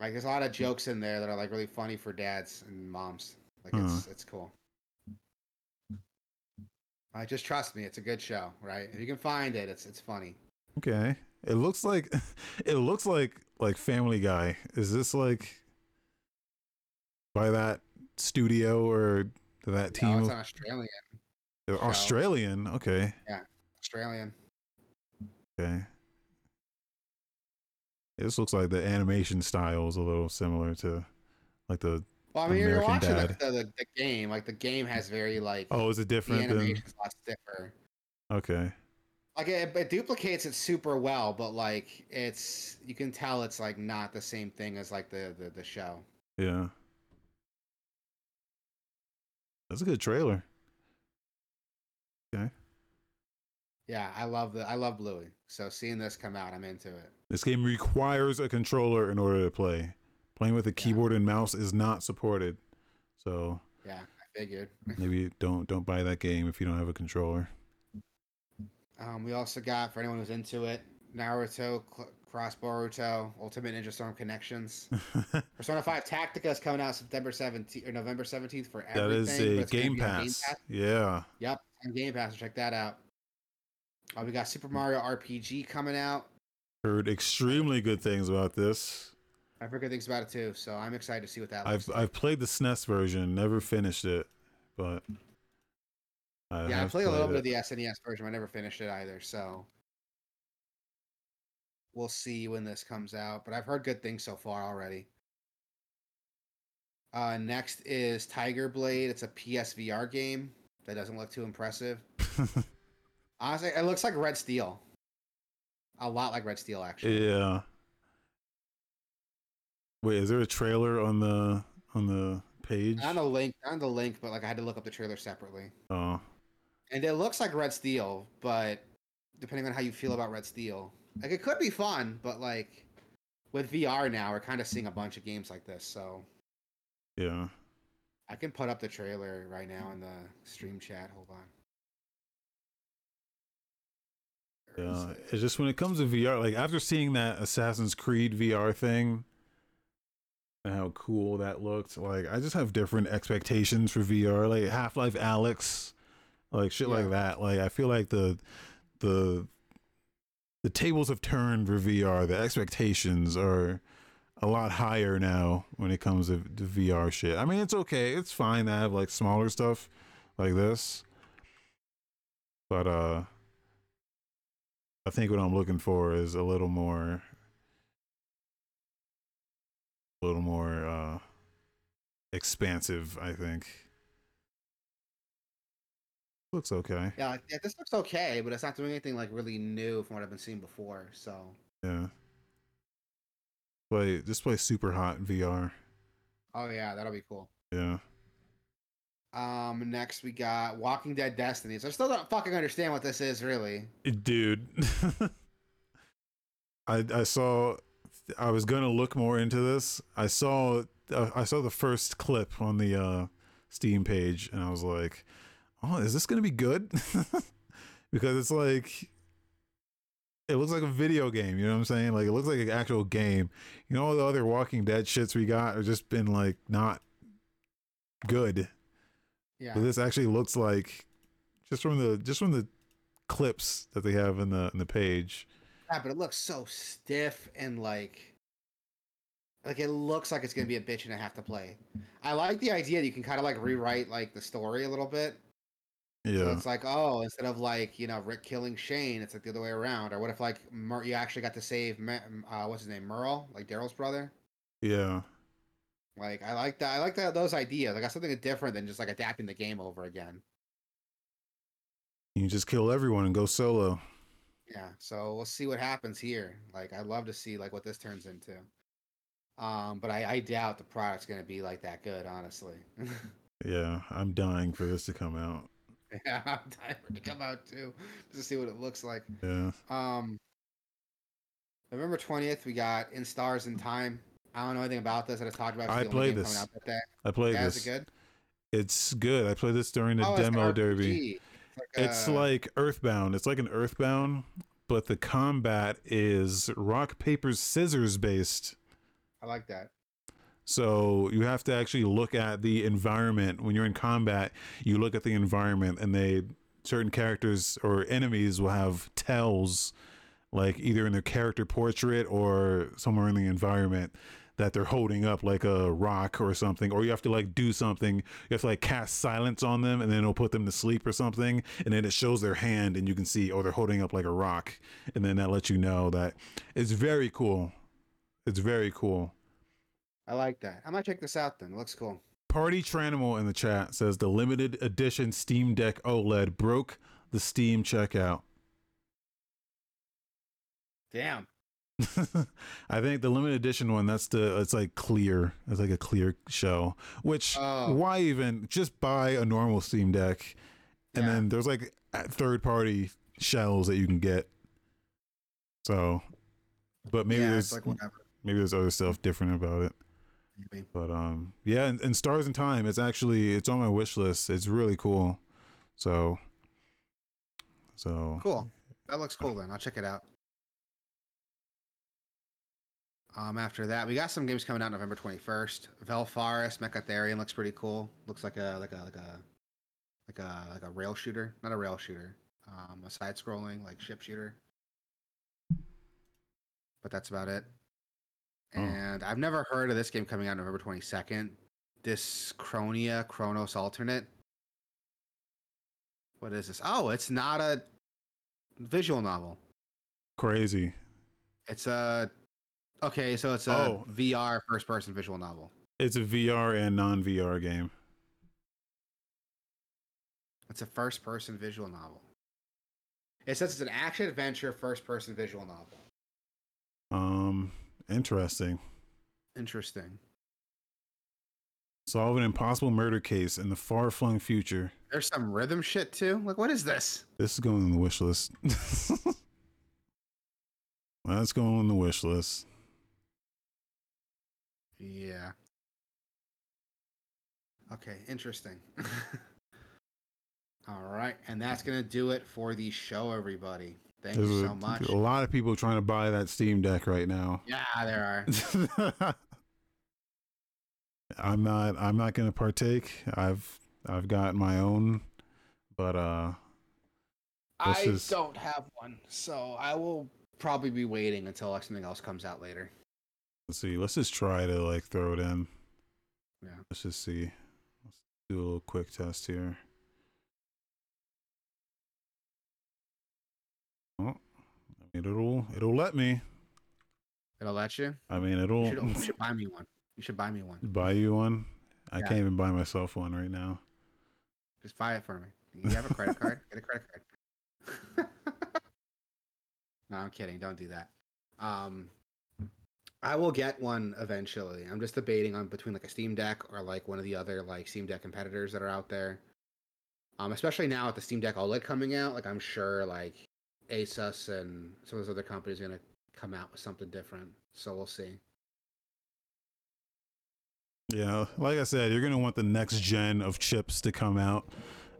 [0.00, 2.64] Like there's a lot of jokes in there that are like really funny for dads
[2.68, 3.36] and moms.
[3.64, 4.52] Like it's it's cool.
[7.14, 8.88] I just trust me, it's a good show, right?
[8.92, 10.34] If you can find it, it's it's funny.
[10.78, 11.16] Okay.
[11.46, 12.12] It looks like
[12.66, 14.56] it looks like like Family Guy.
[14.74, 15.54] Is this like
[17.34, 17.80] by that
[18.16, 19.26] studio or
[19.66, 20.18] that No, team?
[20.20, 20.88] it's an Australian.
[21.68, 22.66] Australian.
[22.68, 23.14] Okay.
[23.28, 23.40] Yeah.
[23.80, 24.34] Australian.
[25.58, 25.84] Okay.
[28.18, 31.04] This looks like the animation style is a little similar to
[31.68, 32.04] like the
[32.34, 34.28] Well, I mean, you're watching the, the, the, the game.
[34.28, 37.14] Like the game has very like Oh, is it the different than animation's a lot
[37.22, 37.74] stiffer.
[38.32, 38.72] Okay.
[39.36, 43.78] Like it, it duplicates it super well, but like it's you can tell it's like
[43.78, 46.00] not the same thing as like the the, the show.
[46.36, 46.66] Yeah.
[49.70, 50.44] That's a good trailer.
[52.34, 52.50] Okay.
[53.86, 55.28] Yeah, I love the I love Bluey.
[55.46, 57.10] So seeing this come out, I'm into it.
[57.30, 59.94] This game requires a controller in order to play.
[60.36, 62.56] Playing with a keyboard and mouse is not supported.
[63.22, 64.70] So Yeah, I figured.
[64.98, 67.48] maybe don't don't buy that game if you don't have a controller.
[68.98, 70.80] Um, we also got for anyone who's into it,
[71.16, 74.88] Naruto Cl- Cross Boruto Ultimate Ninja Storm Connections.
[75.56, 79.08] Persona 5 Tactica is coming out September 17th or November 17th for everything.
[79.08, 80.54] that is a it's gonna game pass.
[80.68, 81.22] Yeah.
[81.40, 81.60] Yep,
[81.94, 82.32] Game Pass.
[82.32, 82.98] So check that out.
[84.16, 86.26] Uh, we got Super Mario RPG coming out.
[86.82, 89.12] Heard extremely good things about this.
[89.60, 91.86] I've heard good things about it too, so I'm excited to see what that I've
[91.88, 91.96] like.
[91.96, 94.26] I've played the SNES version, never finished it,
[94.76, 95.02] but
[96.50, 98.26] I yeah, I have played a little bit of the SNES version.
[98.26, 99.64] I never finished it either, so
[101.94, 103.44] we'll see when this comes out.
[103.44, 105.06] But I've heard good things so far already.
[107.12, 109.08] Uh, next is Tiger Blade.
[109.08, 110.50] It's a PSVR game
[110.84, 111.98] that doesn't look too impressive.
[113.40, 114.80] Honestly, it looks like Red Steel.
[116.00, 117.28] A lot like Red Steel, actually.
[117.28, 117.60] yeah.
[120.04, 121.64] Wait, is there a trailer on the
[121.94, 122.98] on the page?
[122.98, 124.84] Not on the link, not on the link, but like I had to look up
[124.84, 125.70] the trailer separately.
[125.88, 126.20] Oh,
[126.92, 128.84] And it looks like Red Steel, but
[129.40, 132.84] depending on how you feel about Red Steel, like it could be fun, but like
[133.52, 135.86] with VR now, we're kind of seeing a bunch of games like this.
[135.86, 136.24] So
[137.16, 137.48] yeah.
[138.28, 141.10] I can put up the trailer right now in the stream chat.
[141.14, 141.44] Hold on.
[144.76, 148.74] Yeah, it's just when it comes to VR, like after seeing that Assassin's Creed VR
[148.74, 149.24] thing
[150.64, 154.48] and how cool that looked, like I just have different expectations for VR.
[154.48, 155.92] Like Half Life Alyx,
[156.52, 157.40] like shit like that.
[157.40, 158.38] Like I feel like the
[159.00, 159.46] the
[160.62, 162.26] the tables have turned for VR.
[162.26, 163.80] The expectations are
[164.40, 167.36] a lot higher now when it comes to, to VR shit.
[167.36, 168.14] I mean, it's okay.
[168.14, 169.88] It's fine to have like smaller stuff
[170.38, 171.04] like this.
[172.70, 173.22] But uh
[175.06, 177.22] I think what I'm looking for is a little more
[180.24, 181.18] a little more uh
[182.32, 183.66] expansive, I think.
[186.52, 187.12] Looks okay.
[187.18, 190.22] Yeah, yeah, this looks okay, but it's not doing anything like really new from what
[190.22, 191.10] I've been seeing before.
[191.12, 191.34] So
[191.82, 192.06] Yeah.
[193.90, 195.70] Play just play Superhot VR.
[196.54, 197.48] oh yeah, that'll be cool.
[197.72, 197.98] Yeah.
[199.32, 201.84] Um, next we got Walking Dead Destinies.
[201.84, 203.88] I still don't fucking understand what this is really.
[204.22, 204.68] dude
[206.86, 207.76] i i saw
[208.38, 212.60] i was gonna look more into this i saw uh, i saw the first clip
[212.60, 213.26] on the uh
[213.68, 215.24] steam page and i was like
[215.82, 216.90] oh is this gonna be good
[218.12, 219.08] because it's like
[220.48, 222.58] it looks like a video game you know what i'm saying like it looks like
[222.60, 223.50] an actual game
[223.88, 227.02] you know all the other walking dead shits we got have just been like not
[228.26, 228.68] good
[229.58, 229.72] Yeah.
[229.74, 231.06] but this actually looks like
[231.68, 232.66] just from the just from the
[233.28, 235.48] clips that they have in the in the page.
[235.90, 238.34] Yeah, but it looks so stiff and like
[239.64, 241.76] like it looks like it's gonna be a bitch and a half to play.
[242.22, 244.88] I like the idea that you can kind of like rewrite like the story a
[244.88, 245.38] little bit.
[246.26, 249.42] So Yeah, it's like, oh, instead of like you know Rick killing Shane, it's like
[249.42, 250.12] the other way around.
[250.12, 253.48] Or what if like Mer- you actually got to save uh, what's his name, Merle,
[253.54, 254.32] like Daryl's brother?
[254.80, 255.22] yeah,
[256.16, 256.94] Like I like that.
[256.94, 257.94] I like that those ideas.
[257.94, 260.42] Like I got something different than just like adapting the game over again.
[262.34, 264.00] you just kill everyone and go solo.
[264.70, 266.56] Yeah, so we'll see what happens here.
[266.72, 268.52] Like, I'd love to see like what this turns into.
[269.58, 272.76] Um, but I, I doubt the product's gonna be like that good, honestly.
[273.64, 275.70] Yeah, I'm dying for this to come out.
[276.26, 277.94] yeah, I'm dying for it to come out too,
[278.30, 279.22] just to see what it looks like.
[279.42, 280.36] Yeah, Um,
[281.92, 284.20] November twentieth, we got In Stars and Time.
[284.54, 285.40] I don't know anything about this.
[285.40, 285.88] I just talked about.
[285.88, 286.48] I it's the only played this.
[286.54, 286.98] Coming out that day.
[287.24, 287.86] I played Yeah, is this.
[287.86, 288.06] it good?
[288.80, 289.46] It's good.
[289.50, 291.38] I played this during the Oh, demo RPG.
[291.76, 292.08] Derby.
[292.08, 293.34] It's uh, like Earthbound.
[293.34, 294.44] It's like an Earthbound,
[294.88, 298.76] but the combat is rock paper scissors based.
[299.42, 299.90] I like that.
[300.64, 304.52] So you have to actually look at the environment when you're in combat.
[304.82, 306.42] You look at the environment, and they
[306.84, 309.92] certain characters or enemies will have tells,
[310.52, 314.14] like either in their character portrait or somewhere in the environment
[314.56, 317.72] that they're holding up like a rock or something or you have to like do
[317.72, 318.22] something you
[318.54, 321.12] have to like cast silence on them and then it'll put them to sleep or
[321.12, 324.12] something and then it shows their hand and you can see oh they're holding up
[324.12, 324.78] like a rock
[325.14, 326.34] and then that lets you know that
[326.74, 327.72] it's very cool
[328.46, 329.32] it's very cool
[330.26, 330.82] I like that.
[330.86, 331.72] I might check this out then.
[331.72, 332.22] It looks cool.
[332.48, 336.98] Party Tranimal in the chat says the limited edition Steam Deck OLED broke
[337.30, 338.42] the Steam checkout.
[341.12, 341.46] Damn.
[342.90, 345.54] I think the limited edition one, that's the it's like clear.
[345.70, 346.96] It's like a clear show.
[347.22, 347.92] Which Oh.
[347.94, 350.56] why even just buy a normal Steam Deck
[351.14, 351.32] and Yeah.
[351.34, 354.48] then there's like third party shells that you can get.
[355.84, 356.22] So
[357.10, 357.84] but maybe yeah, there's like
[358.42, 359.92] maybe there's other stuff different about it.
[360.72, 360.84] Maybe.
[360.92, 364.50] But um, yeah, and, and Stars and Time, it's actually it's on my wish list.
[364.50, 365.38] It's really cool.
[365.96, 366.38] So,
[367.96, 368.70] so Cool.
[369.08, 369.70] That looks cool then.
[369.70, 370.22] I'll check it out.
[373.36, 375.88] Um, after that, we got some games coming out November twenty first.
[376.06, 378.10] Velfaris Mechatherian looks pretty cool.
[378.26, 379.40] Looks like a like a like a
[380.28, 382.36] like a like a rail shooter, not a rail shooter.
[382.68, 384.54] Um, a side scrolling like ship shooter.
[387.02, 387.64] But that's about it.
[388.76, 388.80] Oh.
[388.80, 391.50] And I've never heard of this game coming out November twenty second.
[392.04, 394.26] Dyschronia Chronos Alternate.
[396.38, 396.80] What is this?
[396.84, 397.82] Oh, it's not a
[398.78, 399.58] visual novel.
[400.36, 400.92] crazy.
[401.68, 402.30] It's a
[403.04, 404.04] okay, so it's a Oh.
[404.10, 405.70] VR first person visual novel.
[405.98, 407.90] It's a VR and non VR game.
[410.70, 412.20] It's a first person visual novel.
[413.46, 416.00] It says it's an action adventure first person visual novel.
[417.10, 417.70] Um,
[418.08, 418.78] interesting.
[419.56, 420.18] Interesting.
[422.06, 424.92] Solve an impossible murder case in the far flung future.
[425.12, 426.40] There's some rhythm shit too.
[426.44, 427.24] Like what is this?
[427.38, 428.50] This is going on the wish list.
[431.24, 432.66] That's going on the wish list.
[435.12, 435.52] Yeah.
[437.92, 438.76] Okay, interesting.
[440.88, 443.96] All right, and that's going to do it for the show everybody.
[444.22, 445.08] Thank There's you a, so much.
[445.08, 447.60] a lot of people trying to buy that Steam Deck right now.
[447.66, 448.46] Yeah, there
[449.20, 449.34] are.
[451.38, 451.96] I'm not.
[451.98, 453.10] I'm not going to partake.
[453.34, 455.20] I've I've got my own,
[455.96, 456.52] but uh,
[457.80, 460.28] I is- don't have one, so I will
[460.58, 462.90] probably be waiting until like, something else comes out later.
[463.68, 463.96] Let's see.
[463.96, 465.66] Let's just try to like throw it in.
[466.62, 466.70] Yeah.
[466.90, 467.50] Let's just see.
[468.04, 469.76] Let's do a little quick test here.
[474.20, 476.40] Oh, I mean it'll it'll let me.
[477.60, 478.14] It'll let you.
[478.30, 479.86] I mean it'll should, you should buy me one.
[480.16, 480.78] You should buy me one.
[480.82, 481.64] buy you one.
[482.12, 482.28] I Yeah.
[482.28, 483.80] can't even buy myself one right now.
[484.82, 485.48] Just buy it for me.
[485.82, 486.60] You have a credit card?
[486.70, 487.06] Get a credit
[488.16, 488.28] card.
[490.10, 490.58] no, I'm kidding.
[490.58, 491.08] Don't do that.
[491.58, 492.08] Um,
[493.24, 494.84] I will get one eventually.
[494.90, 497.62] I'm just debating on between like a Steam Deck or like one of the other
[497.62, 499.40] like Steam Deck competitors that are out there.
[500.38, 503.34] Um, especially now with the Steam Deck OLED coming out, like I'm sure like
[503.90, 506.00] Asus and some of those other companies are gonna
[506.36, 507.48] come out with something different.
[507.72, 508.38] So we'll see.
[511.08, 514.68] Yeah, like I said, you're gonna want the next gen of chips to come out.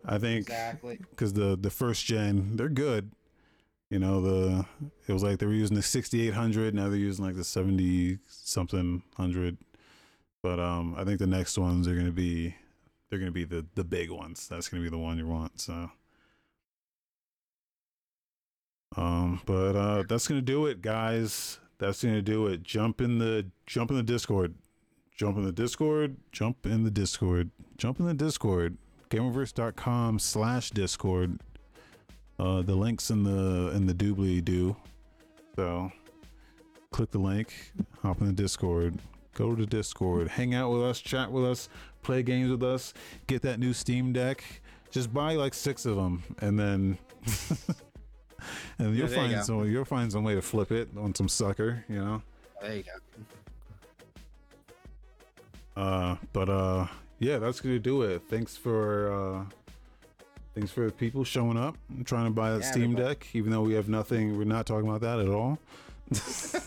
[0.05, 0.99] I think Exactly.
[1.11, 3.13] because the the first gen they're good.
[3.91, 4.67] You know the
[5.07, 9.03] it was like they were using the 6800 now they're using like the 70 something
[9.17, 9.59] hundred.
[10.43, 12.55] But um, I think the next ones are gonna be
[13.09, 14.49] they're gonna be the the big ones.
[14.49, 15.61] That's gonna be the one you want.
[15.61, 15.91] So.
[18.97, 21.59] Um, but uh, that's gonna do it, guys.
[21.79, 22.63] That's gonna do it.
[22.63, 24.55] Jump in the jump in the Discord.
[25.17, 26.17] Jump in the Discord.
[26.33, 27.51] Jump in the Discord.
[27.79, 28.77] Jump in the Discord.
[29.11, 31.41] Gameoverse.com slash Discord.
[32.39, 34.77] Uh, the links in the in the doobly doo.
[35.57, 35.93] So
[36.91, 38.99] click the link, hop in the Discord,
[39.35, 41.69] go to the Discord, hang out with us, chat with us,
[42.03, 42.93] play games with us,
[43.27, 44.45] get that new Steam Deck.
[44.91, 46.99] Just buy like six of them, and then
[48.79, 49.43] and you'll you find go.
[49.43, 52.23] some you'll find some way to flip it on some sucker, you know.
[52.61, 52.91] There you go.
[55.81, 56.87] Uh, but uh,
[57.19, 58.23] yeah, that's gonna do it.
[58.29, 59.45] Thanks for uh,
[60.55, 63.15] thanks for the people showing up and trying to buy that Yeah, Steam everybody.
[63.15, 64.37] Deck, even though we have nothing.
[64.39, 65.59] We're not talking about that at all.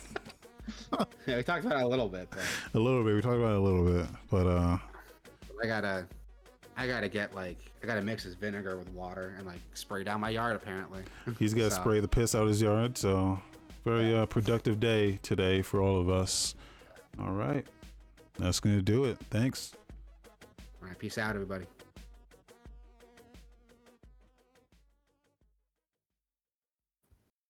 [1.27, 2.39] Yeah, we talked about it a little bit, but
[2.73, 3.13] A little bit.
[3.15, 4.77] We talked about it a little bit, but uh,
[5.61, 6.07] I gotta,
[6.77, 10.21] I gotta get like, I gotta mix this vinegar with water and like spray down
[10.21, 10.55] my yard.
[10.55, 11.01] Apparently,
[11.39, 12.97] he's gonna So- spray the piss out of his yard.
[12.97, 13.39] So
[13.83, 16.55] very uh, productive day today for all of us.
[17.19, 17.65] All right,
[18.39, 19.17] that's gonna do it.
[19.29, 19.73] Thanks.
[20.81, 21.65] All right, peace out, everybody.